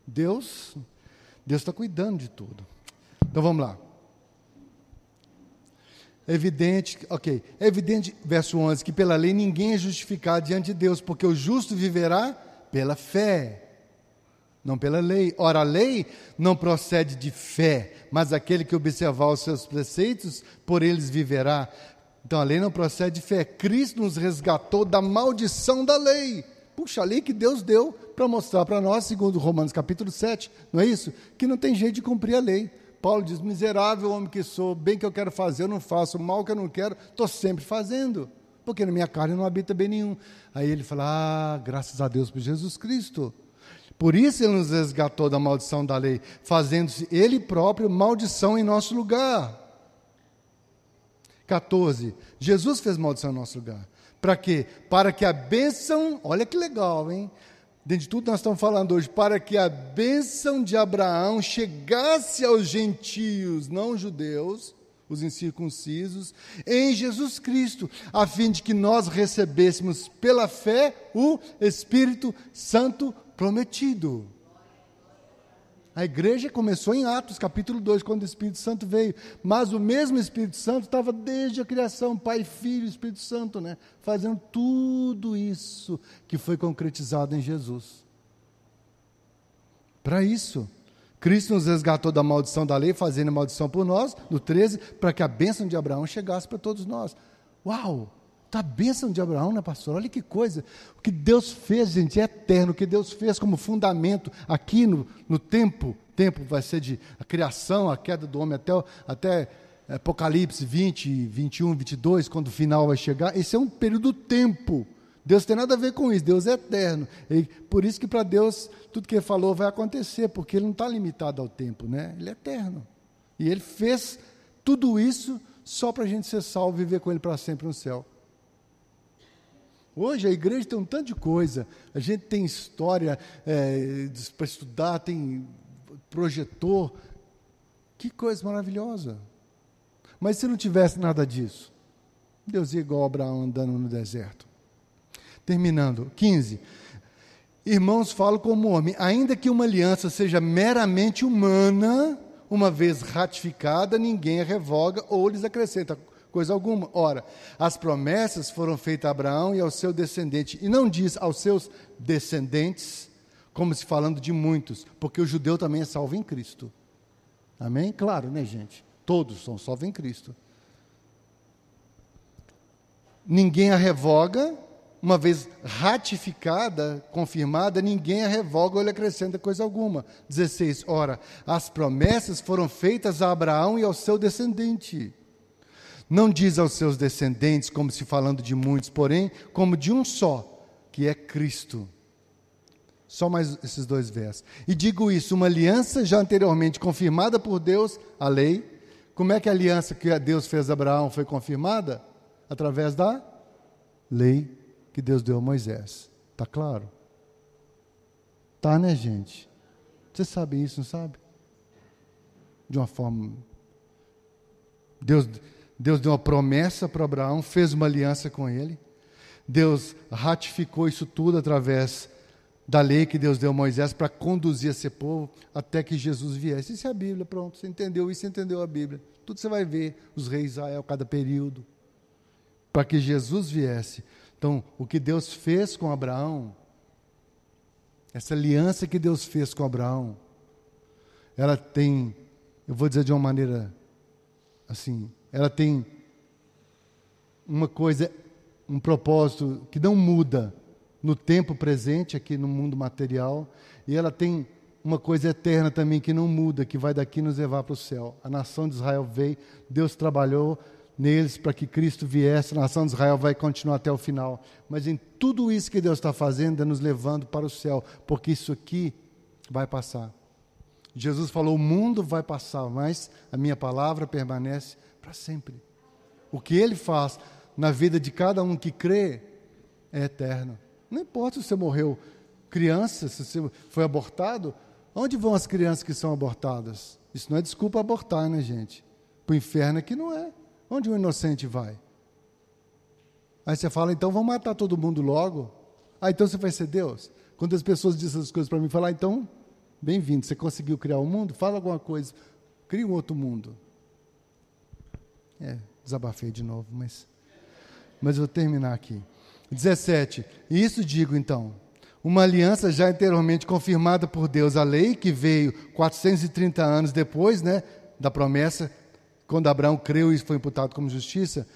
Deus, 0.05 0.77
Deus 1.47 1.63
está 1.63 1.73
cuidando 1.73 2.19
de 2.19 2.29
tudo. 2.29 2.67
Então 3.25 3.41
vamos 3.41 3.65
lá. 3.65 3.79
É 6.27 6.35
evidente, 6.35 6.99
ok, 7.09 7.45
é 7.61 7.67
evidente, 7.69 8.13
verso 8.25 8.59
11, 8.59 8.85
que 8.85 8.91
pela 8.91 9.15
lei 9.15 9.33
ninguém 9.33 9.75
é 9.75 9.79
justificado 9.79 10.45
diante 10.45 10.67
de 10.67 10.75
Deus, 10.75 11.01
porque 11.01 11.25
o 11.25 11.35
justo 11.35 11.77
viverá 11.77 12.33
pela 12.73 12.97
fé, 12.97 13.63
não 14.65 14.77
pela 14.77 14.99
lei. 14.99 15.33
Ora, 15.39 15.61
a 15.61 15.63
lei 15.63 16.07
não 16.37 16.57
procede 16.57 17.15
de 17.15 17.31
fé, 17.31 18.09
mas 18.11 18.33
aquele 18.33 18.65
que 18.65 18.75
observar 18.75 19.29
os 19.29 19.43
seus 19.43 19.65
preceitos, 19.65 20.43
por 20.67 20.83
eles 20.83 21.09
viverá. 21.09 21.69
Então 22.27 22.41
a 22.41 22.45
lei 22.45 22.61
não 22.61 22.71
procede 22.71 23.21
de 23.21 23.27
fé. 23.27 23.45
Cristo 23.45 24.03
nos 24.03 24.19
resgatou 24.19 24.85
da 24.85 25.01
maldição 25.01 25.85
da 25.85 25.97
lei 25.97 26.45
Puxa, 26.77 27.01
a 27.01 27.05
lei 27.05 27.23
que 27.23 27.33
Deus 27.33 27.63
deu 27.63 27.91
para 27.91 28.29
mostrar 28.29 28.67
para 28.67 28.83
nós, 28.83 29.07
segundo 29.07 29.39
Romanos 29.39 29.73
capítulo 29.73 30.11
7, 30.11 30.51
não 30.71 30.83
é 30.83 30.85
isso? 30.85 31.11
Que 31.39 31.47
não 31.47 31.57
tem 31.57 31.75
jeito 31.75 31.95
de 31.95 32.03
cumprir 32.03 32.35
a 32.35 32.41
lei. 32.41 32.71
Paulo 33.01 33.23
diz: 33.23 33.41
miserável 33.41 34.11
homem 34.11 34.29
que 34.29 34.43
sou, 34.43 34.75
bem 34.75 34.99
que 34.99 35.07
eu 35.07 35.11
quero 35.11 35.33
fazer, 35.33 35.63
eu 35.63 35.69
não 35.69 35.81
faço, 35.81 36.19
mal 36.19 36.45
que 36.45 36.53
eu 36.53 36.57
não 36.57 36.69
quero, 36.69 36.95
estou 37.09 37.27
sempre 37.27 37.65
fazendo, 37.65 38.29
porque 38.63 38.85
na 38.85 38.93
minha 38.93 39.09
carne 39.09 39.35
não 39.35 39.47
habita 39.47 39.73
bem 39.73 39.89
nenhum. 39.89 40.17
Aí 40.55 40.71
ele 40.71 40.83
fala: 40.83 41.05
ah, 41.55 41.59
graças 41.59 41.99
a 42.03 42.09
Deus 42.09 42.31
por 42.31 42.41
Jesus 42.41 42.77
Cristo. 42.77 43.33
Por 43.99 44.15
isso 44.15 44.45
ele 44.45 44.53
nos 44.53 44.71
resgatou 44.71 45.31
da 45.31 45.39
maldição 45.39 45.85
da 45.85 45.97
lei, 45.97 46.21
fazendo-se 46.43 47.09
ele 47.11 47.41
próprio 47.41 47.89
maldição 47.89 48.59
em 48.59 48.63
nosso 48.63 48.95
lugar. 48.95 49.66
14. 51.47 52.15
Jesus 52.39 52.81
fez 52.81 52.97
maldição 52.97 53.31
em 53.31 53.35
nosso 53.35 53.59
lugar. 53.59 53.87
Para 54.21 54.37
quê? 54.37 54.67
Para 54.91 55.13
que 55.13 55.25
a 55.25 55.33
bênção, 55.33 56.21
olha 56.25 56.47
que 56.47 56.57
legal, 56.57 57.11
hein? 57.11 57.31
Dentro 57.85 58.03
de 58.03 58.09
tudo 58.09 58.31
nós 58.31 58.41
estamos 58.41 58.59
falando 58.59 58.95
hoje, 58.95 59.09
para 59.09 59.39
que 59.39 59.57
a 59.57 59.69
bênção 59.69 60.63
de 60.65 60.77
Abraão 60.77 61.41
chegasse 61.41 62.45
aos 62.45 62.67
gentios 62.67 63.69
não 63.69 63.97
judeus, 63.97 64.75
os 65.09 65.23
incircuncisos, 65.23 66.35
em 66.67 66.93
Jesus 66.93 67.39
Cristo, 67.39 67.89
a 68.13 68.27
fim 68.27 68.51
de 68.51 68.63
que 68.63 68.75
nós 68.75 69.07
recebêssemos 69.07 70.09
pela 70.09 70.49
fé 70.49 71.11
o 71.15 71.39
Espírito 71.61 72.35
Santo 72.53 73.15
prometido. 73.37 74.27
A 75.97 76.05
igreja 76.05 76.51
começou 76.51 76.95
em 76.95 77.07
Atos, 77.07 77.39
capítulo 77.39 77.81
2, 77.81 78.03
quando 78.03 78.21
o 78.21 78.25
Espírito 78.27 78.59
Santo 78.59 78.87
veio. 78.87 79.15
Mas 79.43 79.73
o 79.73 79.81
mesmo 79.81 80.19
Espírito 80.19 80.55
Santo 80.55 80.85
estava 80.85 81.11
desde 81.11 81.63
a 81.63 81.65
criação, 81.65 82.15
Pai, 82.19 82.45
Filho 82.45 82.87
Espírito 82.87 83.19
Santo, 83.19 83.63
né? 83.63 83.79
Fazendo 84.03 84.39
tudo 84.53 85.35
isso 85.35 85.99
que 86.29 86.37
foi 86.37 86.59
concretizado 86.59 87.35
em 87.35 87.41
Jesus. 87.41 88.05
Para 90.05 90.23
isso, 90.23 90.69
Cristo 91.19 91.55
nos 91.55 91.65
resgatou 91.65 92.13
da 92.13 92.23
maldição 92.23 92.67
da 92.67 92.77
lei, 92.77 92.93
fazendo 92.93 93.33
maldição 93.33 93.67
por 93.67 93.83
nós, 93.83 94.15
no 94.29 94.39
13, 94.39 94.77
para 95.01 95.15
que 95.15 95.23
a 95.23 95.29
bênção 95.29 95.67
de 95.67 95.79
Abraão 95.79 96.07
chegasse 96.07 96.47
para 96.47 96.59
todos 96.59 96.85
nós. 96.85 97.17
Uau! 97.65 98.13
A 98.59 98.63
bênção 98.63 99.13
de 99.13 99.21
Abraão, 99.21 99.53
né, 99.53 99.61
pastor? 99.61 99.97
Olha 99.97 100.09
que 100.09 100.23
coisa. 100.23 100.65
O 100.99 101.03
que 101.03 101.11
Deus 101.11 101.53
fez, 101.53 101.91
gente, 101.91 102.19
é 102.19 102.25
eterno. 102.25 102.73
O 102.73 102.75
que 102.75 102.87
Deus 102.87 103.13
fez 103.13 103.39
como 103.39 103.57
fundamento 103.57 104.31
aqui 104.49 104.87
no, 104.87 105.07
no 105.29 105.39
tempo. 105.39 105.97
Tempo 106.15 106.43
vai 106.45 106.63
ser 106.63 106.81
de 106.81 106.99
a 107.21 107.25
criação, 107.25 107.91
a 107.91 107.97
queda 107.97 108.27
do 108.27 108.39
homem 108.41 108.55
até, 108.55 108.73
até 109.07 109.49
Apocalipse 109.89 110.65
20, 110.65 111.27
21, 111.27 111.77
22, 111.77 112.29
quando 112.29 112.49
o 112.49 112.51
final 112.51 112.89
vai 112.89 112.97
chegar, 112.97 113.37
esse 113.37 113.55
é 113.55 113.59
um 113.59 113.69
período 113.69 114.13
do 114.13 114.13
tempo. 114.13 114.87
Deus 115.25 115.45
tem 115.45 115.57
nada 115.57 115.75
a 115.75 115.77
ver 115.77 115.93
com 115.93 116.13
isso, 116.13 116.25
Deus 116.25 116.47
é 116.47 116.53
eterno. 116.53 117.07
E 117.31 117.43
por 117.43 117.85
isso 117.85 118.01
que 118.01 118.07
para 118.07 118.23
Deus 118.23 118.71
tudo 118.93 119.07
que 119.07 119.15
ele 119.15 119.23
falou 119.23 119.55
vai 119.55 119.69
acontecer, 119.69 120.29
porque 120.29 120.57
ele 120.57 120.65
não 120.65 120.73
está 120.73 120.89
limitado 120.89 121.43
ao 121.43 121.49
tempo, 121.49 121.87
né? 121.87 122.15
Ele 122.19 122.29
é 122.29 122.33
eterno. 122.33 122.87
E 123.39 123.49
ele 123.49 123.61
fez 123.61 124.19
tudo 124.65 124.99
isso 124.99 125.41
só 125.65 125.93
para 125.93 126.05
a 126.05 126.07
gente 126.07 126.27
ser 126.27 126.43
salvo 126.43 126.81
e 126.81 126.85
viver 126.85 127.01
com 127.01 127.11
ele 127.11 127.21
para 127.21 127.37
sempre 127.37 127.67
no 127.67 127.75
céu. 127.75 128.07
Hoje 129.99 130.29
a 130.29 130.31
igreja 130.31 130.69
tem 130.69 130.79
um 130.79 130.85
tanto 130.85 131.07
de 131.07 131.15
coisa, 131.15 131.67
a 131.95 131.99
gente 131.99 132.25
tem 132.27 132.45
história 132.45 133.19
é, 133.47 134.11
para 134.37 134.45
estudar, 134.45 134.99
tem 134.99 135.49
projetor, 136.11 136.93
que 137.97 138.11
coisa 138.11 138.45
maravilhosa. 138.45 139.17
Mas 140.21 140.37
se 140.37 140.47
não 140.47 140.55
tivesse 140.55 140.99
nada 140.99 141.27
disso, 141.27 141.73
Deus 142.47 142.75
ia 142.75 142.81
igual 142.81 143.05
Abraão 143.05 143.45
andando 143.45 143.73
no 143.73 143.89
deserto. 143.89 144.47
Terminando, 145.47 146.13
15. 146.15 146.61
Irmãos, 147.65 148.13
falo 148.13 148.39
como 148.39 148.69
homem, 148.69 148.95
ainda 148.99 149.35
que 149.35 149.49
uma 149.49 149.65
aliança 149.65 150.11
seja 150.11 150.43
meramente 150.43 151.25
humana, 151.25 152.19
uma 152.51 152.71
vez 152.71 153.01
ratificada, 153.01 153.99
ninguém 153.99 154.43
a 154.43 154.45
revoga 154.45 155.03
ou 155.09 155.27
lhes 155.27 155.43
acrescenta 155.43 155.99
coisa 156.33 156.53
alguma. 156.53 156.89
Ora, 156.93 157.25
as 157.59 157.77
promessas 157.77 158.51
foram 158.51 158.77
feitas 158.77 159.09
a 159.09 159.11
Abraão 159.11 159.55
e 159.55 159.61
ao 159.61 159.71
seu 159.71 159.93
descendente, 159.93 160.59
e 160.61 160.69
não 160.69 160.89
diz 160.89 161.17
aos 161.17 161.41
seus 161.41 161.71
descendentes, 161.99 163.11
como 163.53 163.75
se 163.75 163.87
falando 163.87 164.21
de 164.21 164.33
muitos, 164.33 164.87
porque 165.01 165.21
o 165.21 165.27
judeu 165.27 165.57
também 165.57 165.83
é 165.83 165.85
salvo 165.87 166.15
em 166.15 166.23
Cristo. 166.23 166.71
Amém? 167.59 167.91
Claro, 167.91 168.31
né, 168.31 168.45
gente? 168.45 168.85
Todos 169.05 169.43
são 169.43 169.57
salvos 169.57 169.89
em 169.89 169.93
Cristo. 169.93 170.35
Ninguém 173.27 173.71
a 173.71 173.77
revoga, 173.77 174.55
uma 175.01 175.17
vez 175.17 175.49
ratificada, 175.65 177.05
confirmada, 177.11 177.81
ninguém 177.81 178.25
a 178.25 178.29
revoga 178.29 178.77
ou 178.77 178.83
lhe 178.83 178.91
acrescenta 178.91 179.39
coisa 179.39 179.63
alguma. 179.63 180.05
16. 180.29 180.85
Ora, 180.87 181.19
as 181.47 181.69
promessas 181.69 182.41
foram 182.41 182.69
feitas 182.69 183.23
a 183.23 183.31
Abraão 183.31 183.79
e 183.79 183.83
ao 183.83 183.95
seu 183.95 184.19
descendente. 184.19 185.15
Não 186.09 186.31
diz 186.31 186.59
aos 186.59 186.73
seus 186.73 186.97
descendentes, 186.97 187.69
como 187.69 187.91
se 187.91 188.05
falando 188.05 188.43
de 188.43 188.55
muitos, 188.55 188.89
porém, 188.89 189.31
como 189.53 189.77
de 189.77 189.93
um 189.93 190.05
só, 190.05 190.65
que 190.93 191.07
é 191.07 191.15
Cristo. 191.15 191.89
Só 193.09 193.29
mais 193.29 193.59
esses 193.63 193.87
dois 193.87 194.09
versos. 194.11 194.45
E 194.67 194.75
digo 194.75 195.11
isso, 195.11 195.35
uma 195.35 195.47
aliança 195.47 196.05
já 196.05 196.19
anteriormente 196.19 196.79
confirmada 196.79 197.39
por 197.39 197.59
Deus, 197.59 197.99
a 198.19 198.29
lei. 198.29 198.81
Como 199.15 199.33
é 199.33 199.41
que 199.41 199.49
a 199.49 199.53
aliança 199.53 199.95
que 199.95 200.17
Deus 200.19 200.47
fez 200.47 200.71
a 200.71 200.75
Abraão 200.75 201.11
foi 201.11 201.25
confirmada? 201.25 202.05
Através 202.49 202.95
da 202.95 203.23
lei 204.11 204.49
que 204.93 205.03
Deus 205.03 205.23
deu 205.23 205.39
a 205.39 205.41
Moisés. 205.41 206.11
Está 206.33 206.47
claro? 206.47 206.89
Tá, 208.61 208.79
né, 208.79 208.95
gente? 208.95 209.49
Você 210.13 210.25
sabe 210.25 210.63
isso, 210.63 210.81
não 210.81 210.85
sabe? 210.85 211.19
De 212.69 212.79
uma 212.79 212.87
forma. 212.87 213.33
Deus, 215.01 215.29
Deus 215.79 216.01
deu 216.01 216.13
uma 216.13 216.19
promessa 216.19 216.89
para 216.89 217.05
Abraão, 217.05 217.43
fez 217.43 217.73
uma 217.73 217.87
aliança 217.87 218.31
com 218.31 218.49
ele. 218.49 218.79
Deus 219.47 219.95
ratificou 220.11 220.89
isso 220.89 221.07
tudo 221.07 221.39
através 221.39 222.09
da 222.67 222.81
lei 222.81 223.07
que 223.07 223.19
Deus 223.19 223.39
deu 223.39 223.51
a 223.51 223.53
Moisés 223.53 223.93
para 223.93 224.09
conduzir 224.09 224.71
esse 224.71 224.91
povo 224.91 225.31
até 225.55 225.83
que 225.83 225.97
Jesus 225.97 226.37
viesse. 226.37 226.73
Isso 226.73 226.87
é 226.87 226.91
a 226.91 226.95
Bíblia, 226.95 227.25
pronto. 227.25 227.57
Você 227.57 227.69
entendeu 227.69 228.11
isso, 228.11 228.27
entendeu 228.27 228.61
a 228.61 228.67
Bíblia. 228.67 229.01
Tudo 229.25 229.39
você 229.39 229.49
vai 229.49 229.65
ver, 229.65 229.97
os 230.17 230.27
reis 230.27 230.45
de 230.45 230.49
Israel, 230.51 230.83
cada 230.83 231.05
período. 231.05 231.65
Para 232.73 232.85
que 232.85 232.99
Jesus 232.99 233.49
viesse. 233.49 234.03
Então, 234.37 234.65
o 234.77 234.87
que 234.87 234.99
Deus 234.99 235.33
fez 235.33 235.77
com 235.77 235.91
Abraão, 235.91 236.55
essa 238.13 238.35
aliança 238.35 238.87
que 238.87 238.99
Deus 238.99 239.25
fez 239.25 239.55
com 239.55 239.65
Abraão, 239.65 240.17
ela 241.37 241.57
tem, 241.57 242.17
eu 242.67 242.75
vou 242.75 242.89
dizer 242.89 243.05
de 243.05 243.13
uma 243.13 243.19
maneira 243.19 243.73
assim, 244.69 245.11
ela 245.33 245.51
tem 245.51 245.85
uma 247.47 247.69
coisa, 247.69 248.11
um 248.69 248.81
propósito 248.81 249.67
que 249.71 249.79
não 249.79 249.95
muda 249.95 250.55
no 251.03 251.15
tempo 251.15 251.55
presente, 251.55 252.17
aqui 252.17 252.37
no 252.37 252.49
mundo 252.49 252.77
material, 252.77 253.49
e 253.87 253.95
ela 253.95 254.11
tem 254.11 254.47
uma 254.83 254.99
coisa 254.99 255.31
eterna 255.31 255.71
também 255.71 256.01
que 256.01 256.13
não 256.13 256.29
muda, 256.29 256.65
que 256.65 256.79
vai 256.79 256.95
daqui 256.95 257.21
nos 257.21 257.39
levar 257.39 257.63
para 257.65 257.73
o 257.73 257.77
céu. 257.77 258.17
A 258.23 258.31
nação 258.31 258.69
de 258.69 258.77
Israel 258.77 259.05
veio, 259.05 259.37
Deus 259.69 259.97
trabalhou 259.97 260.59
neles 260.99 261.37
para 261.37 261.53
que 261.53 261.67
Cristo 261.67 262.07
viesse, 262.07 262.57
a 262.57 262.61
nação 262.61 262.87
de 262.87 262.93
Israel 262.93 263.19
vai 263.19 263.35
continuar 263.35 263.77
até 263.77 263.91
o 263.91 263.99
final. 263.99 264.43
Mas 264.69 264.87
em 264.87 264.97
tudo 265.19 265.53
isso 265.53 265.71
que 265.71 265.81
Deus 265.81 265.99
está 265.99 266.13
fazendo, 266.13 266.63
é 266.63 266.65
nos 266.65 266.81
levando 266.81 267.27
para 267.27 267.45
o 267.45 267.51
céu, 267.51 267.85
porque 268.07 268.31
isso 268.31 268.53
aqui 268.53 268.95
vai 269.51 269.67
passar. 269.67 270.13
Jesus 270.95 271.31
falou: 271.31 271.55
o 271.55 271.59
mundo 271.59 272.03
vai 272.03 272.23
passar, 272.23 272.69
mas 272.71 273.11
a 273.31 273.37
minha 273.37 273.55
palavra 273.55 274.07
permanece 274.07 274.77
para 275.07 275.13
sempre. 275.13 275.63
O 276.33 276.41
que 276.41 276.57
ele 276.57 276.75
faz 276.75 277.17
na 277.57 277.71
vida 277.71 278.01
de 278.01 278.11
cada 278.11 278.43
um 278.43 278.57
que 278.57 278.73
crê 278.73 279.23
é 279.93 280.03
eterno. 280.03 280.59
Não 280.91 281.03
importa 281.03 281.41
se 281.41 281.47
você 281.47 281.55
morreu 281.55 281.97
criança, 282.51 283.07
se 283.07 283.25
você 283.25 283.51
foi 283.71 283.85
abortado, 283.85 284.53
onde 284.93 285.17
vão 285.17 285.33
as 285.33 285.47
crianças 285.47 285.85
que 285.85 285.95
são 285.95 286.13
abortadas? 286.13 286.99
Isso 287.15 287.31
não 287.31 287.39
é 287.39 287.43
desculpa 287.43 287.79
abortar, 287.79 288.29
né, 288.29 288.41
gente? 288.41 288.85
Para 289.25 289.35
o 289.35 289.37
inferno 289.37 289.79
aqui 289.79 289.95
não 289.95 290.13
é. 290.13 290.33
Onde 290.69 290.91
o 290.91 290.97
inocente 290.97 291.47
vai? 291.47 291.79
Aí 293.47 293.57
você 293.57 293.71
fala, 293.71 293.93
então 293.93 294.11
vamos 294.11 294.27
matar 294.27 294.57
todo 294.57 294.77
mundo 294.77 295.01
logo. 295.01 295.53
Ah, 296.01 296.11
então 296.11 296.27
você 296.27 296.37
vai 296.37 296.51
ser 296.51 296.67
Deus? 296.67 297.13
Quando 297.37 297.55
as 297.55 297.63
pessoas 297.63 297.97
dizem 297.97 298.21
essas 298.21 298.33
coisas 298.33 298.49
para 298.49 298.59
mim, 298.59 298.69
falar, 298.69 298.89
ah, 298.89 298.91
então, 298.91 299.29
bem-vindo, 299.81 300.27
você 300.27 300.35
conseguiu 300.35 300.77
criar 300.77 300.99
um 300.99 301.07
mundo? 301.07 301.33
Fala 301.33 301.55
alguma 301.55 301.79
coisa, 301.79 302.13
cria 302.67 302.85
um 302.85 302.91
outro 302.91 303.15
mundo. 303.15 303.57
É, 305.41 305.57
desabafei 305.85 306.31
de 306.31 306.43
novo, 306.43 306.67
mas, 306.71 307.07
mas 308.01 308.17
vou 308.17 308.29
terminar 308.29 308.73
aqui. 308.73 309.03
17. 309.51 310.25
E 310.51 310.63
isso 310.63 310.85
digo 310.85 311.17
então, 311.17 311.55
uma 312.03 312.23
aliança 312.23 312.71
já 312.71 312.89
anteriormente 312.89 313.47
confirmada 313.47 314.07
por 314.07 314.29
Deus, 314.29 314.57
a 314.57 314.63
lei 314.63 314.95
que 314.95 315.13
veio 315.13 315.53
430 315.73 316.63
anos 316.63 316.93
depois, 316.93 317.43
né, 317.43 317.63
da 317.99 318.11
promessa, 318.11 318.71
quando 319.27 319.49
Abraão 319.49 319.77
creu 319.77 320.13
e 320.13 320.19
foi 320.19 320.37
imputado 320.37 320.75
como 320.75 320.89
justiça, 320.89 321.47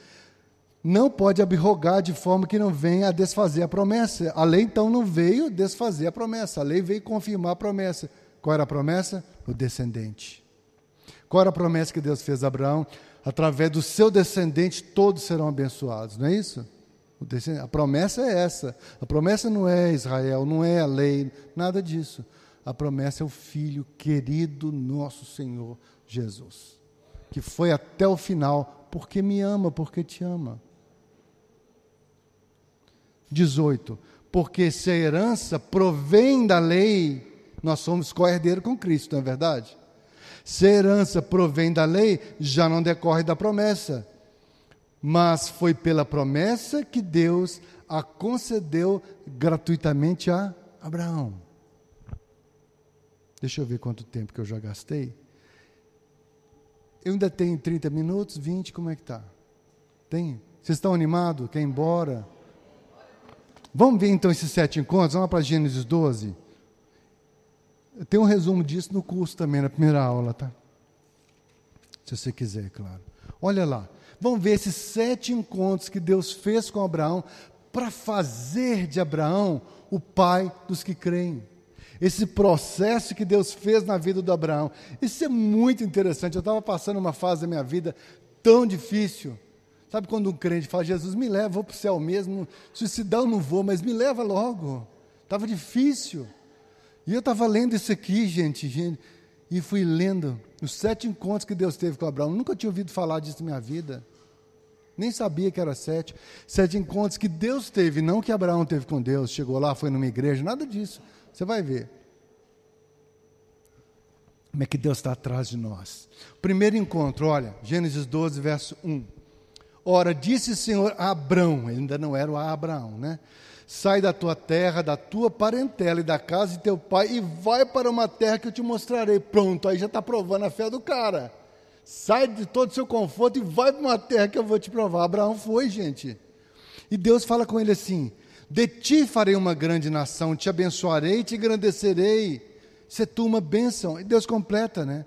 não 0.82 1.10
pode 1.10 1.42
abrogar 1.42 2.02
de 2.02 2.14
forma 2.14 2.46
que 2.46 2.58
não 2.58 2.70
venha 2.70 3.08
a 3.08 3.12
desfazer 3.12 3.62
a 3.62 3.68
promessa. 3.68 4.32
A 4.34 4.44
lei 4.44 4.62
então 4.62 4.88
não 4.88 5.04
veio 5.04 5.50
desfazer 5.50 6.06
a 6.06 6.12
promessa, 6.12 6.60
a 6.60 6.64
lei 6.64 6.80
veio 6.80 7.02
confirmar 7.02 7.52
a 7.52 7.56
promessa. 7.56 8.10
Qual 8.40 8.54
era 8.54 8.62
a 8.62 8.66
promessa? 8.66 9.22
O 9.46 9.52
descendente. 9.52 10.42
Qual 11.28 11.42
era 11.42 11.50
a 11.50 11.52
promessa 11.52 11.92
que 11.92 12.00
Deus 12.00 12.22
fez 12.22 12.42
a 12.42 12.48
Abraão? 12.48 12.86
Através 13.24 13.70
do 13.70 13.82
seu 13.82 14.10
descendente 14.10 14.82
todos 14.82 15.22
serão 15.22 15.48
abençoados, 15.48 16.16
não 16.16 16.26
é 16.26 16.34
isso? 16.34 16.66
A 17.62 17.68
promessa 17.68 18.22
é 18.22 18.38
essa. 18.38 18.76
A 19.00 19.04
promessa 19.04 19.50
não 19.50 19.68
é 19.68 19.92
Israel, 19.92 20.46
não 20.46 20.64
é 20.64 20.80
a 20.80 20.86
lei, 20.86 21.30
nada 21.54 21.82
disso. 21.82 22.24
A 22.64 22.72
promessa 22.72 23.22
é 23.22 23.26
o 23.26 23.28
Filho 23.28 23.86
querido 23.98 24.72
nosso 24.72 25.24
Senhor 25.24 25.78
Jesus, 26.06 26.78
que 27.30 27.40
foi 27.40 27.72
até 27.72 28.06
o 28.08 28.16
final, 28.16 28.88
porque 28.90 29.20
me 29.20 29.40
ama, 29.40 29.70
porque 29.70 30.02
te 30.02 30.24
ama. 30.24 30.60
18. 33.30 33.98
Porque 34.32 34.70
se 34.70 34.90
a 34.90 34.94
herança 34.94 35.58
provém 35.58 36.46
da 36.46 36.58
lei, 36.58 37.52
nós 37.62 37.80
somos 37.80 38.12
co-herdeiro 38.12 38.62
com 38.62 38.76
Cristo, 38.76 39.12
não 39.12 39.20
é 39.20 39.24
verdade? 39.24 39.76
Se 40.44 40.66
a 40.66 40.70
herança 40.70 41.20
provém 41.20 41.72
da 41.72 41.84
lei, 41.84 42.20
já 42.38 42.68
não 42.68 42.82
decorre 42.82 43.22
da 43.22 43.34
promessa 43.36 44.06
mas 45.02 45.48
foi 45.48 45.72
pela 45.72 46.04
promessa 46.04 46.84
que 46.84 47.00
Deus 47.00 47.60
a 47.88 48.02
concedeu 48.02 49.02
gratuitamente 49.26 50.30
a 50.30 50.54
Abraão. 50.80 51.34
Deixa 53.40 53.62
eu 53.62 53.66
ver 53.66 53.78
quanto 53.78 54.04
tempo 54.04 54.34
que 54.34 54.40
eu 54.40 54.44
já 54.44 54.58
gastei. 54.58 55.14
Eu 57.02 57.12
ainda 57.12 57.30
tenho 57.30 57.56
30 57.56 57.88
minutos, 57.88 58.36
20, 58.36 58.72
como 58.74 58.90
é 58.90 58.94
que 58.94 59.00
está? 59.00 59.24
Tem? 60.10 60.40
Vocês 60.62 60.76
estão 60.76 60.92
animados? 60.92 61.48
Quer 61.48 61.60
ir 61.60 61.64
embora? 61.64 62.28
Vamos 63.74 63.98
ver 63.98 64.08
então 64.08 64.30
esses 64.30 64.50
sete 64.50 64.78
encontros? 64.78 65.14
Vamos 65.14 65.30
para 65.30 65.40
Gênesis 65.40 65.84
12. 65.84 66.36
Tem 68.08 68.18
um 68.18 68.24
resumo 68.24 68.64
disso 68.64 68.92
no 68.92 69.02
curso 69.02 69.36
também, 69.36 69.60
na 69.60 69.68
primeira 69.68 70.02
aula, 70.02 70.32
tá? 70.32 70.50
Se 72.04 72.16
você 72.16 72.32
quiser, 72.32 72.70
claro. 72.70 73.00
Olha 73.40 73.64
lá. 73.64 73.88
Vamos 74.20 74.42
ver 74.42 74.52
esses 74.52 74.74
sete 74.74 75.32
encontros 75.32 75.88
que 75.88 76.00
Deus 76.00 76.32
fez 76.32 76.70
com 76.70 76.82
Abraão 76.82 77.24
para 77.72 77.90
fazer 77.90 78.86
de 78.86 79.00
Abraão 79.00 79.62
o 79.90 79.98
pai 79.98 80.52
dos 80.68 80.82
que 80.82 80.94
creem. 80.94 81.42
esse 82.00 82.24
processo 82.24 83.14
que 83.14 83.24
Deus 83.24 83.52
fez 83.52 83.84
na 83.84 83.98
vida 83.98 84.22
do 84.22 84.32
Abraão. 84.32 84.70
Isso 85.02 85.22
é 85.22 85.28
muito 85.28 85.84
interessante. 85.84 86.34
Eu 86.34 86.40
estava 86.40 86.62
passando 86.62 86.98
uma 86.98 87.12
fase 87.12 87.42
da 87.42 87.46
minha 87.46 87.62
vida 87.62 87.94
tão 88.42 88.66
difícil. 88.66 89.38
Sabe 89.90 90.08
quando 90.08 90.30
um 90.30 90.32
crente 90.32 90.68
fala, 90.68 90.84
Jesus, 90.84 91.14
me 91.14 91.28
leva, 91.28 91.48
vou 91.48 91.64
para 91.64 91.74
o 91.74 91.76
céu 91.76 91.98
mesmo, 92.00 92.48
suicidar 92.72 93.20
eu 93.20 93.26
não 93.26 93.40
vou, 93.40 93.62
mas 93.62 93.82
me 93.82 93.92
leva 93.92 94.22
logo. 94.22 94.86
Estava 95.24 95.46
difícil. 95.46 96.26
E 97.10 97.12
eu 97.12 97.18
estava 97.18 97.44
lendo 97.44 97.74
isso 97.74 97.90
aqui, 97.90 98.28
gente, 98.28 98.68
gente, 98.68 98.96
e 99.50 99.60
fui 99.60 99.82
lendo 99.82 100.40
os 100.62 100.72
sete 100.72 101.08
encontros 101.08 101.44
que 101.44 101.56
Deus 101.56 101.76
teve 101.76 101.98
com 101.98 102.06
Abraão. 102.06 102.30
Nunca 102.30 102.54
tinha 102.54 102.70
ouvido 102.70 102.92
falar 102.92 103.18
disso 103.18 103.38
na 103.40 103.46
minha 103.46 103.60
vida. 103.60 104.06
Nem 104.96 105.10
sabia 105.10 105.50
que 105.50 105.60
era 105.60 105.74
sete. 105.74 106.14
Sete 106.46 106.78
encontros 106.78 107.18
que 107.18 107.26
Deus 107.26 107.68
teve, 107.68 108.00
não 108.00 108.20
que 108.20 108.30
Abraão 108.30 108.64
teve 108.64 108.86
com 108.86 109.02
Deus. 109.02 109.32
Chegou 109.32 109.58
lá, 109.58 109.74
foi 109.74 109.90
numa 109.90 110.06
igreja, 110.06 110.44
nada 110.44 110.64
disso. 110.64 111.02
Você 111.32 111.44
vai 111.44 111.60
ver. 111.64 111.90
Como 114.52 114.62
é 114.62 114.66
que 114.66 114.78
Deus 114.78 114.98
está 114.98 115.10
atrás 115.10 115.48
de 115.48 115.56
nós? 115.56 116.08
Primeiro 116.40 116.76
encontro, 116.76 117.26
olha, 117.26 117.56
Gênesis 117.64 118.06
12, 118.06 118.40
verso 118.40 118.76
1. 118.84 119.04
Ora, 119.84 120.14
disse 120.14 120.52
o 120.52 120.56
Senhor 120.56 120.94
a 120.96 121.10
Abrão, 121.10 121.68
ele 121.68 121.80
ainda 121.80 121.98
não 121.98 122.14
era 122.14 122.30
o 122.30 122.36
Abraão, 122.36 122.96
né? 122.96 123.18
Sai 123.72 124.00
da 124.00 124.12
tua 124.12 124.34
terra, 124.34 124.82
da 124.82 124.96
tua 124.96 125.30
parentela 125.30 126.00
e 126.00 126.02
da 126.02 126.18
casa 126.18 126.56
de 126.56 126.58
teu 126.58 126.76
pai 126.76 127.06
e 127.06 127.20
vai 127.20 127.64
para 127.64 127.88
uma 127.88 128.08
terra 128.08 128.36
que 128.36 128.48
eu 128.48 128.52
te 128.52 128.60
mostrarei. 128.60 129.20
Pronto, 129.20 129.68
aí 129.68 129.78
já 129.78 129.86
está 129.86 130.02
provando 130.02 130.44
a 130.44 130.50
fé 130.50 130.68
do 130.68 130.80
cara. 130.80 131.32
Sai 131.84 132.26
de 132.26 132.46
todo 132.46 132.70
o 132.70 132.74
seu 132.74 132.84
conforto 132.84 133.38
e 133.38 133.42
vai 133.42 133.72
para 133.72 133.80
uma 133.80 133.96
terra 133.96 134.26
que 134.26 134.36
eu 134.36 134.42
vou 134.42 134.58
te 134.58 134.72
provar. 134.72 135.04
Abraão 135.04 135.38
foi, 135.38 135.70
gente. 135.70 136.18
E 136.90 136.96
Deus 136.96 137.24
fala 137.24 137.46
com 137.46 137.60
ele 137.60 137.70
assim: 137.70 138.10
De 138.50 138.66
ti 138.66 139.06
farei 139.06 139.36
uma 139.36 139.54
grande 139.54 139.88
nação, 139.88 140.34
te 140.34 140.48
abençoarei 140.48 141.22
te 141.22 141.36
engrandecerei. 141.36 142.42
Ser 142.88 143.06
tu 143.06 143.24
uma 143.24 143.40
bênção. 143.40 144.00
E 144.00 144.02
Deus 144.02 144.26
completa, 144.26 144.84
né? 144.84 145.06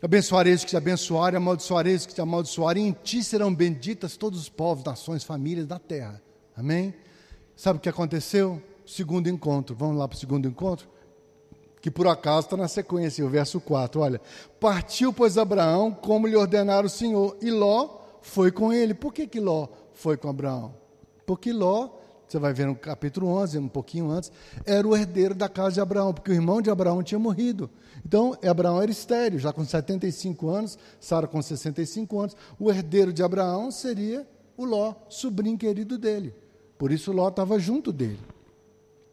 Abençoarei 0.00 0.54
os 0.54 0.62
que 0.62 0.70
te 0.70 0.76
abençoarem, 0.76 1.38
amaldiçoarei 1.38 1.96
os 1.96 2.06
que 2.06 2.14
te 2.14 2.20
amaldiçoarem, 2.20 2.86
em 2.86 2.92
ti 3.02 3.24
serão 3.24 3.52
benditas 3.52 4.16
todos 4.16 4.38
os 4.38 4.48
povos, 4.48 4.84
nações, 4.84 5.24
famílias 5.24 5.66
da 5.66 5.80
terra. 5.80 6.22
Amém? 6.56 6.94
Sabe 7.60 7.76
o 7.76 7.82
que 7.82 7.90
aconteceu? 7.90 8.58
Segundo 8.86 9.28
encontro. 9.28 9.76
Vamos 9.76 9.98
lá 9.98 10.08
para 10.08 10.16
o 10.16 10.18
segundo 10.18 10.48
encontro? 10.48 10.88
Que 11.82 11.90
por 11.90 12.06
acaso 12.06 12.46
está 12.46 12.56
na 12.56 12.68
sequência, 12.68 13.22
o 13.22 13.28
verso 13.28 13.60
4. 13.60 14.00
Olha, 14.00 14.18
partiu, 14.58 15.12
pois, 15.12 15.36
Abraão, 15.36 15.92
como 15.92 16.26
lhe 16.26 16.34
ordenara 16.34 16.86
o 16.86 16.88
Senhor, 16.88 17.36
e 17.38 17.50
Ló 17.50 17.98
foi 18.22 18.50
com 18.50 18.72
ele. 18.72 18.94
Por 18.94 19.12
que, 19.12 19.26
que 19.26 19.38
Ló 19.38 19.68
foi 19.92 20.16
com 20.16 20.30
Abraão? 20.30 20.74
Porque 21.26 21.52
Ló, 21.52 21.90
você 22.26 22.38
vai 22.38 22.54
ver 22.54 22.66
no 22.66 22.74
capítulo 22.74 23.26
11, 23.26 23.58
um 23.58 23.68
pouquinho 23.68 24.10
antes, 24.10 24.32
era 24.64 24.88
o 24.88 24.96
herdeiro 24.96 25.34
da 25.34 25.46
casa 25.46 25.74
de 25.74 25.80
Abraão, 25.82 26.14
porque 26.14 26.30
o 26.30 26.34
irmão 26.34 26.62
de 26.62 26.70
Abraão 26.70 27.02
tinha 27.02 27.18
morrido. 27.18 27.68
Então, 28.02 28.34
Abraão 28.42 28.80
era 28.80 28.90
estéreo, 28.90 29.38
já 29.38 29.52
com 29.52 29.62
75 29.66 30.48
anos, 30.48 30.78
Sara 30.98 31.26
com 31.26 31.42
65 31.42 32.20
anos. 32.20 32.36
O 32.58 32.70
herdeiro 32.70 33.12
de 33.12 33.22
Abraão 33.22 33.70
seria 33.70 34.26
o 34.56 34.64
Ló, 34.64 34.94
sobrinho 35.10 35.58
querido 35.58 35.98
dele. 35.98 36.34
Por 36.80 36.90
isso 36.90 37.12
Ló 37.12 37.28
estava 37.28 37.58
junto 37.58 37.92
dele. 37.92 38.18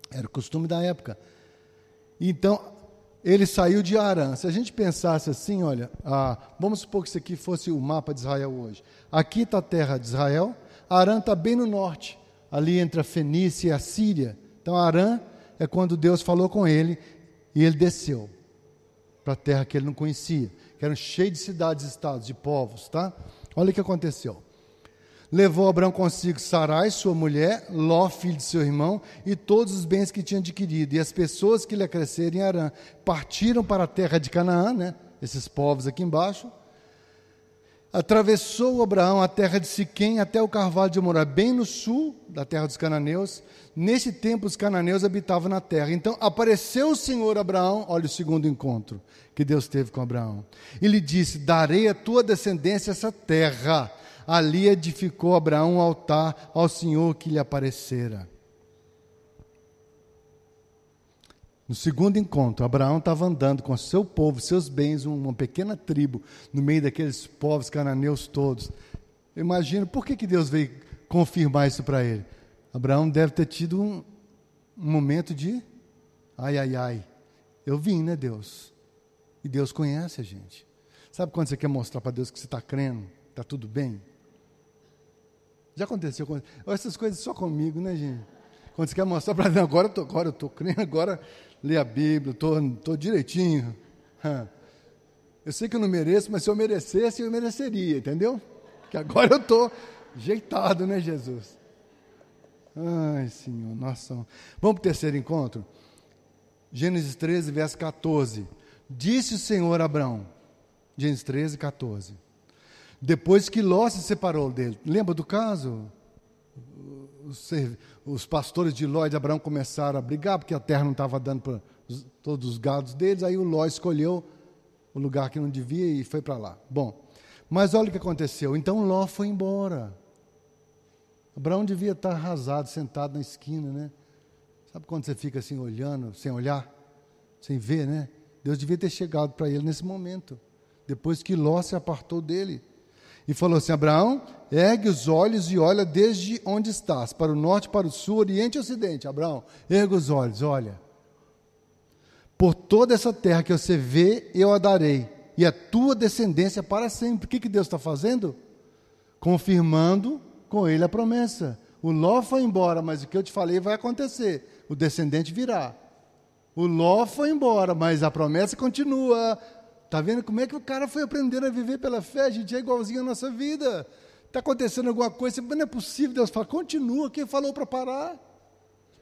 Era 0.10 0.26
o 0.26 0.30
costume 0.30 0.70
da 0.70 0.82
época. 0.82 1.18
Então, 2.18 2.62
ele 3.22 3.46
saiu 3.46 3.84
de 3.84 3.98
Arã. 3.98 4.38
Se 4.38 4.48
a 4.48 4.52
gente 4.52 4.72
pensasse 4.72 5.30
assim, 5.30 5.64
olha, 5.64 5.92
ah, 6.06 6.38
vamos 6.58 6.80
supor 6.80 7.04
que 7.04 7.10
isso 7.10 7.18
aqui 7.18 7.36
fosse 7.36 7.70
o 7.70 7.78
mapa 7.78 8.14
de 8.14 8.22
Israel 8.22 8.54
hoje. 8.54 8.82
Aqui 9.12 9.42
está 9.42 9.58
a 9.58 9.62
terra 9.62 9.98
de 9.98 10.06
Israel, 10.06 10.56
Arã 10.90 11.18
está 11.18 11.36
bem 11.36 11.58
no 11.58 11.66
norte, 11.68 12.18
ali 12.50 12.80
entre 12.80 13.02
a 13.02 13.04
Fenícia 13.04 13.68
e 13.68 13.72
a 13.74 13.80
Síria. 13.80 14.38
Então, 14.62 14.78
Arã 14.78 15.20
é 15.60 15.68
quando 15.68 15.98
Deus 15.98 16.22
falou 16.22 16.48
com 16.48 16.66
ele 16.66 16.98
e 17.54 17.66
ele 17.66 17.76
desceu 17.76 18.30
para 19.26 19.34
a 19.34 19.36
terra 19.36 19.66
que 19.66 19.76
ele 19.76 19.88
não 19.88 19.94
conhecia, 19.94 20.50
que 20.80 20.86
eram 20.86 20.96
cheios 20.96 21.34
de 21.34 21.40
cidades, 21.40 21.84
estados, 21.84 22.26
de 22.26 22.34
povos, 22.34 22.88
tá? 22.88 23.12
Olha 23.58 23.72
o 23.72 23.74
que 23.74 23.82
aconteceu. 23.82 24.42
Levou 25.32 25.68
Abraão 25.68 25.92
consigo 25.92 26.40
Sarai, 26.40 26.90
sua 26.90 27.14
mulher, 27.14 27.68
Ló, 27.70 28.08
filho 28.10 28.38
de 28.38 28.44
seu 28.44 28.62
irmão, 28.62 29.02
e 29.26 29.36
todos 29.36 29.74
os 29.74 29.84
bens 29.84 30.10
que 30.10 30.24
tinha 30.24 30.40
adquirido. 30.40 30.94
E 30.94 31.00
as 31.00 31.12
pessoas 31.12 31.66
que 31.66 31.76
lhe 31.76 31.84
acresceram 31.84 32.38
em 32.38 32.42
Arã 32.42 32.72
partiram 33.04 33.64
para 33.64 33.84
a 33.84 33.88
terra 33.88 34.18
de 34.18 34.30
Canaã, 34.30 34.74
né? 34.74 34.96
esses 35.22 35.48
povos 35.48 35.86
aqui 35.86 36.02
embaixo. 36.02 36.50
Atravessou 37.92 38.84
Abraão 38.84 39.22
a 39.22 39.28
terra 39.28 39.60
de 39.60 39.68
Siquém 39.68 40.20
até 40.20 40.42
o 40.42 40.48
carvalho 40.48 40.92
de 40.92 41.02
Morá, 41.02 41.26
bem 41.26 41.52
no 41.52 41.66
sul 41.66 42.16
da 42.30 42.46
terra 42.46 42.68
dos 42.68 42.78
cananeus. 42.78 43.42
Nesse 43.76 44.12
tempo, 44.12 44.46
os 44.46 44.56
cananeus 44.56 45.04
habitavam 45.04 45.50
na 45.50 45.62
terra. 45.62 45.92
Então, 45.92 46.18
apareceu 46.20 46.92
o 46.92 46.96
Senhor 46.96 47.38
Abraão, 47.38 47.86
olha 47.88 48.06
o 48.06 48.10
segundo 48.10 48.48
encontro 48.48 49.02
que 49.34 49.44
Deus 49.46 49.68
teve 49.68 49.90
com 49.90 50.02
Abraão. 50.02 50.46
E 50.82 50.88
lhe 50.88 51.00
disse: 51.00 51.40
Darei 51.40 51.88
a 51.88 51.94
tua 51.94 52.22
descendência 52.22 52.92
essa 52.92 53.12
terra 53.12 53.92
ali 54.28 54.68
edificou 54.68 55.36
Abraão 55.36 55.76
um 55.76 55.80
altar 55.80 56.52
ao 56.54 56.68
Senhor 56.68 57.16
que 57.16 57.30
lhe 57.30 57.40
aparecera. 57.40 58.30
No 61.68 61.76
segundo 61.76 62.18
encontro, 62.18 62.66
Abraão 62.66 62.98
estava 62.98 63.26
andando 63.26 63.64
com 63.64 63.76
seu 63.76 64.04
povo, 64.04 64.40
seus 64.40 64.70
bens, 64.70 65.06
uma 65.06 65.34
pequena 65.34 65.76
tribo, 65.76 66.22
no 66.54 66.62
meio 66.62 66.82
daqueles 66.82 67.26
povos 67.26 67.70
cananeus 67.70 68.28
todos. 68.28 68.72
Eu 69.36 69.42
imagino, 69.42 69.86
por 69.86 70.06
que, 70.06 70.16
que 70.16 70.28
Deus 70.28 70.50
veio 70.50 70.72
confirmar 71.10 71.68
isso 71.68 71.84
para 71.84 72.04
ele? 72.04 72.26
Abraão 72.74 73.10
deve 73.10 73.34
ter 73.34 73.46
tido 73.46 73.82
um, 73.82 74.04
um 74.78 74.92
momento 74.92 75.34
de 75.34 75.62
ai, 76.38 76.58
ai, 76.58 76.76
ai. 76.76 77.06
Eu 77.66 77.78
vim, 77.78 78.02
né, 78.02 78.16
Deus? 78.16 78.74
E 79.44 79.50
Deus 79.50 79.74
conhece 79.74 80.22
a 80.22 80.24
gente. 80.24 80.66
Sabe 81.12 81.34
quando 81.34 81.48
você 81.48 81.58
quer 81.58 81.68
mostrar 81.68 82.00
para 82.00 82.12
Deus 82.12 82.32
que 82.32 82.40
você 82.40 82.46
está 82.46 82.62
crendo, 82.62 83.08
está 83.30 83.44
tudo 83.44 83.68
bem? 83.68 84.02
Já 85.78 85.86
aconteceu 85.86 86.26
com 86.26 86.42
essas 86.66 86.98
coisas 86.98 87.20
só 87.20 87.36
comigo, 87.36 87.80
né, 87.80 87.96
gente? 87.96 88.26
Quando 88.76 88.90
você 88.90 88.96
quer 88.96 89.06
mostrar 89.06 89.36
para 89.36 89.48
Deus, 89.48 89.64
agora 89.64 89.88
eu 89.88 89.94
tô, 89.94 90.02
agora 90.02 90.28
eu 90.30 90.34
tô 90.34 90.50
crendo, 90.50 90.82
agora 90.82 91.22
lê 91.64 91.78
a 91.78 91.84
Bíblia, 91.84 92.34
tô, 92.34 92.60
tô 92.84 92.98
direitinho. 92.98 93.76
Eu 95.46 95.54
sei 95.54 95.70
que 95.70 95.76
eu 95.76 95.80
não 95.80 95.88
mereço, 95.88 96.32
mas 96.32 96.42
se 96.42 96.50
eu 96.50 96.56
merecesse, 96.56 97.22
eu 97.22 97.30
mereceria, 97.30 98.00
entendeu? 98.00 98.42
Que 98.90 98.98
agora 98.98 99.36
eu 99.36 99.40
tô 99.40 99.70
jeitado, 100.16 100.88
né, 100.88 101.00
Jesus? 101.00 101.56
Ai, 102.76 103.28
Senhor, 103.30 103.76
nossa. 103.76 104.16
Vamos 104.16 104.28
para 104.60 104.70
o 104.80 104.82
terceiro 104.82 105.16
encontro? 105.16 105.64
Gênesis 106.72 107.16
13, 107.16 107.52
verso 107.52 107.78
14. 107.78 108.48
Disse 108.90 109.36
o 109.36 109.38
Senhor 109.38 109.80
a 109.80 109.86
Abraão, 109.86 110.26
Gênesis 110.98 111.24
13, 111.24 111.56
14. 111.56 112.27
Depois 113.02 113.48
que 113.48 113.62
Ló 113.62 113.90
se 113.90 114.02
separou 114.02 114.52
dele. 114.52 114.80
Lembra 114.86 115.14
do 115.14 115.24
caso? 115.24 115.92
Os, 117.26 117.52
os 118.06 118.26
pastores 118.26 118.74
de 118.74 118.86
Ló 118.86 119.06
e 119.06 119.10
de 119.10 119.16
Abraão 119.16 119.38
começaram 119.38 120.00
a 120.00 120.02
brigar, 120.02 120.40
porque 120.40 120.54
a 120.54 120.60
terra 120.60 120.84
não 120.84 120.92
estava 120.92 121.20
dando 121.20 121.42
para 121.42 121.62
todos 122.24 122.50
os 122.50 122.58
gados 122.58 122.94
deles. 122.94 123.24
Aí 123.24 123.38
o 123.38 123.44
Ló 123.44 123.66
escolheu 123.66 124.24
o 124.94 125.00
lugar 125.00 125.30
que 125.30 125.40
não 125.40 125.50
devia 125.50 125.86
e 125.86 126.04
foi 126.04 126.22
para 126.22 126.38
lá. 126.38 126.58
Bom, 126.70 127.06
mas 127.50 127.74
olha 127.74 127.90
o 127.90 127.92
que 127.92 127.98
aconteceu. 127.98 128.56
Então 128.56 128.86
Ló 128.86 129.06
foi 129.06 129.28
embora. 129.28 129.96
Abraão 131.36 131.64
devia 131.64 131.92
estar 131.92 132.14
arrasado, 132.14 132.68
sentado 132.68 133.14
na 133.14 133.22
esquina, 133.22 133.72
né? 133.72 133.92
Sabe 134.74 134.88
quando 134.88 135.06
você 135.06 135.14
fica 135.14 135.38
assim 135.38 135.60
olhando, 135.60 136.14
sem 136.16 136.32
olhar, 136.32 136.68
sem 137.40 137.60
ver, 137.60 137.86
né? 137.86 138.10
Deus 138.44 138.58
devia 138.58 138.78
ter 138.78 138.90
chegado 138.90 139.34
para 139.34 139.48
ele 139.48 139.64
nesse 139.64 139.86
momento, 139.86 140.40
depois 140.88 141.22
que 141.22 141.36
Ló 141.36 141.62
se 141.62 141.76
apartou 141.76 142.22
dele 142.22 142.62
e 143.28 143.34
falou 143.34 143.58
assim: 143.58 143.72
Abraão, 143.72 144.22
ergue 144.52 144.88
os 144.88 145.08
olhos 145.08 145.52
e 145.52 145.60
olha 145.60 145.84
desde 145.84 146.42
onde 146.46 146.70
estás, 146.70 147.12
para 147.12 147.32
o 147.32 147.36
norte, 147.36 147.70
para 147.70 147.88
o 147.88 147.92
sul, 147.92 148.18
oriente 148.18 148.58
e 148.58 148.62
ocidente. 148.62 149.08
Abraão, 149.08 149.44
ergue 149.70 149.96
os 149.96 150.10
olhos, 150.10 150.42
olha. 150.42 150.80
Por 152.38 152.54
toda 152.54 152.94
essa 152.94 153.12
terra 153.12 153.44
que 153.44 153.52
você 153.52 153.76
vê, 153.76 154.30
eu 154.34 154.54
a 154.54 154.58
darei, 154.58 155.10
e 155.36 155.46
a 155.46 155.52
tua 155.52 155.96
descendência 155.96 156.62
para 156.62 156.88
sempre. 156.88 157.26
O 157.26 157.28
que, 157.28 157.40
que 157.40 157.50
Deus 157.50 157.68
está 157.68 157.80
fazendo? 157.80 158.36
Confirmando 159.20 160.22
com 160.48 160.68
ele 160.68 160.84
a 160.84 160.90
promessa. 160.90 161.60
O 161.82 161.92
Ló 161.92 162.22
foi 162.22 162.44
embora, 162.44 162.82
mas 162.82 163.04
o 163.04 163.08
que 163.08 163.18
eu 163.18 163.24
te 163.24 163.32
falei 163.32 163.60
vai 163.60 163.74
acontecer. 163.74 164.66
O 164.70 164.76
descendente 164.76 165.34
virá. 165.34 165.76
O 166.56 166.66
Ló 166.66 167.06
foi 167.06 167.30
embora, 167.30 167.76
mas 167.76 168.02
a 168.02 168.10
promessa 168.10 168.56
continua. 168.56 169.38
Está 169.88 170.02
vendo 170.02 170.22
como 170.22 170.42
é 170.42 170.46
que 170.46 170.56
o 170.56 170.60
cara 170.60 170.86
foi 170.86 171.02
aprendendo 171.02 171.46
a 171.46 171.50
viver 171.50 171.78
pela 171.78 172.02
fé? 172.02 172.24
A 172.24 172.30
gente 172.30 172.54
é 172.54 172.60
igualzinho 172.60 173.00
à 173.00 173.04
nossa 173.04 173.32
vida. 173.32 173.88
Está 174.26 174.40
acontecendo 174.40 174.90
alguma 174.90 175.10
coisa, 175.10 175.42
mas 175.42 175.58
não 175.58 175.64
é 175.64 175.66
possível. 175.66 176.14
Deus 176.14 176.30
fala, 176.30 176.46
continua. 176.46 177.10
Quem 177.10 177.26
falou 177.26 177.54
para 177.54 177.66
parar? 177.66 178.20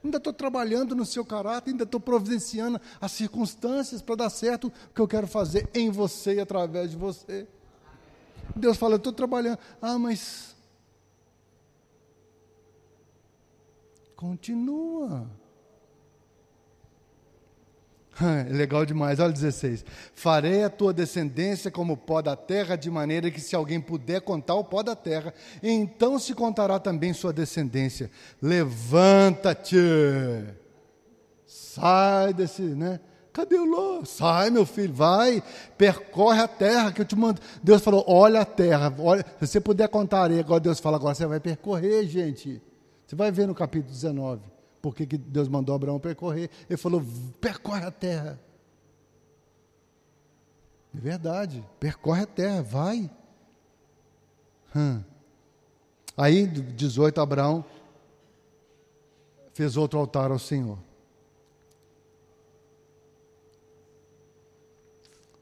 Ainda 0.04 0.18
estou 0.18 0.32
trabalhando 0.32 0.96
no 0.96 1.04
seu 1.04 1.26
caráter, 1.26 1.72
ainda 1.72 1.86
estou 1.86 2.00
providenciando 2.00 2.80
as 3.02 3.12
circunstâncias 3.14 4.00
para 4.00 4.16
dar 4.16 4.30
certo 4.30 4.68
o 4.68 4.94
que 4.94 5.02
eu 5.02 5.08
quero 5.08 5.26
fazer 5.26 5.68
em 5.74 5.90
você 5.90 6.36
e 6.36 6.40
através 6.40 6.92
de 6.92 6.98
você. 6.98 7.48
Deus 8.56 8.78
fala, 8.78 8.98
estou 8.98 9.12
trabalhando. 9.12 9.58
Ah, 9.82 9.98
mas. 9.98 10.56
Continua. 14.16 15.28
Legal 18.50 18.86
demais, 18.86 19.20
olha 19.20 19.34
16. 19.34 19.86
Farei 20.14 20.64
a 20.64 20.70
tua 20.70 20.94
descendência 20.94 21.70
como 21.70 21.94
o 21.94 21.98
pó 21.98 22.22
da 22.22 22.36
terra, 22.36 22.76
de 22.76 22.90
maneira 22.90 23.30
que 23.30 23.42
se 23.42 23.56
alguém 23.56 23.82
puder 23.82 24.22
contar 24.22 24.56
o 24.56 24.64
pó 24.64 24.82
da 24.82 24.96
terra, 24.96 25.34
então 25.62 26.18
se 26.18 26.34
contará 26.34 26.80
também 26.80 27.14
sua 27.14 27.34
descendência. 27.34 28.10
Levanta-te, 28.42 29.76
sai 31.46 32.34
desse, 32.34 32.62
né? 32.62 33.00
Cadê 33.34 33.58
o 33.58 33.66
Ló? 33.66 34.06
Sai, 34.06 34.50
meu 34.50 34.66
filho, 34.66 34.94
vai, 34.94 35.44
percorre 35.78 36.40
a 36.40 36.48
terra 36.48 36.94
que 36.94 37.02
eu 37.02 37.06
te 37.06 37.18
mando. 37.18 37.42
Deus 37.62 37.82
falou: 37.82 38.06
olha 38.08 38.40
a 38.40 38.46
terra, 38.46 38.94
olha, 38.98 39.26
se 39.42 39.48
você 39.48 39.60
puder 39.60 39.90
contar 39.90 40.22
areia, 40.22 40.40
agora 40.40 40.62
Deus 40.62 40.80
fala, 40.80 40.96
agora 40.96 41.14
você 41.14 41.26
vai 41.26 41.42
percorrer, 41.42 42.08
gente. 42.08 42.62
Você 43.06 43.14
vai 43.14 43.32
ver 43.32 43.46
no 43.46 43.54
capítulo 43.54 43.92
19, 43.92 44.42
porque 44.86 45.08
que 45.08 45.18
Deus 45.18 45.48
mandou 45.48 45.74
Abraão 45.74 46.00
percorrer. 46.00 46.48
Ele 46.70 46.78
falou: 46.78 47.04
percorre 47.42 47.84
a 47.84 47.90
terra. 47.90 48.40
É 50.96 51.00
verdade, 51.00 51.68
percorre 51.80 52.22
a 52.22 52.28
terra, 52.28 52.62
vai. 52.62 53.10
Hum. 54.76 55.04
Aí, 56.16 56.46
18, 56.46 57.20
Abraão 57.20 57.66
fez 59.56 59.76
outro 59.76 59.98
altar 59.98 60.30
ao 60.30 60.38
Senhor. 60.38 60.78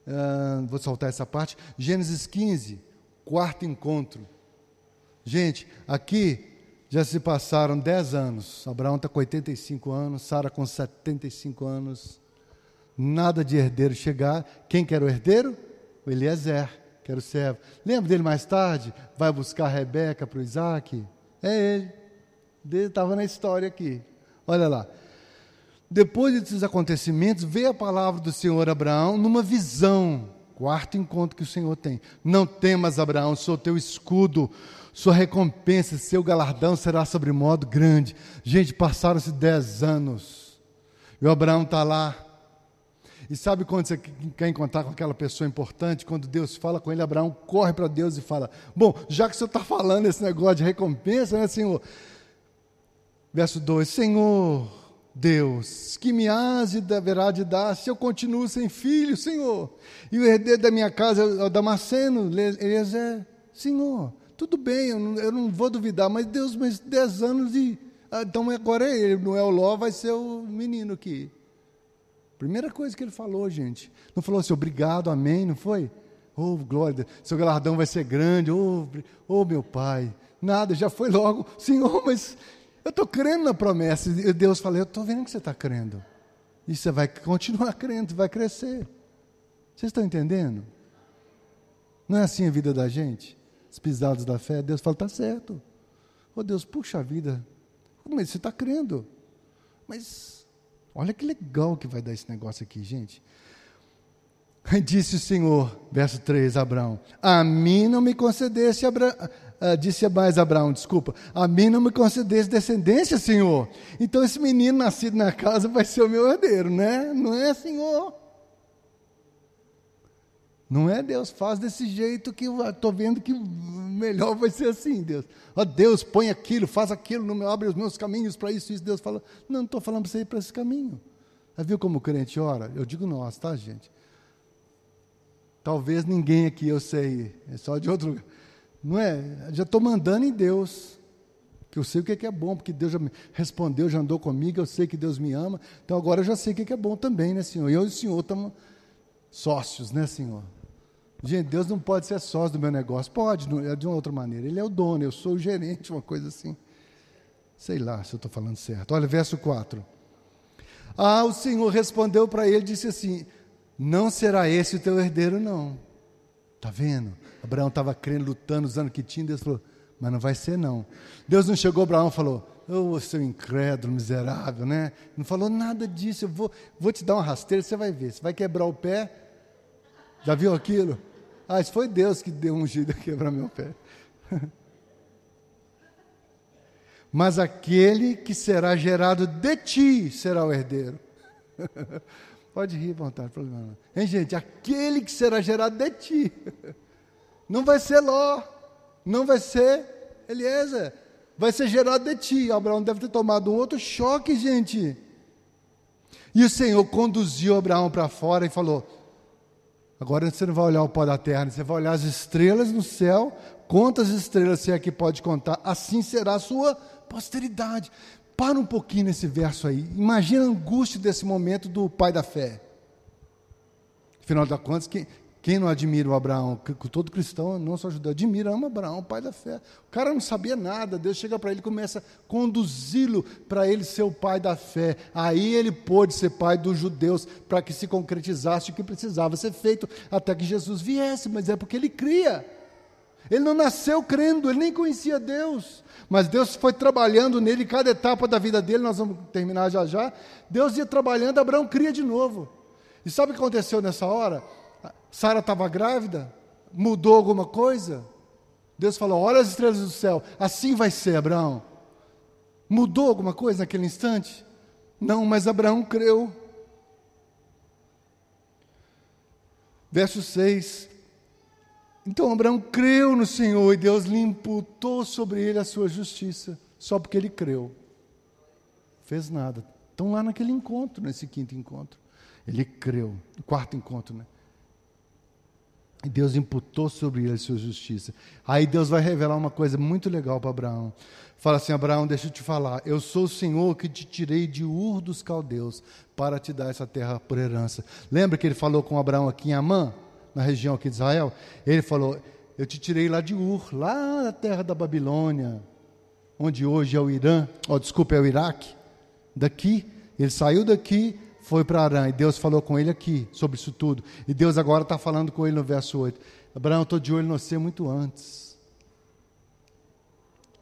Uh, 0.07 0.65
vou 0.67 0.79
saltar 0.79 1.09
essa 1.09 1.25
parte. 1.25 1.57
Gênesis 1.77 2.25
15, 2.25 2.79
quarto 3.25 3.65
encontro. 3.65 4.25
Gente, 5.25 5.67
aqui 5.85 6.52
já 6.93 7.03
se 7.03 7.19
passaram 7.19 7.79
10 7.79 8.13
anos. 8.13 8.67
Abraão 8.67 8.97
está 8.97 9.09
com 9.09 9.17
85 9.17 9.91
anos, 9.91 10.21
Sara 10.21 10.47
com 10.47 10.63
75 10.63 11.65
anos. 11.65 12.21
Nada 12.95 13.43
de 13.43 13.57
herdeiro 13.57 13.95
chegar. 13.95 14.45
Quem 14.69 14.85
quer 14.85 15.01
o 15.01 15.09
herdeiro? 15.09 15.57
O 16.05 16.11
Eliezer, 16.11 16.69
que 17.03 17.11
era 17.11 17.17
o 17.17 17.21
servo. 17.21 17.57
Lembra 17.83 18.09
dele 18.09 18.21
mais 18.21 18.45
tarde? 18.45 18.93
Vai 19.17 19.31
buscar 19.31 19.69
Rebeca 19.69 20.27
para 20.27 20.37
o 20.37 20.41
Isaac? 20.43 21.03
É 21.41 21.73
ele. 21.73 21.91
Ele 22.71 22.83
estava 22.83 23.15
na 23.15 23.23
história 23.23 23.67
aqui. 23.67 23.99
Olha 24.45 24.67
lá. 24.67 24.85
Depois 25.89 26.39
desses 26.39 26.61
acontecimentos, 26.61 27.43
veio 27.43 27.69
a 27.69 27.73
palavra 27.73 28.21
do 28.21 28.31
Senhor 28.31 28.69
Abraão 28.69 29.17
numa 29.17 29.41
visão. 29.41 30.29
Quarto 30.55 30.97
encontro 30.97 31.35
que 31.35 31.43
o 31.43 31.47
Senhor 31.47 31.75
tem. 31.75 31.99
Não 32.23 32.45
temas, 32.45 32.99
Abraão, 32.99 33.35
sou 33.35 33.57
teu 33.57 33.75
escudo, 33.75 34.49
sua 34.93 35.13
recompensa, 35.13 35.97
seu 35.97 36.23
galardão 36.23 36.75
será 36.75 37.03
sobre 37.05 37.31
modo 37.31 37.65
grande. 37.65 38.15
Gente, 38.43 38.73
passaram-se 38.73 39.31
dez 39.31 39.81
anos. 39.81 40.61
E 41.21 41.25
o 41.25 41.31
Abraão 41.31 41.63
está 41.63 41.83
lá. 41.83 42.15
E 43.29 43.35
sabe 43.35 43.65
quando 43.65 43.87
você 43.87 43.97
quer 43.97 44.47
encontrar 44.47 44.83
com 44.83 44.91
aquela 44.91 45.13
pessoa 45.13 45.47
importante? 45.47 46.05
Quando 46.05 46.27
Deus 46.27 46.55
fala 46.55 46.79
com 46.79 46.91
ele, 46.91 47.01
Abraão 47.01 47.31
corre 47.31 47.73
para 47.73 47.87
Deus 47.87 48.17
e 48.17 48.21
fala: 48.21 48.49
Bom, 48.75 48.93
já 49.09 49.27
que 49.27 49.35
o 49.35 49.37
senhor 49.37 49.47
está 49.47 49.61
falando 49.61 50.05
esse 50.05 50.21
negócio 50.21 50.57
de 50.57 50.63
recompensa, 50.63 51.39
né, 51.39 51.47
Senhor? 51.47 51.81
Verso 53.33 53.59
2: 53.59 53.87
Senhor 53.87 54.82
Deus, 55.15 55.95
que 55.97 56.11
me 56.11 56.27
has 56.27 56.73
e 56.73 56.81
deverá 56.81 57.29
de 57.31 57.43
dar 57.43 57.75
se 57.75 57.89
eu 57.89 57.95
continuo 57.95 58.47
sem 58.47 58.67
filho, 58.67 59.15
Senhor? 59.15 59.69
E 60.11 60.17
o 60.17 60.25
herdeiro 60.25 60.61
da 60.61 60.71
minha 60.71 60.89
casa 60.89 61.21
é 61.21 61.43
o 61.43 61.49
Damasceno, 61.49 62.27
Eliezer. 62.39 63.25
Senhor, 63.53 64.11
tudo 64.35 64.57
bem, 64.57 64.89
eu 64.89 64.99
não, 64.99 65.15
eu 65.17 65.31
não, 65.31 65.51
vou 65.51 65.69
duvidar, 65.69 66.09
mas 66.09 66.25
Deus, 66.25 66.55
mas 66.55 66.79
dez 66.79 67.21
anos 67.21 67.55
e. 67.55 67.77
Ah, 68.11 68.23
então 68.23 68.49
agora 68.49 68.89
é 68.89 68.97
ele, 68.97 69.23
não 69.23 69.35
é 69.35 69.43
o 69.43 69.49
Ló, 69.49 69.77
vai 69.77 69.91
ser 69.91 70.11
o 70.11 70.41
menino 70.41 70.93
aqui. 70.93 71.31
Primeira 72.39 72.71
coisa 72.71 72.97
que 72.97 73.03
ele 73.03 73.11
falou, 73.11 73.49
gente. 73.49 73.91
Não 74.15 74.23
falou 74.23 74.39
assim, 74.39 74.53
obrigado, 74.53 75.09
amém, 75.09 75.45
não 75.45 75.55
foi? 75.55 75.89
Oh, 76.35 76.57
glória, 76.57 77.05
seu 77.23 77.37
galardão 77.37 77.77
vai 77.77 77.85
ser 77.85 78.03
grande, 78.03 78.51
oh, 78.51 78.87
oh 79.27 79.45
meu 79.45 79.61
pai. 79.61 80.13
Nada, 80.41 80.73
já 80.73 80.89
foi 80.89 81.09
logo, 81.09 81.45
Senhor, 81.57 82.03
mas 82.03 82.35
eu 82.83 82.89
estou 82.89 83.07
crendo 83.07 83.45
na 83.45 83.53
promessa. 83.53 84.09
E 84.09 84.33
Deus 84.33 84.59
fala: 84.59 84.77
Eu 84.77 84.83
estou 84.83 85.03
vendo 85.03 85.23
que 85.23 85.31
você 85.31 85.37
está 85.37 85.53
crendo. 85.53 86.03
E 86.67 86.75
você 86.75 86.91
vai 86.91 87.07
continuar 87.07 87.73
crendo, 87.75 88.13
vai 88.15 88.29
crescer. 88.29 88.87
Vocês 89.75 89.89
estão 89.89 90.03
entendendo? 90.03 90.65
Não 92.07 92.17
é 92.17 92.23
assim 92.23 92.47
a 92.47 92.51
vida 92.51 92.73
da 92.73 92.87
gente? 92.87 93.37
Os 93.71 93.79
pisados 93.79 94.25
da 94.25 94.37
fé. 94.37 94.61
Deus 94.61 94.81
fala: 94.81 94.93
Está 94.93 95.07
certo. 95.07 95.61
Oh 96.35 96.43
Deus, 96.43 96.65
puxa 96.65 97.01
vida. 97.01 97.45
Mas 98.07 98.29
você 98.29 98.37
está 98.37 98.51
crendo. 98.51 99.07
Mas 99.87 100.45
olha 100.93 101.13
que 101.13 101.25
legal 101.25 101.77
que 101.77 101.87
vai 101.87 102.01
dar 102.01 102.11
esse 102.11 102.29
negócio 102.29 102.63
aqui, 102.63 102.83
gente. 102.83 103.21
Disse 104.83 105.17
o 105.17 105.19
Senhor, 105.19 105.77
verso 105.91 106.19
3, 106.21 106.57
Abraão: 106.57 106.99
A 107.21 107.43
mim 107.43 107.87
não 107.87 108.01
me 108.01 108.13
concedesse, 108.13 108.85
Abra 108.85 109.15
uh, 109.63 109.77
disse 109.77 110.07
mais 110.09 110.37
Abraão, 110.37 110.73
desculpa, 110.73 111.15
a 111.33 111.47
mim 111.47 111.69
não 111.69 111.79
me 111.79 111.91
concedesse 111.91 112.49
descendência, 112.49 113.17
Senhor. 113.17 113.69
Então 113.99 114.23
esse 114.23 114.39
menino 114.39 114.77
nascido 114.77 115.15
na 115.15 115.31
casa 115.31 115.67
vai 115.67 115.85
ser 115.85 116.01
o 116.01 116.09
meu 116.09 116.29
herdeiro, 116.29 116.69
né? 116.69 117.13
Não 117.13 117.33
é, 117.33 117.53
Senhor? 117.53 118.13
Não 120.69 120.89
é 120.89 121.03
Deus, 121.03 121.29
faz 121.29 121.59
desse 121.59 121.85
jeito 121.85 122.33
que 122.33 122.45
estou 122.45 122.91
vendo 122.91 123.21
que 123.21 123.31
melhor 123.31 124.35
vai 124.35 124.49
ser 124.49 124.69
assim, 124.69 125.03
Deus. 125.03 125.23
Ó 125.55 125.63
Deus, 125.63 126.03
põe 126.03 126.29
aquilo, 126.29 126.65
faz 126.65 126.91
aquilo, 126.91 127.23
não 127.23 127.35
me 127.35 127.45
abre 127.45 127.67
os 127.67 127.75
meus 127.75 127.95
caminhos 127.95 128.35
para 128.35 128.51
isso, 128.51 128.73
isso. 128.73 128.83
Deus 128.83 128.99
fala, 128.99 129.21
não, 129.47 129.59
não 129.59 129.65
estou 129.65 129.79
falando 129.79 130.03
para 130.03 130.11
você 130.11 130.21
ir 130.21 130.25
para 130.25 130.39
esse 130.39 130.51
caminho. 130.51 130.99
Já 131.55 131.63
viu 131.63 131.77
como 131.77 131.99
o 131.99 132.01
crente 132.01 132.39
ora? 132.39 132.71
Eu 132.75 132.85
digo 132.85 133.05
nós, 133.05 133.37
tá, 133.37 133.55
gente? 133.55 133.91
Talvez 135.63 136.03
ninguém 136.05 136.47
aqui 136.47 136.67
eu 136.67 136.79
sei, 136.79 137.35
é 137.51 137.57
só 137.57 137.77
de 137.77 137.89
outro 137.89 138.09
lugar. 138.09 138.25
Não 138.83 138.99
é? 138.99 139.49
Já 139.51 139.63
estou 139.63 139.79
mandando 139.79 140.25
em 140.25 140.31
Deus. 140.31 140.99
Que 141.71 141.79
eu 141.79 141.83
sei 141.83 142.01
o 142.01 142.03
que 142.03 142.23
é 142.23 142.31
bom, 142.31 142.55
porque 142.55 142.71
Deus 142.71 142.91
já 142.91 142.99
me 142.99 143.09
respondeu, 143.31 143.89
já 143.89 143.97
andou 143.97 144.19
comigo, 144.19 144.59
eu 144.59 144.65
sei 144.65 144.85
que 144.85 144.95
Deus 144.95 145.17
me 145.17 145.33
ama. 145.33 145.59
Então 145.83 145.97
agora 145.97 146.21
eu 146.21 146.23
já 146.23 146.35
sei 146.35 146.53
o 146.53 146.55
que 146.55 146.71
é 146.71 146.77
bom 146.77 146.95
também, 146.95 147.33
né, 147.33 147.41
Senhor? 147.41 147.67
Eu 147.67 147.83
e 147.83 147.87
o 147.87 147.89
Senhor 147.89 148.19
estamos 148.19 148.51
sócios, 149.31 149.91
né, 149.91 150.05
Senhor? 150.05 150.43
Gente, 151.23 151.47
Deus 151.47 151.65
não 151.65 151.79
pode 151.79 152.05
ser 152.05 152.19
sócio 152.19 152.53
do 152.53 152.59
meu 152.59 152.69
negócio. 152.69 153.11
Pode, 153.11 153.47
é 153.65 153.75
de 153.75 153.87
uma 153.87 153.95
outra 153.95 154.11
maneira. 154.11 154.45
Ele 154.45 154.59
é 154.59 154.63
o 154.63 154.69
dono, 154.69 155.03
eu 155.03 155.11
sou 155.11 155.33
o 155.33 155.39
gerente, 155.39 155.91
uma 155.91 156.01
coisa 156.01 156.27
assim. 156.27 156.55
Sei 157.57 157.79
lá 157.79 158.03
se 158.03 158.13
eu 158.13 158.17
estou 158.17 158.29
falando 158.29 158.57
certo. 158.57 158.93
Olha, 158.93 159.07
verso 159.07 159.37
4. 159.37 159.83
Ah, 160.97 161.23
o 161.23 161.33
Senhor 161.33 161.69
respondeu 161.69 162.27
para 162.27 162.47
ele, 162.47 162.61
disse 162.61 162.87
assim: 162.87 163.25
Não 163.79 164.11
será 164.11 164.49
esse 164.49 164.75
o 164.75 164.79
teu 164.79 164.99
herdeiro, 164.99 165.39
não. 165.39 165.79
Está 166.63 166.71
vendo? 166.71 167.11
Abraão 167.43 167.67
estava 167.67 167.93
crendo, 167.93 168.23
lutando, 168.23 168.65
usando 168.65 168.87
o 168.87 168.91
que 168.91 169.03
tinha. 169.03 169.25
Deus 169.25 169.43
falou: 169.43 169.59
Mas 169.99 170.13
não 170.13 170.19
vai 170.19 170.33
ser, 170.33 170.57
não. 170.57 170.85
Deus 171.27 171.45
não 171.45 171.57
chegou 171.57 171.83
Abraão 171.83 172.09
falou: 172.09 172.49
Ô 172.69 172.91
oh, 172.91 172.99
seu 173.01 173.21
incrédulo, 173.21 173.93
miserável, 173.93 174.65
né? 174.65 174.93
Não 175.17 175.25
falou 175.25 175.49
nada 175.49 175.85
disso. 175.85 176.23
Eu 176.23 176.29
vou, 176.29 176.49
vou 176.79 176.93
te 176.93 177.03
dar 177.03 177.15
uma 177.15 177.21
rasteira, 177.21 177.61
você 177.61 177.75
vai 177.75 177.91
ver. 177.91 178.13
Você 178.13 178.21
vai 178.21 178.33
quebrar 178.33 178.63
o 178.63 178.73
pé. 178.73 179.11
Já 180.23 180.35
viu 180.35 180.53
aquilo? 180.53 180.97
Ah, 181.49 181.59
isso 181.59 181.73
foi 181.73 181.85
Deus 181.85 182.21
que 182.21 182.31
deu 182.31 182.55
um 182.55 182.65
jeito 182.65 182.93
de 182.93 182.99
quebrar 183.01 183.29
meu 183.29 183.49
pé. 183.49 183.75
Mas 187.11 187.37
aquele 187.37 188.15
que 188.15 188.33
será 188.33 188.73
gerado 188.77 189.27
de 189.27 189.57
ti 189.57 190.09
será 190.09 190.45
o 190.45 190.53
herdeiro. 190.53 190.97
Pode 192.53 192.77
rir 192.77 192.91
à 192.91 192.93
vontade, 192.93 193.29
problema 193.29 193.59
não. 193.59 193.77
Hein, 193.95 194.07
gente? 194.07 194.35
Aquele 194.35 195.01
que 195.01 195.11
será 195.11 195.41
gerado 195.41 195.75
de 195.75 195.89
ti. 195.91 196.33
Não 197.49 197.65
vai 197.65 197.77
ser 197.77 197.99
Ló, 197.99 198.41
não 199.05 199.25
vai 199.25 199.37
ser 199.37 199.85
Eliezer, 200.29 200.93
vai 201.37 201.51
ser 201.51 201.67
gerado 201.67 202.05
de 202.05 202.15
ti. 202.15 202.51
Abraão 202.51 202.81
deve 202.81 203.01
ter 203.01 203.09
tomado 203.09 203.51
um 203.51 203.55
outro 203.55 203.77
choque, 203.77 204.35
gente. 204.35 204.97
E 206.33 206.43
o 206.43 206.49
Senhor 206.49 206.83
conduziu 206.85 207.55
Abraão 207.55 207.91
para 207.91 208.07
fora 208.07 208.45
e 208.45 208.49
falou: 208.49 208.87
Agora 209.99 210.31
você 210.31 210.45
não 210.45 210.53
vai 210.53 210.65
olhar 210.65 210.83
o 210.83 210.89
pó 210.89 211.05
da 211.05 211.17
terra, 211.17 211.49
você 211.49 211.63
vai 211.63 211.77
olhar 211.77 211.91
as 211.91 212.03
estrelas 212.03 212.71
no 212.71 212.81
céu. 212.81 213.37
Quantas 213.67 214.09
estrelas 214.09 214.61
você 214.61 214.71
aqui 214.71 214.91
pode 214.91 215.21
contar? 215.21 215.59
Assim 215.63 216.01
será 216.01 216.35
a 216.35 216.39
sua 216.39 216.75
posteridade. 216.75 217.91
Para 218.35 218.57
um 218.57 218.65
pouquinho 218.65 219.05
nesse 219.05 219.27
verso 219.27 219.67
aí. 219.67 219.85
Imagina 219.95 220.43
a 220.43 220.47
angústia 220.47 220.99
desse 220.99 221.25
momento 221.25 221.69
do 221.69 221.89
pai 221.89 222.11
da 222.11 222.23
fé. 222.23 222.61
Afinal 224.23 224.45
de 224.45 224.57
contas, 224.57 224.87
quem, 224.87 225.05
quem 225.41 225.59
não 225.59 225.67
admira 225.67 226.07
o 226.07 226.13
Abraão? 226.13 226.55
Todo 226.89 227.11
cristão, 227.11 227.59
não 227.59 227.75
só 227.75 227.89
judeu, 227.89 228.11
admira, 228.11 228.49
ama 228.49 228.67
Abraão, 228.67 229.03
pai 229.03 229.21
da 229.21 229.33
fé. 229.33 229.59
O 229.87 229.91
cara 229.91 230.13
não 230.13 230.21
sabia 230.21 230.55
nada, 230.55 230.97
Deus 230.97 231.17
chega 231.17 231.37
para 231.37 231.51
ele 231.51 231.59
e 231.59 231.63
começa 231.63 231.99
a 231.99 232.01
conduzi-lo 232.29 233.23
para 233.49 233.67
ele 233.67 233.83
ser 233.83 234.03
o 234.03 234.11
pai 234.11 234.39
da 234.39 234.55
fé. 234.55 234.95
Aí 235.13 235.53
ele 235.53 235.69
pôde 235.69 236.13
ser 236.13 236.29
pai 236.29 236.57
dos 236.57 236.77
judeus, 236.77 237.27
para 237.49 237.61
que 237.61 237.73
se 237.73 237.87
concretizasse 237.87 238.71
o 238.71 238.73
que 238.73 238.81
precisava 238.81 239.35
ser 239.35 239.51
feito 239.51 239.87
até 240.09 240.33
que 240.33 240.45
Jesus 240.45 240.81
viesse, 240.81 241.27
mas 241.27 241.49
é 241.49 241.57
porque 241.57 241.75
ele 241.75 241.89
cria. 241.89 242.45
Ele 243.29 243.43
não 243.43 243.53
nasceu 243.53 244.03
crendo, 244.03 244.49
ele 244.49 244.59
nem 244.59 244.73
conhecia 244.73 245.19
Deus. 245.19 245.83
Mas 246.09 246.27
Deus 246.27 246.55
foi 246.55 246.73
trabalhando 246.73 247.39
nele, 247.39 247.65
cada 247.65 247.89
etapa 247.89 248.27
da 248.27 248.37
vida 248.37 248.61
dele, 248.61 248.83
nós 248.83 248.97
vamos 248.97 249.17
terminar 249.31 249.69
já 249.69 249.85
já. 249.85 250.11
Deus 250.49 250.77
ia 250.77 250.85
trabalhando, 250.85 251.39
Abraão 251.39 251.67
cria 251.67 251.91
de 251.91 252.03
novo. 252.03 252.47
E 253.05 253.09
sabe 253.09 253.31
o 253.31 253.35
que 253.35 253.41
aconteceu 253.41 253.81
nessa 253.81 254.05
hora? 254.05 254.43
Sara 255.09 255.39
estava 255.39 255.67
grávida? 255.67 256.33
Mudou 256.71 257.15
alguma 257.15 257.45
coisa? 257.45 258.03
Deus 258.77 258.97
falou: 258.97 259.21
Olha 259.21 259.39
as 259.39 259.49
estrelas 259.49 259.79
do 259.79 259.89
céu, 259.89 260.21
assim 260.39 260.75
vai 260.75 260.91
ser, 260.91 261.15
Abraão. 261.15 261.63
Mudou 262.67 263.07
alguma 263.07 263.33
coisa 263.33 263.59
naquele 263.59 263.85
instante? 263.85 264.45
Não, 264.99 265.25
mas 265.25 265.47
Abraão 265.47 265.83
creu. 265.83 266.31
Verso 269.91 270.23
6. 270.23 270.89
Então 272.05 272.31
Abraão 272.31 272.59
creu 272.59 273.15
no 273.15 273.25
Senhor 273.25 273.73
e 273.73 273.77
Deus 273.77 274.05
lhe 274.05 274.19
imputou 274.19 275.05
sobre 275.05 275.41
ele 275.41 275.57
a 275.57 275.63
sua 275.63 275.87
justiça, 275.87 276.59
só 276.77 276.99
porque 276.99 277.17
ele 277.17 277.29
creu. 277.29 277.71
Fez 279.03 279.29
nada. 279.29 279.63
Estão 279.91 280.11
lá 280.11 280.23
naquele 280.23 280.51
encontro, 280.51 281.03
nesse 281.03 281.27
quinto 281.27 281.55
encontro. 281.55 281.99
Ele 282.47 282.65
creu. 282.65 283.15
Quarto 283.45 283.77
encontro, 283.77 284.15
né? 284.15 284.25
E 286.03 286.09
Deus 286.09 286.35
imputou 286.35 286.89
sobre 286.89 287.23
ele 287.23 287.33
a 287.33 287.37
sua 287.37 287.57
justiça. 287.57 288.13
Aí 288.45 288.67
Deus 288.67 288.89
vai 288.89 288.99
revelar 288.99 289.37
uma 289.37 289.49
coisa 289.49 289.77
muito 289.77 290.09
legal 290.09 290.39
para 290.41 290.49
Abraão. 290.49 290.93
Fala 291.37 291.57
assim: 291.57 291.71
Abraão, 291.71 292.05
deixa 292.05 292.27
eu 292.27 292.31
te 292.31 292.41
falar. 292.41 292.81
Eu 292.85 292.99
sou 292.99 293.23
o 293.23 293.29
Senhor 293.29 293.73
que 293.75 293.87
te 293.87 294.03
tirei 294.03 294.45
de 294.45 294.65
Ur 294.65 294.99
dos 294.99 295.21
caldeus 295.21 295.81
para 296.15 296.39
te 296.39 296.51
dar 296.51 296.69
essa 296.69 296.85
terra 296.85 297.19
por 297.21 297.37
herança. 297.37 297.85
Lembra 298.11 298.37
que 298.37 298.45
ele 298.45 298.53
falou 298.53 298.83
com 298.83 298.99
Abraão 298.99 299.29
aqui 299.29 299.51
em 299.51 299.53
Amã, 299.53 299.93
na 300.33 300.41
região 300.41 300.75
aqui 300.75 300.89
de 300.89 300.95
Israel? 300.95 301.31
Ele 301.65 301.81
falou: 301.81 302.17
Eu 302.57 302.65
te 302.65 302.79
tirei 302.79 303.07
lá 303.07 303.21
de 303.21 303.33
Ur, 303.33 303.69
lá 303.73 304.23
da 304.23 304.31
terra 304.31 304.63
da 304.63 304.75
Babilônia, 304.75 305.61
onde 306.37 306.65
hoje 306.65 306.95
é 306.97 306.99
o 306.99 307.09
Irã, 307.09 307.47
oh, 307.67 307.79
desculpa, 307.79 308.15
é 308.15 308.19
o 308.19 308.25
Iraque. 308.25 308.75
Daqui, 309.35 309.85
ele 310.17 310.29
saiu 310.29 310.63
daqui 310.63 311.19
foi 311.43 311.65
para 311.65 311.81
Arã, 311.81 312.07
e 312.07 312.13
Deus 312.13 312.37
falou 312.37 312.61
com 312.61 312.79
ele 312.79 312.89
aqui 312.89 313.27
sobre 313.31 313.57
isso 313.57 313.71
tudo. 313.71 314.01
E 314.27 314.33
Deus 314.33 314.57
agora 314.57 314.83
está 314.83 314.97
falando 314.97 315.31
com 315.31 315.45
ele 315.45 315.57
no 315.57 315.63
verso 315.63 315.99
8. 315.99 316.19
Abraão, 316.55 316.79
eu 316.79 316.83
estou 316.83 316.99
de 316.99 317.13
olho 317.13 317.25
em 317.25 317.29
você 317.29 317.57
muito 317.57 317.89
antes. 317.89 318.57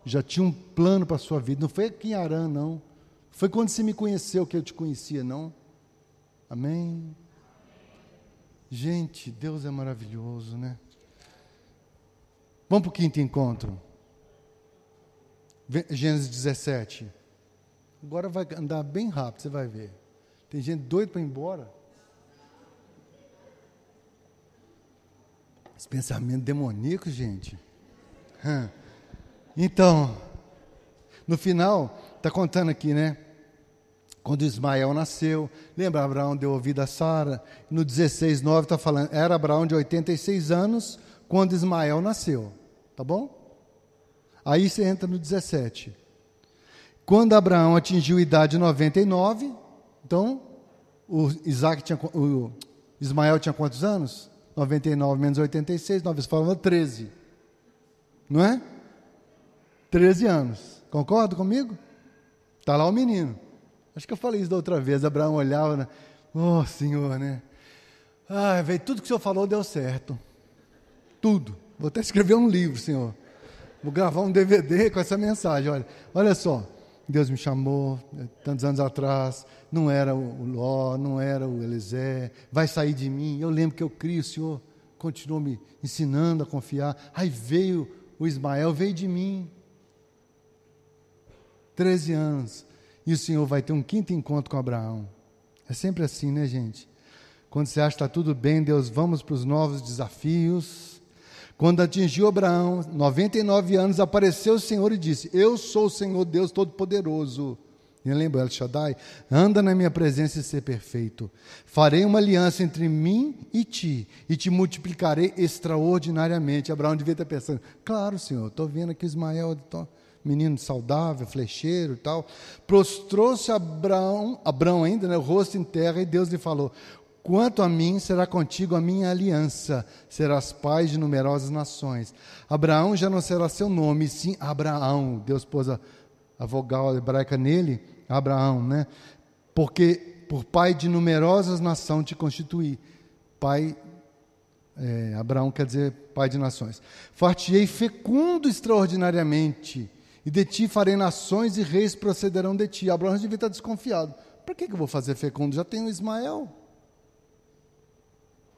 Já 0.04 0.24
tinha 0.24 0.44
um 0.44 0.52
plano 0.52 1.06
para 1.06 1.18
a 1.18 1.20
sua 1.20 1.40
vida. 1.40 1.62
Não 1.62 1.70
foi 1.70 1.86
aqui 1.86 2.10
em 2.10 2.14
Arã, 2.16 2.48
não. 2.48 2.82
Foi 3.30 3.48
quando 3.48 3.70
você 3.70 3.84
me 3.84 3.94
conheceu 3.94 4.46
que 4.46 4.58
eu 4.58 4.64
te 4.64 4.74
conhecia, 4.74 5.24
não. 5.24 5.54
Amém? 6.50 7.16
Gente, 8.74 9.30
Deus 9.30 9.66
é 9.66 9.70
maravilhoso, 9.70 10.58
né? 10.58 10.80
Vamos 12.70 12.84
para 12.84 12.90
o 12.90 12.94
quinto 12.94 13.20
encontro. 13.20 13.78
Gênesis 15.90 16.30
17. 16.30 17.12
Agora 18.02 18.30
vai 18.30 18.48
andar 18.56 18.82
bem 18.84 19.10
rápido, 19.10 19.42
você 19.42 19.50
vai 19.50 19.68
ver. 19.68 19.92
Tem 20.50 20.62
gente 20.62 20.84
doida 20.84 21.12
para 21.12 21.20
ir 21.20 21.26
embora. 21.26 21.70
Esse 25.78 25.90
pensamento 25.90 26.44
demoníaco, 26.44 27.10
gente. 27.10 27.60
Então, 29.58 30.18
no 31.28 31.38
final, 31.38 32.00
está 32.16 32.32
contando 32.32 32.70
aqui, 32.70 32.94
né? 32.94 33.18
Quando 34.24 34.44
Ismael 34.44 34.94
nasceu, 34.94 35.50
lembra, 35.76 36.04
Abraão 36.04 36.36
deu 36.36 36.52
ouvido 36.52 36.82
a 36.82 36.88
Sara. 36.88 37.44
No 37.70 37.84
16, 37.84 38.42
9 38.42 38.66
está 38.66 38.78
falando, 38.78 39.10
era 39.12 39.34
Abraão 39.34 39.66
de 39.66 39.74
86 39.74 40.52
anos 40.52 41.00
quando 41.28 41.54
Ismael 41.54 42.02
nasceu. 42.02 42.52
Tá 42.96 43.04
bom? 43.04 43.36
Aí 44.46 44.70
você 44.70 44.84
entra 44.84 45.08
no 45.08 45.18
17. 45.18 45.96
Quando 47.06 47.34
Abraão 47.34 47.76
atingiu 47.76 48.18
a 48.18 48.22
idade 48.22 48.52
de 48.52 48.58
99, 48.58 49.52
então, 50.06 50.42
o 51.08 51.30
Isaac 51.46 51.82
tinha, 51.84 52.00
o 52.14 52.52
Ismael 53.00 53.40
tinha 53.40 53.54
quantos 53.54 53.84
anos? 53.84 54.30
99 54.56 55.22
menos 55.22 55.38
86, 55.38 56.04
nós 56.04 56.26
falamos 56.26 56.58
13. 56.62 57.10
Não 58.30 58.44
é? 58.44 58.62
13 59.90 60.26
anos. 60.26 60.84
Concorda 60.92 61.36
comigo? 61.36 61.78
Está 62.60 62.76
lá 62.76 62.86
o 62.86 62.92
menino. 62.92 63.38
Acho 64.02 64.08
que 64.08 64.14
eu 64.14 64.18
falei 64.18 64.41
isso 64.41 64.49
da 64.49 64.56
outra 64.56 64.82
vez. 64.82 65.06
Abraão 65.06 65.36
olhava, 65.36 65.78
né? 65.78 65.88
Oh, 66.34 66.66
Senhor, 66.66 67.20
né? 67.20 67.39
Ah, 68.28 68.60
veio 68.64 68.80
tudo 68.80 68.99
que 68.99 69.06
o 69.06 69.08
Senhor 69.08 69.20
falou 69.20 69.45
deu 69.45 69.64
certo. 69.64 70.18
Tudo. 71.22 71.56
Vou 71.78 71.89
até 71.89 71.99
escrever 71.99 72.34
um 72.34 72.49
livro, 72.49 72.80
Senhor. 72.80 73.14
Vou 73.84 73.91
gravar 73.91 74.22
um 74.22 74.32
DVD 74.32 74.89
com 74.89 74.99
essa 74.99 75.20
mensagem. 75.20 75.70
Olha, 75.70 75.86
olha 76.16 76.34
só. 76.34 76.68
Deus 77.08 77.30
me 77.30 77.38
chamou 77.38 77.99
eh, 78.18 78.26
tantos 78.43 78.66
anos 78.66 78.80
atrás, 78.80 79.45
não 79.72 79.91
era 79.91 80.16
o 80.16 80.45
Ló, 80.45 80.97
não 80.97 81.22
era 81.22 81.47
o 81.47 81.62
Elisé, 81.62 82.32
vai 82.52 82.68
sair 82.68 82.95
de 82.95 83.08
mim. 83.08 83.39
Eu 83.39 83.52
lembro 83.52 83.78
que 83.78 83.84
eu 83.84 83.89
crio, 83.89 84.22
o 84.22 84.24
Senhor 84.24 84.62
continuou 84.97 85.39
me 85.39 85.60
ensinando 85.84 86.41
a 86.41 86.47
confiar. 86.47 86.97
Aí 87.14 87.30
veio 87.30 87.88
o 88.18 88.26
Ismael, 88.26 88.74
veio 88.74 88.95
de 88.95 89.08
mim. 89.08 89.47
Treze 91.76 92.14
anos. 92.14 92.71
E 93.06 93.14
o 93.14 93.18
Senhor 93.18 93.45
vai 93.45 93.62
ter 93.62 93.74
um 93.74 93.82
quinto 93.82 94.14
encontro 94.14 94.49
com 94.49 94.58
Abraão. 94.58 95.08
É 95.70 95.74
sempre 95.74 96.04
assim, 96.04 96.32
né, 96.32 96.45
gente? 96.45 96.88
Quando 97.49 97.68
você 97.68 97.82
acha 97.82 97.97
que 97.97 98.04
está 98.04 98.08
tudo 98.08 98.34
bem, 98.34 98.64
Deus, 98.64 98.89
vamos 98.89 99.22
para 99.22 99.34
os 99.34 99.43
novos 99.43 99.82
desafios. 99.82 101.02
Quando 101.58 101.82
atingiu 101.82 102.28
Abraão, 102.28 102.82
99 102.91 103.76
anos, 103.76 103.99
apareceu 103.99 104.56
o 104.56 104.60
Senhor 104.60 104.91
e 104.91 104.97
disse: 104.97 105.30
Eu 105.34 105.58
sou 105.58 105.86
o 105.86 105.89
Senhor 105.89 106.26
Deus 106.26 106.52
Todo-Poderoso. 106.52 107.58
E 108.04 108.12
lembra 108.12 108.41
El 108.41 108.49
Shaddai? 108.49 108.95
Anda 109.30 109.62
na 109.62 109.76
minha 109.76 109.91
presença 109.91 110.39
e 110.39 110.43
ser 110.43 110.62
perfeito. 110.62 111.30
Farei 111.66 112.04
uma 112.04 112.18
aliança 112.18 112.64
entre 112.64 112.89
mim 112.89 113.36
e 113.54 113.64
ti, 113.64 114.08
e 114.28 114.36
te 114.36 114.49
multiplicarei 114.49 115.34
extraordinariamente. 115.38 116.72
Abraão 116.72 116.95
devia 116.95 117.12
estar 117.12 117.26
pensando: 117.26 117.62
Claro, 117.86 118.18
Senhor, 118.18 118.47
estou 118.47 118.68
vendo 118.68 118.91
aqui 118.91 119.06
Ismael, 119.06 119.56
tô, 119.70 119.88
menino 120.24 120.58
saudável, 120.58 121.26
flecheiro 121.26 121.94
e 121.94 121.98
tal. 121.98 122.26
Prostrou-se 122.68 123.52
Abraão, 123.52 124.40
Abraão 124.46 124.84
ainda, 124.84 125.08
né, 125.08 125.18
o 125.18 125.22
rosto 125.22 125.58
em 125.58 125.64
terra, 125.64 126.02
e 126.02 126.06
Deus 126.06 126.30
lhe 126.30 126.38
falou: 126.38 126.72
Quanto 127.24 127.62
a 127.62 127.70
mim, 127.70 128.00
será 128.00 128.26
contigo 128.26 128.76
a 128.76 128.82
minha 128.82 129.12
aliança, 129.12 129.86
serás 130.10 130.52
pai 130.52 130.88
de 130.88 130.98
numerosas 130.98 131.52
nações. 131.52 132.14
Abraão 132.50 132.96
já 132.96 133.10
não 133.10 133.22
será 133.22 133.48
seu 133.48 133.70
nome, 133.70 134.08
sim 134.08 134.36
Abraão. 134.40 135.22
Deus 135.26 135.46
pôs 135.46 135.70
a, 135.70 135.80
a 136.40 136.46
vogal 136.46 136.96
hebraica 136.98 137.38
nele, 137.38 137.80
Abraão, 138.10 138.64
né? 138.64 138.88
Porque 139.54 140.26
por 140.28 140.44
pai 140.44 140.74
de 140.74 140.88
numerosas 140.88 141.60
nações 141.60 142.06
te 142.06 142.16
constituí. 142.16 142.80
Pai, 143.40 143.76
é, 144.76 145.14
Abraão 145.16 145.52
quer 145.52 145.66
dizer 145.66 145.92
pai 146.16 146.28
de 146.28 146.40
nações. 146.40 146.82
Fartiei 147.14 147.68
fecundo 147.68 148.50
extraordinariamente, 148.50 149.92
e 150.26 150.30
de 150.30 150.46
ti 150.46 150.68
farei 150.68 150.96
nações 150.96 151.58
e 151.58 151.64
reis 151.64 151.96
procederão 151.96 152.56
de 152.56 152.68
ti. 152.68 152.90
Abraão 152.90 153.18
devia 153.18 153.36
estar 153.36 153.48
desconfiado. 153.48 154.14
Para 154.46 154.56
que, 154.56 154.68
que 154.68 154.74
eu 154.74 154.78
vou 154.78 154.88
fazer 154.88 155.16
fecundo? 155.16 155.56
Já 155.56 155.64
tenho 155.64 155.89
Ismael. 155.89 156.48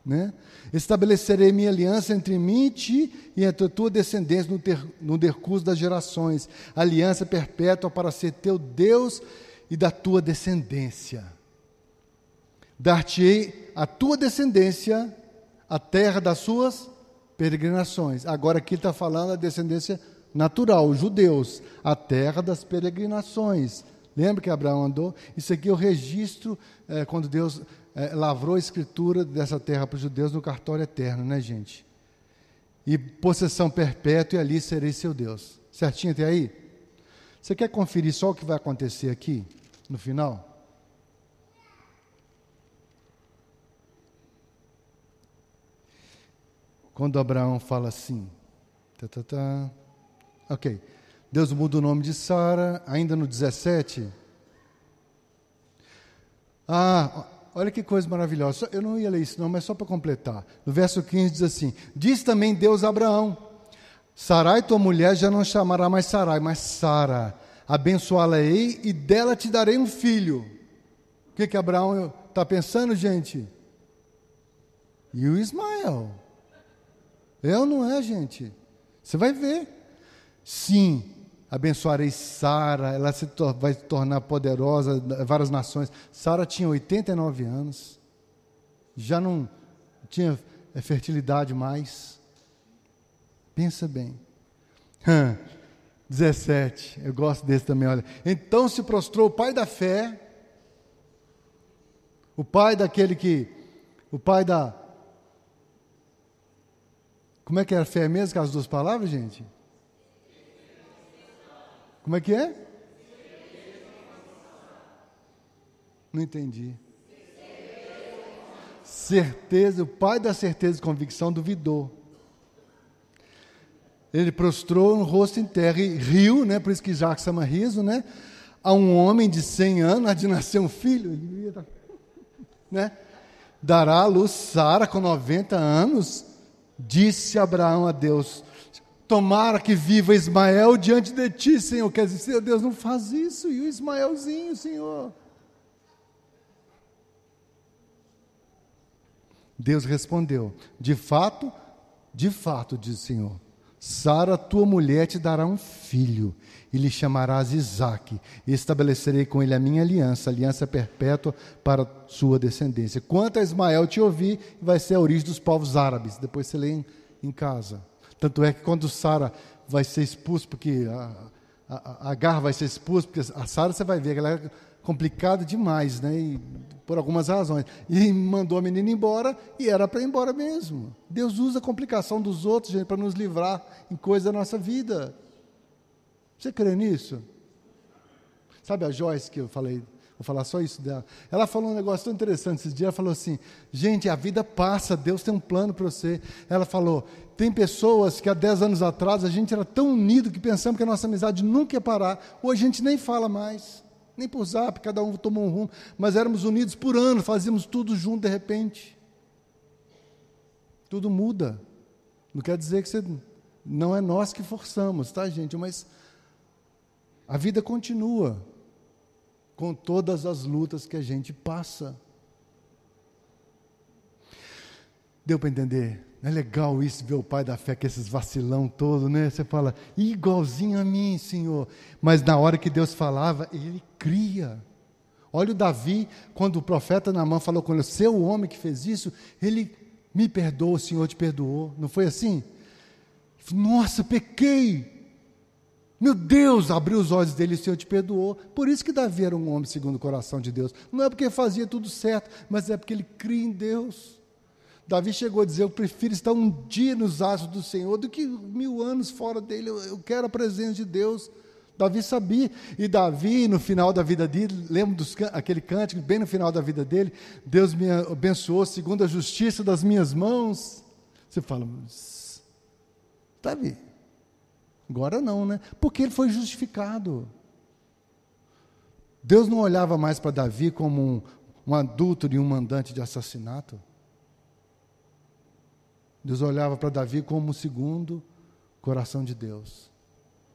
Né? 0.05 0.33
Estabelecerei 0.73 1.53
minha 1.53 1.69
aliança 1.69 2.13
entre 2.13 2.37
mim 2.37 2.65
e 2.65 2.69
ti 2.69 3.31
e 3.37 3.45
entre 3.45 3.67
a 3.67 3.69
tua 3.69 3.89
descendência 3.89 4.51
no, 4.51 4.59
ter, 4.59 4.85
no 4.99 5.17
decurso 5.17 5.63
das 5.63 5.77
gerações, 5.77 6.49
aliança 6.75 7.25
perpétua 7.25 7.89
para 7.89 8.11
ser 8.11 8.33
teu 8.33 8.57
Deus 8.57 9.21
e 9.69 9.77
da 9.77 9.89
tua 9.89 10.21
descendência. 10.21 11.25
Dar-te-ei 12.77 13.71
a 13.73 13.87
tua 13.87 14.17
descendência 14.17 15.15
a 15.69 15.79
terra 15.79 16.19
das 16.19 16.39
suas 16.39 16.89
peregrinações. 17.37 18.25
Agora 18.25 18.57
aqui 18.57 18.75
está 18.75 18.91
falando 18.91 19.31
a 19.31 19.37
descendência 19.37 19.99
natural, 20.33 20.93
judeus, 20.93 21.61
a 21.83 21.95
terra 21.95 22.41
das 22.41 22.63
peregrinações. 22.63 23.83
Lembra 24.15 24.41
que 24.41 24.49
Abraão 24.49 24.85
andou? 24.85 25.13
Isso 25.35 25.53
aqui 25.53 25.69
é 25.69 25.71
o 25.71 25.75
registro 25.75 26.57
é, 26.87 27.05
quando 27.05 27.27
Deus 27.27 27.61
é, 27.95 28.13
lavrou 28.13 28.55
a 28.55 28.59
escritura 28.59 29.23
dessa 29.23 29.59
terra 29.59 29.87
para 29.87 29.95
os 29.95 30.01
judeus 30.01 30.31
no 30.31 30.41
cartório 30.41 30.83
eterno, 30.83 31.23
né, 31.23 31.39
gente? 31.39 31.85
E 32.85 32.97
possessão 32.97 33.69
perpétua, 33.69 34.37
e 34.37 34.39
ali 34.39 34.59
serei 34.59 34.91
seu 34.91 35.13
Deus. 35.13 35.59
Certinho 35.71 36.11
até 36.11 36.25
aí? 36.25 36.51
Você 37.41 37.55
quer 37.55 37.69
conferir 37.69 38.13
só 38.13 38.31
o 38.31 38.35
que 38.35 38.45
vai 38.45 38.55
acontecer 38.55 39.09
aqui, 39.09 39.45
no 39.89 39.97
final? 39.97 40.49
Quando 46.93 47.17
Abraão 47.17 47.59
fala 47.59 47.89
assim, 47.89 48.29
tá, 48.99 49.07
tá, 49.07 49.23
tá. 49.23 49.71
Ok, 50.49 50.79
Deus 51.31 51.51
muda 51.51 51.77
o 51.77 51.81
nome 51.81 52.01
de 52.01 52.13
Sara, 52.13 52.83
ainda 52.85 53.15
no 53.15 53.25
17. 53.25 54.07
Ah, 56.67 57.25
olha 57.55 57.71
que 57.71 57.83
coisa 57.83 58.07
maravilhosa. 58.07 58.69
Eu 58.71 58.81
não 58.81 58.99
ia 58.99 59.09
ler 59.09 59.21
isso, 59.21 59.39
não, 59.39 59.49
mas 59.49 59.63
só 59.63 59.73
para 59.73 59.87
completar. 59.87 60.45
No 60.65 60.71
verso 60.71 61.01
15 61.01 61.31
diz 61.31 61.41
assim: 61.41 61.73
Diz 61.95 62.23
também 62.23 62.53
Deus 62.53 62.83
a 62.83 62.89
Abraão: 62.89 63.37
Sarai, 64.15 64.61
tua 64.61 64.77
mulher, 64.77 65.15
já 65.15 65.31
não 65.31 65.43
chamará 65.43 65.89
mais 65.89 66.05
Sarai, 66.05 66.39
mas 66.39 66.59
Sara. 66.59 67.33
Abençoá-la-ei 67.67 68.79
e 68.83 68.93
dela 68.93 69.35
te 69.35 69.49
darei 69.49 69.77
um 69.77 69.87
filho. 69.87 70.45
O 71.31 71.35
que, 71.35 71.47
que 71.47 71.57
Abraão 71.57 72.13
está 72.29 72.45
pensando, 72.45 72.95
gente? 72.95 73.47
E 75.13 75.27
o 75.27 75.37
Ismael. 75.37 76.11
Ou 77.43 77.65
não 77.65 77.89
é, 77.89 78.01
gente? 78.01 78.53
Você 79.01 79.17
vai 79.17 79.33
ver. 79.33 79.67
Sim, 80.43 81.03
abençoarei 81.49 82.11
Sara, 82.11 82.89
ela 82.93 83.11
se 83.13 83.29
vai 83.59 83.73
se 83.73 83.83
tornar 83.83 84.21
poderosa, 84.21 84.99
várias 85.25 85.49
nações. 85.49 85.91
Sara 86.11 86.45
tinha 86.45 86.67
89 86.67 87.43
anos, 87.45 87.99
já 88.95 89.21
não 89.21 89.47
tinha 90.09 90.39
é, 90.75 90.81
fertilidade 90.81 91.53
mais. 91.53 92.19
Pensa 93.55 93.87
bem. 93.87 94.19
17, 96.09 97.01
eu 97.03 97.13
gosto 97.13 97.45
desse 97.45 97.65
também, 97.65 97.87
olha. 97.87 98.03
Então 98.25 98.67
se 98.67 98.83
prostrou 98.83 99.27
o 99.27 99.31
pai 99.31 99.53
da 99.53 99.65
fé, 99.65 100.19
o 102.35 102.43
pai 102.43 102.75
daquele 102.75 103.15
que, 103.15 103.47
o 104.11 104.19
pai 104.19 104.43
da. 104.43 104.75
Como 107.45 107.59
é 107.59 107.65
que 107.65 107.75
é 107.75 107.77
a 107.77 107.85
fé 107.85 108.07
mesmo, 108.07 108.33
com 108.33 108.41
as 108.41 108.51
duas 108.51 108.67
palavras, 108.67 109.09
gente? 109.09 109.45
Como 112.03 112.17
é 112.17 112.21
que 112.21 112.33
é? 112.33 112.53
Não 116.11 116.21
entendi. 116.21 116.75
Certeza, 118.83 119.83
o 119.83 119.87
pai 119.87 120.19
da 120.19 120.33
certeza 120.33 120.77
e 120.77 120.81
convicção 120.81 121.31
duvidou. 121.31 121.91
Ele 124.13 124.31
prostrou 124.31 124.99
o 124.99 125.03
rosto 125.03 125.39
em 125.39 125.45
terra 125.45 125.79
e 125.79 125.95
riu, 125.95 126.45
né? 126.45 126.59
Por 126.59 126.71
isso 126.71 126.83
que 126.83 126.93
Jacques 126.93 127.23
chama 127.23 127.43
riso, 127.43 127.81
né? 127.81 128.03
A 128.61 128.71
um 128.73 128.95
homem 128.95 129.29
de 129.29 129.41
100 129.41 129.81
anos, 129.81 130.09
há 130.09 130.13
de 130.13 130.27
nascer 130.27 130.59
um 130.59 130.69
filho, 130.69 131.19
né? 132.69 132.91
Dará 133.61 134.01
à 134.01 134.05
luz 134.05 134.29
Sara 134.29 134.85
com 134.85 134.99
90 134.99 135.55
anos, 135.55 136.25
disse 136.77 137.39
Abraão 137.39 137.87
a 137.87 137.91
Deus: 137.91 138.43
Tomara 139.07 139.59
que 139.59 139.75
viva 139.75 140.15
Ismael 140.15 140.77
diante 140.77 141.11
de 141.11 141.29
ti, 141.29 141.59
Senhor. 141.59 141.91
Quer 141.91 142.05
dizer, 142.05 142.39
Deus 142.41 142.61
não 142.61 142.71
faz 142.71 143.11
isso, 143.11 143.51
e 143.51 143.61
o 143.61 143.67
Ismaelzinho, 143.67 144.55
Senhor. 144.55 145.11
Deus 149.57 149.85
respondeu: 149.85 150.53
De 150.79 150.95
fato, 150.95 151.51
de 152.13 152.29
fato, 152.29 152.77
diz 152.77 152.95
o 152.95 153.05
Senhor, 153.05 153.39
Sara, 153.79 154.37
tua 154.37 154.65
mulher, 154.65 155.07
te 155.07 155.19
dará 155.19 155.45
um 155.45 155.57
filho, 155.57 156.33
e 156.71 156.77
lhe 156.77 156.89
chamarás 156.89 157.51
Isaque, 157.51 158.19
e 158.47 158.53
estabelecerei 158.53 159.25
com 159.25 159.43
ele 159.43 159.53
a 159.53 159.59
minha 159.59 159.81
aliança, 159.81 160.29
aliança 160.29 160.65
perpétua 160.65 161.35
para 161.63 161.85
sua 162.07 162.39
descendência. 162.39 163.01
Quanto 163.01 163.39
a 163.39 163.43
Ismael 163.43 163.85
te 163.85 163.99
ouvi, 163.99 164.39
vai 164.61 164.79
ser 164.79 164.95
a 164.95 164.99
origem 164.99 165.25
dos 165.25 165.37
povos 165.37 165.75
árabes. 165.75 166.17
Depois 166.17 166.47
você 166.47 166.57
lê 166.57 166.71
em, 166.71 166.85
em 167.21 167.31
casa. 167.31 167.83
Tanto 168.23 168.41
é 168.41 168.53
que 168.53 168.61
quando 168.61 168.87
Sara 168.87 169.33
vai 169.67 169.83
ser 169.83 170.01
expulsa, 170.01 170.47
porque 170.47 170.87
a, 170.89 171.29
a, 171.67 172.07
a 172.07 172.11
Agar 172.11 172.39
vai 172.39 172.53
ser 172.53 172.63
expulsa, 172.63 173.05
porque 173.05 173.19
a 173.19 173.45
Sara 173.45 173.73
você 173.73 173.83
vai 173.83 173.99
ver 173.99 174.13
que 174.13 174.19
ela 174.19 174.31
é 174.31 174.51
complicada 174.81 175.43
demais, 175.43 175.99
né? 175.99 176.17
E, 176.17 176.39
por 176.85 176.97
algumas 176.97 177.27
razões. 177.27 177.65
E 177.89 178.13
mandou 178.13 178.57
a 178.57 178.61
menina 178.61 178.89
embora 178.89 179.37
e 179.59 179.67
era 179.67 179.89
para 179.89 179.99
ir 179.99 180.05
embora 180.05 180.31
mesmo. 180.31 180.95
Deus 181.09 181.37
usa 181.37 181.59
a 181.59 181.61
complicação 181.61 182.21
dos 182.21 182.45
outros, 182.45 182.71
gente, 182.71 182.85
para 182.85 182.95
nos 182.95 183.13
livrar 183.13 183.61
em 183.91 183.97
coisas 183.97 184.23
da 184.23 184.31
nossa 184.31 184.57
vida. 184.57 185.13
Você 186.39 186.49
crê 186.49 186.77
nisso? 186.77 187.21
Sabe 188.63 188.85
a 188.85 188.89
Joyce 188.89 189.29
que 189.29 189.41
eu 189.41 189.49
falei? 189.49 189.83
Vou 190.23 190.27
falar 190.27 190.45
só 190.45 190.61
isso 190.61 190.81
dela. 190.81 191.05
Ela 191.29 191.45
falou 191.45 191.71
um 191.71 191.75
negócio 191.75 192.05
tão 192.05 192.13
interessante 192.13 192.59
esses 192.59 192.73
dias. 192.73 192.87
Ela 192.87 192.91
falou 192.93 193.11
assim: 193.11 193.37
gente, 193.73 194.07
a 194.07 194.15
vida 194.15 194.41
passa, 194.43 194.95
Deus 194.95 195.21
tem 195.21 195.33
um 195.33 195.39
plano 195.39 195.73
para 195.73 195.83
você. 195.83 196.21
Ela 196.49 196.65
falou: 196.65 197.05
tem 197.35 197.51
pessoas 197.51 198.21
que 198.21 198.29
há 198.29 198.33
10 198.33 198.61
anos 198.61 198.81
atrás 198.81 199.25
a 199.25 199.29
gente 199.29 199.53
era 199.53 199.65
tão 199.65 199.91
unido 199.91 200.31
que 200.31 200.39
pensamos 200.39 200.77
que 200.77 200.83
a 200.83 200.85
nossa 200.85 201.07
amizade 201.07 201.43
nunca 201.43 201.75
ia 201.75 201.81
parar. 201.81 202.39
Hoje 202.41 202.63
a 202.63 202.65
gente 202.65 202.81
nem 202.81 202.97
fala 202.97 203.27
mais 203.27 203.83
nem 204.15 204.27
por 204.27 204.45
zap, 204.45 204.79
cada 204.79 205.01
um 205.01 205.15
tomou 205.15 205.43
um 205.45 205.49
rumo, 205.49 205.71
mas 205.97 206.15
éramos 206.15 206.43
unidos 206.43 206.75
por 206.75 206.95
ano, 206.95 207.23
fazíamos 207.23 207.65
tudo 207.65 207.95
junto 207.95 208.21
de 208.21 208.29
repente. 208.29 208.95
Tudo 210.87 211.09
muda. 211.09 211.59
Não 212.31 212.39
quer 212.39 212.55
dizer 212.55 212.83
que 212.83 212.89
você, 212.89 213.03
não 213.65 213.95
é 213.95 213.99
nós 213.99 214.31
que 214.31 214.43
forçamos, 214.43 215.11
tá, 215.11 215.27
gente? 215.27 215.57
Mas 215.57 215.87
a 217.27 217.37
vida 217.37 217.59
continua 217.59 218.39
com 219.55 219.73
todas 219.73 220.25
as 220.25 220.43
lutas 220.43 220.85
que 220.85 220.97
a 220.97 221.01
gente 221.01 221.31
passa. 221.31 221.95
Deu 225.25 225.39
para 225.39 225.49
entender? 225.49 226.03
É 226.21 226.29
legal 226.29 226.81
isso, 226.81 227.03
ver 227.03 227.15
o 227.15 227.23
pai 227.23 227.43
da 227.43 227.57
fé 227.57 227.75
com 227.75 227.85
esses 227.85 228.07
vacilão 228.07 228.67
todo, 228.67 229.09
né? 229.09 229.29
Você 229.29 229.43
fala, 229.43 229.75
igualzinho 229.97 230.79
a 230.79 230.83
mim, 230.83 231.17
Senhor. 231.17 231.67
Mas 232.01 232.21
na 232.21 232.37
hora 232.37 232.57
que 232.57 232.69
Deus 232.69 232.93
falava, 232.93 233.47
ele 233.51 233.83
cria. 233.99 234.61
Olha 235.31 235.51
o 235.51 235.55
Davi, 235.55 236.07
quando 236.33 236.57
o 236.57 236.61
profeta 236.61 237.11
Namã 237.11 237.39
falou 237.39 237.61
com 237.61 237.73
ele, 237.73 237.83
seu 237.83 238.21
homem 238.21 238.49
que 238.49 238.57
fez 238.57 238.85
isso, 238.85 239.11
ele 239.41 239.75
me 240.13 240.29
perdoou, 240.29 240.75
o 240.75 240.79
Senhor 240.79 241.07
te 241.07 241.15
perdoou. 241.15 241.73
Não 241.77 241.89
foi 241.89 242.05
assim? 242.05 242.43
Nossa, 243.51 244.03
pequei. 244.03 244.92
Meu 246.03 246.13
Deus, 246.13 246.69
abriu 246.69 246.99
os 246.99 247.13
olhos 247.13 247.33
dele 247.33 247.53
e 247.53 247.55
o 247.55 247.57
Senhor 247.57 247.77
te 247.77 247.85
perdoou. 247.85 248.35
Por 248.35 248.67
isso 248.67 248.83
que 248.83 248.91
Davi 248.91 249.23
era 249.23 249.37
um 249.37 249.49
homem 249.49 249.63
segundo 249.63 249.95
o 249.95 249.99
coração 249.99 250.41
de 250.41 250.51
Deus. 250.51 250.73
Não 250.91 251.01
é 251.01 251.09
porque 251.09 251.29
fazia 251.29 251.65
tudo 251.65 251.87
certo, 251.87 252.29
mas 252.49 252.69
é 252.69 252.75
porque 252.75 252.93
ele 252.93 253.05
cria 253.17 253.41
em 253.41 253.51
Deus. 253.51 254.19
Davi 254.85 255.13
chegou 255.13 255.41
a 255.41 255.45
dizer: 255.45 255.63
Eu 255.63 255.69
prefiro 255.69 256.13
estar 256.13 256.33
um 256.33 256.49
dia 256.67 256.93
nos 256.93 257.21
atos 257.21 257.47
do 257.47 257.63
Senhor 257.63 257.95
do 257.95 258.09
que 258.09 258.27
mil 258.27 258.83
anos 258.83 259.09
fora 259.09 259.39
dele. 259.39 259.69
Eu, 259.69 259.97
quero 259.97 260.27
a 260.27 260.29
presença 260.29 260.73
de 260.73 260.83
Deus. 260.83 261.31
Davi 261.77 262.03
sabia. 262.03 262.51
E 262.77 262.85
Davi, 262.89 263.47
no 263.47 263.57
final 263.57 263.93
da 263.93 264.03
vida 264.03 264.27
dele, 264.27 264.67
lembra 264.69 264.95
dos, 264.95 265.15
aquele 265.31 265.61
cântico, 265.61 266.01
bem 266.01 266.19
no 266.19 266.27
final 266.27 266.51
da 266.51 266.59
vida 266.59 266.83
dele: 266.83 267.13
Deus 267.45 267.73
me 267.73 267.89
abençoou 267.89 268.65
segundo 268.65 269.05
a 269.05 269.07
justiça 269.07 269.63
das 269.63 269.81
minhas 269.81 270.13
mãos. 270.13 270.83
Você 271.29 271.41
fala, 271.41 271.65
Davi, 273.41 273.77
agora 274.93 275.19
não, 275.19 275.43
né? 275.43 275.59
Porque 275.81 276.03
ele 276.03 276.11
foi 276.11 276.29
justificado. 276.29 277.27
Deus 279.23 279.47
não 279.47 279.59
olhava 279.59 279.97
mais 279.97 280.19
para 280.19 280.29
Davi 280.29 280.69
como 280.69 281.01
um, 281.01 281.21
um 281.65 281.73
adulto 281.73 282.27
e 282.31 282.37
um 282.37 282.45
mandante 282.45 282.93
de 282.93 283.01
assassinato. 283.01 283.81
Deus 286.23 286.41
olhava 286.41 286.77
para 286.77 286.89
Davi 286.89 287.23
como 287.23 287.49
o 287.49 287.53
segundo 287.53 288.21
coração 288.81 289.23
de 289.23 289.33
Deus. 289.33 289.89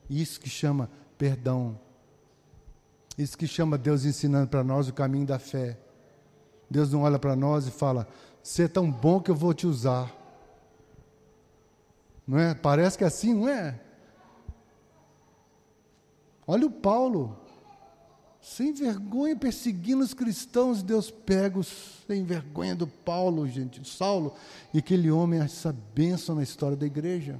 Isso 0.09 0.41
que 0.41 0.49
chama 0.49 0.89
perdão. 1.19 1.79
Isso 3.17 3.37
que 3.37 3.47
chama 3.47 3.77
Deus 3.77 4.05
ensinando 4.05 4.47
para 4.47 4.63
nós 4.63 4.89
o 4.89 4.93
caminho 4.93 5.27
da 5.27 5.39
fé. 5.39 5.77
Deus 6.71 6.93
não 6.93 7.03
olha 7.03 7.19
para 7.19 7.35
nós 7.35 7.67
e 7.67 7.71
fala: 7.73 8.07
Você 8.43 8.65
é 8.65 8.69
tão 8.69 8.91
bom 8.91 9.21
que 9.21 9.31
eu 9.31 9.35
vou 9.35 9.53
te 9.53 9.67
usar. 9.67 10.15
Não 12.27 12.39
é? 12.39 12.55
Parece 12.55 12.97
que 12.97 13.05
é 13.05 13.07
assim, 13.07 13.35
não 13.35 13.49
é? 13.49 13.88
Olha 16.51 16.67
o 16.67 16.71
Paulo 16.71 17.37
sem 18.41 18.73
vergonha, 18.73 19.37
perseguindo 19.37 20.03
os 20.03 20.15
cristãos, 20.15 20.83
Deus 20.83 21.11
pega 21.11 21.59
os 21.59 21.99
sem 22.07 22.25
vergonha 22.25 22.75
do 22.75 22.87
Paulo, 22.87 23.47
gente, 23.47 23.87
Saulo, 23.87 24.33
e 24.73 24.79
aquele 24.79 25.11
homem, 25.11 25.41
essa 25.41 25.77
bênção 25.95 26.37
na 26.37 26.43
história 26.43 26.75
da 26.75 26.87
igreja. 26.87 27.39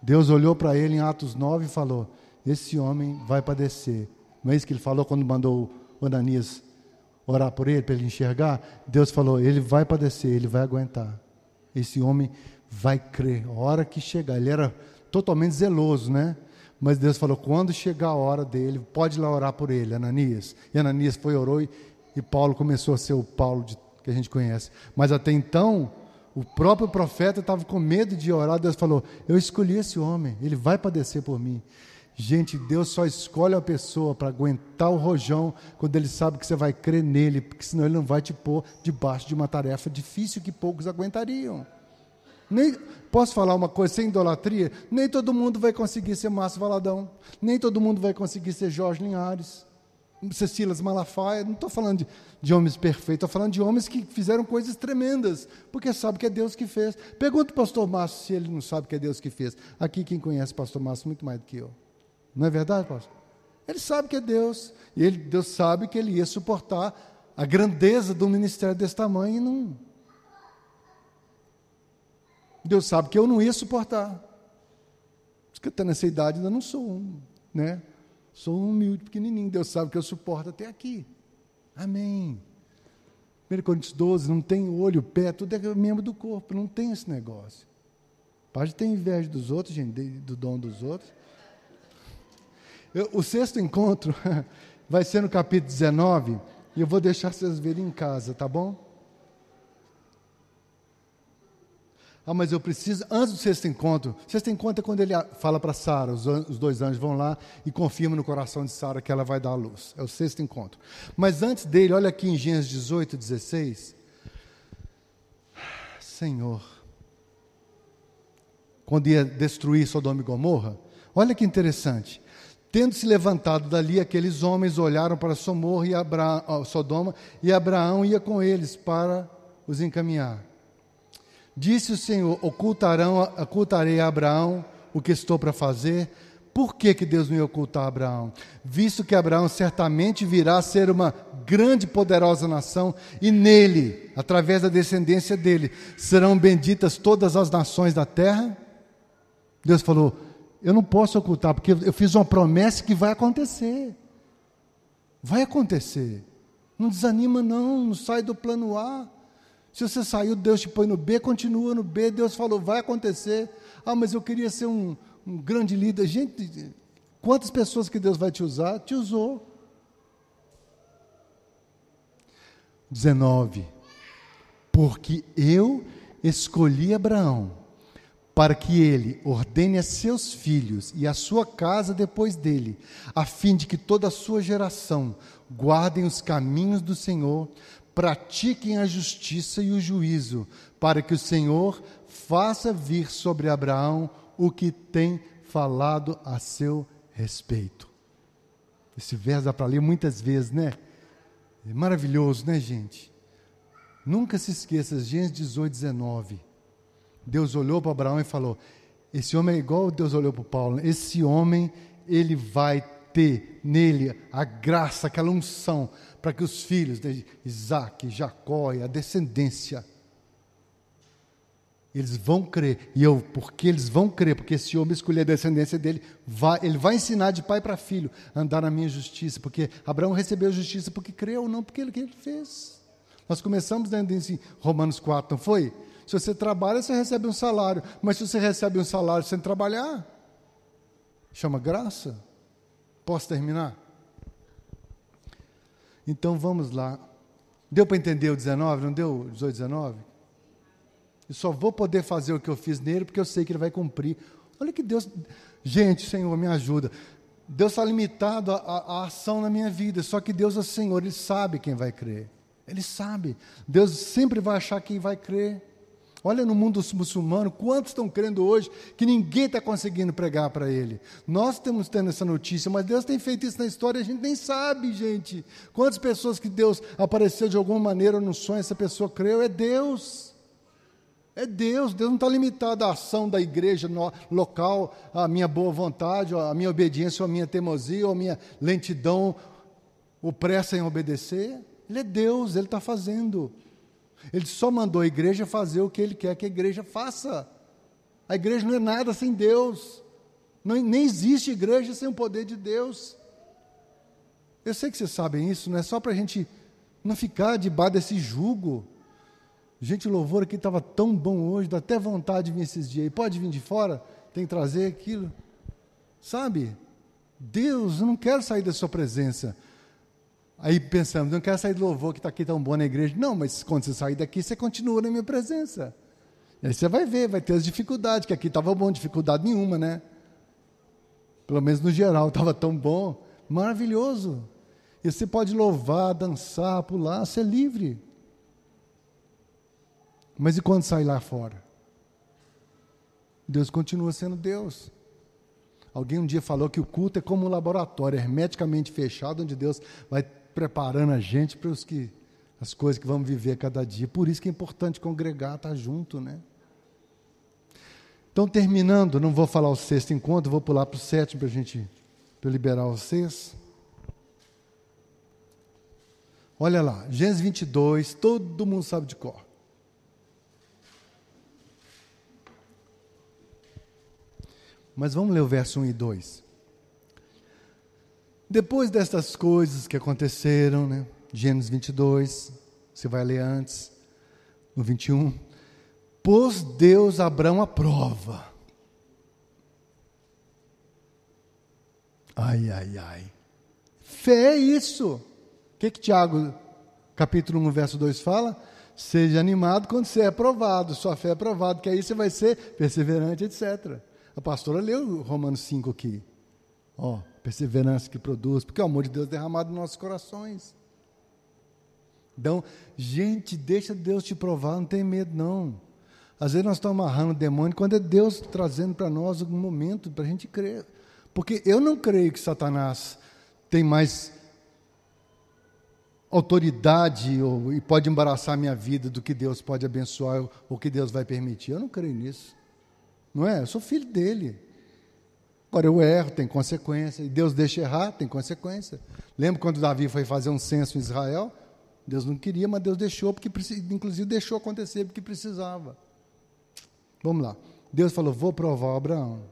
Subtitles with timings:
[0.00, 2.08] Deus olhou para ele em Atos 9 e falou:
[2.46, 4.08] Esse homem vai padecer.
[4.44, 5.68] Não é isso que ele falou quando mandou
[6.00, 6.62] o Ananias
[7.26, 8.84] orar por ele, para ele enxergar?
[8.86, 11.18] Deus falou: Ele vai padecer, ele vai aguentar.
[11.74, 12.30] Esse homem
[12.70, 13.44] vai crer.
[13.48, 14.72] A hora que chegar, ele era
[15.10, 16.36] totalmente zeloso, né?
[16.80, 20.54] Mas Deus falou: quando chegar a hora dele, pode ir lá orar por ele, Ananias.
[20.72, 21.68] E Ananias foi, orou e,
[22.14, 24.70] e Paulo começou a ser o Paulo de, que a gente conhece.
[24.94, 25.90] Mas até então,
[26.34, 28.58] o próprio profeta estava com medo de orar.
[28.58, 31.62] Deus falou: Eu escolhi esse homem, ele vai padecer por mim.
[32.18, 36.56] Gente, Deus só escolhe a pessoa para aguentar o rojão quando ele sabe que você
[36.56, 40.40] vai crer nele, porque senão ele não vai te pôr debaixo de uma tarefa difícil
[40.40, 41.66] que poucos aguentariam.
[42.50, 42.74] Nem,
[43.10, 44.70] posso falar uma coisa sem idolatria?
[44.90, 47.10] Nem todo mundo vai conseguir ser Márcio Valadão.
[47.40, 49.66] Nem todo mundo vai conseguir ser Jorge Linhares.
[50.32, 52.06] Cecílias Malafaia, não estou falando de,
[52.40, 56.30] de, homens perfeitos, estou falando de homens que fizeram coisas tremendas, porque sabe que é
[56.30, 56.96] Deus que fez.
[57.18, 59.56] Pergunta o pastor Márcio se ele não sabe que é Deus que fez.
[59.78, 61.70] Aqui quem conhece o pastor Márcio muito mais do que eu.
[62.34, 63.14] Não é verdade, pastor?
[63.68, 66.94] Ele sabe que é Deus, e ele, Deus sabe que ele ia suportar
[67.36, 69.76] a grandeza do ministério desse tamanho e não.
[72.66, 74.22] Deus sabe que eu não ia suportar.
[75.52, 77.20] Porque até nessa idade ainda não sou um,
[77.52, 77.82] né?
[78.32, 79.50] Sou um humilde, pequenininho.
[79.50, 81.06] Deus sabe que eu suporto até aqui.
[81.74, 82.40] Amém.
[83.50, 87.08] 1 Coríntios 12, não tem olho, pé, tudo é membro do corpo, não tem esse
[87.08, 87.66] negócio.
[88.52, 91.12] Pode ter inveja dos outros, gente, do dom dos outros.
[92.94, 94.14] Eu, o sexto encontro
[94.88, 96.40] vai ser no capítulo 19,
[96.74, 98.85] e eu vou deixar vocês verem em casa, tá bom?
[102.26, 105.72] Ah, mas eu preciso, antes do sexto encontro, sexto encontro é quando ele fala para
[105.72, 109.22] Sara, os, os, dois anjos vão lá e confirmam no coração de Sara que ela
[109.22, 109.94] vai dar a luz.
[109.96, 110.80] É o sexto encontro.
[111.16, 113.94] Mas antes dele, olha aqui em Gênesis 18, 16.
[116.00, 116.62] Senhor,
[118.84, 120.76] quando ia destruir Sodoma e Gomorra,
[121.14, 122.20] olha que interessante.
[122.72, 128.18] Tendo se levantado dali, aqueles homens olharam para Somor e Abra, Sodoma, e Abraão ia
[128.18, 129.30] com eles para
[129.66, 130.45] os encaminhar.
[131.56, 136.10] Disse o Senhor: ocultarão, ocultarei a Abraão o que estou para fazer.
[136.52, 138.32] Por que, que Deus não ia ocultar Abraão?
[138.64, 141.14] Visto que Abraão certamente virá a ser uma
[141.46, 147.92] grande e poderosa nação, e nele, através da descendência dele, serão benditas todas as nações
[147.92, 148.56] da terra.
[149.64, 150.16] Deus falou:
[150.62, 153.94] Eu não posso ocultar, porque eu fiz uma promessa que vai acontecer.
[155.22, 156.24] Vai acontecer.
[156.78, 159.08] Não desanima, não, não sai do plano A.
[159.76, 163.50] Se você saiu, Deus te põe no B, continua no B, Deus falou, vai acontecer.
[163.84, 164.96] Ah, mas eu queria ser um,
[165.26, 166.06] um grande líder.
[166.06, 166.74] Gente,
[167.20, 168.78] quantas pessoas que Deus vai te usar?
[168.78, 169.46] Te usou.
[172.90, 173.66] 19.
[174.72, 175.84] Porque eu
[176.24, 177.52] escolhi Abraão
[178.34, 182.78] para que ele ordene a seus filhos e a sua casa depois dele,
[183.14, 185.16] a fim de que toda a sua geração
[185.50, 187.48] guardem os caminhos do Senhor,
[187.96, 190.46] pratiquem a justiça e o juízo,
[190.78, 195.18] para que o Senhor faça vir sobre Abraão o que tem
[195.48, 197.88] falado a seu respeito.
[198.98, 200.74] Esse verso dá para ler muitas vezes, né?
[201.66, 203.10] É maravilhoso, né, gente?
[204.04, 206.38] Nunca se esqueça, Gênesis 18, 19.
[207.24, 208.58] Deus olhou para Abraão e falou:
[209.12, 210.80] Esse homem é igual Deus olhou para Paulo.
[210.86, 211.72] Esse homem,
[212.06, 212.84] ele vai
[213.16, 215.88] ter nele a graça, aquela unção,
[216.20, 219.82] para que os filhos de Isaac, Jacó e a descendência,
[221.94, 225.78] eles vão crer, e eu, porque eles vão crer, porque esse homem escolher a descendência
[225.78, 229.70] dele, vai, ele vai ensinar de pai para filho a andar na minha justiça, porque
[229.86, 232.82] Abraão recebeu justiça porque creu, não porque ele, que ele fez.
[233.26, 235.72] Nós começamos dentro em Romanos 4, não foi?
[236.06, 240.06] Se você trabalha, você recebe um salário, mas se você recebe um salário sem trabalhar,
[241.32, 242.22] chama graça.
[243.06, 243.74] Posso terminar?
[246.06, 246.98] Então vamos lá.
[247.70, 249.98] Deu para entender o 19, não deu 18, 19?
[251.28, 253.60] Eu só vou poder fazer o que eu fiz nele porque eu sei que ele
[253.60, 254.16] vai cumprir.
[254.58, 255.08] Olha que Deus.
[255.62, 256.90] Gente, Senhor, me ajuda.
[257.48, 261.60] Deus está limitado à ação na minha vida, só que Deus é Senhor, Ele sabe
[261.60, 262.28] quem vai crer.
[262.66, 263.36] Ele sabe.
[263.68, 265.62] Deus sempre vai achar quem vai crer.
[266.28, 271.00] Olha no mundo muçulmano, quantos estão crendo hoje que ninguém está conseguindo pregar para ele.
[271.24, 274.34] Nós estamos tendo essa notícia, mas Deus tem feito isso na história, a gente nem
[274.34, 275.44] sabe, gente.
[275.72, 280.34] Quantas pessoas que Deus apareceu de alguma maneira no sonho, essa pessoa creu, é Deus.
[281.36, 285.70] É Deus, Deus não está limitado à ação da igreja no, local, à minha boa
[285.70, 289.32] vontade, à minha obediência, à minha teimosia, à minha lentidão,
[290.20, 291.60] ou pressa em obedecer.
[291.88, 293.52] Ele é Deus, Ele está fazendo.
[294.32, 297.48] Ele só mandou a igreja fazer o que ele quer que a igreja faça.
[298.28, 300.02] A igreja não é nada sem Deus.
[300.64, 303.16] Não, nem existe igreja sem o poder de Deus.
[304.64, 306.46] Eu sei que vocês sabem isso, não é só para a gente
[307.04, 308.84] não ficar debaixo desse jugo.
[309.80, 313.12] Gente, o louvor aqui estava tão bom hoje, dá até vontade de vir esses dias.
[313.14, 314.02] Pode vir de fora,
[314.34, 315.32] tem que trazer aquilo.
[316.20, 316.76] Sabe?
[317.38, 319.56] Deus, eu não quero sair da sua presença.
[320.58, 323.14] Aí pensamos, não quero sair do louvor que está aqui tão bom na igreja.
[323.16, 325.94] Não, mas quando você sair daqui, você continua na minha presença.
[326.62, 330.00] Aí você vai ver, vai ter as dificuldades, que aqui estava bom, dificuldade nenhuma, né?
[331.46, 334.48] Pelo menos no geral, estava tão bom, maravilhoso.
[335.04, 338.02] E você pode louvar, dançar, pular, ser livre.
[340.38, 341.62] Mas e quando sai lá fora?
[343.46, 344.90] Deus continua sendo Deus.
[345.94, 349.80] Alguém um dia falou que o culto é como um laboratório hermeticamente fechado, onde Deus
[350.10, 350.22] vai
[350.56, 352.10] preparando a gente para os que,
[352.58, 354.08] as coisas que vamos viver cada dia.
[354.08, 356.40] Por isso que é importante congregar, estar tá junto, né?
[358.32, 361.50] Então, terminando, não vou falar o sexto encontro, vou pular para o sétimo para a
[361.50, 361.86] gente
[362.40, 363.54] para liberar vocês.
[366.58, 369.44] Olha lá, Gênesis 22, todo mundo sabe de cor.
[374.96, 376.45] Mas vamos ler o verso 1 e 2.
[378.48, 381.06] Depois destas coisas que aconteceram, né?
[381.32, 382.52] Gênesis 22,
[382.94, 383.90] você vai ler antes,
[384.74, 385.34] no 21.
[386.22, 388.46] Pôs Deus Abraão à prova.
[392.34, 393.24] Ai, ai, ai.
[394.00, 395.14] Fé é isso.
[395.14, 396.54] O que, que Tiago,
[397.14, 398.56] capítulo 1, verso 2 fala?
[398.96, 402.56] Seja animado quando você é provado, sua fé é provada, que aí você vai ser
[402.76, 404.00] perseverante, etc.
[404.34, 406.22] A pastora leu Romanos 5 aqui.
[406.96, 410.74] Ó, perseverança que produz, porque é o amor de Deus derramado nos nossos corações.
[412.36, 412.64] Então,
[412.96, 415.80] gente, deixa Deus te provar, não tem medo não.
[416.40, 420.10] Às vezes nós estamos amarrando o demônio quando é Deus trazendo para nós um momento
[420.10, 420.84] para a gente crer.
[421.32, 423.16] Porque eu não creio que Satanás
[423.70, 424.32] tem mais
[426.28, 430.90] autoridade ou, e pode embaraçar a minha vida do que Deus pode abençoar ou que
[430.90, 431.70] Deus vai permitir.
[431.70, 432.56] Eu não creio nisso.
[433.32, 433.60] Não é?
[433.60, 434.65] Eu sou filho dele.
[435.76, 437.22] Agora eu erro, tem consequência.
[437.22, 438.98] E Deus deixa errar, tem consequência.
[439.36, 441.52] Lembra quando Davi foi fazer um censo em Israel?
[442.06, 443.50] Deus não queria, mas Deus deixou, porque
[443.90, 445.94] inclusive deixou acontecer porque precisava.
[447.22, 447.54] Vamos lá.
[447.92, 449.42] Deus falou: Vou provar Abraão.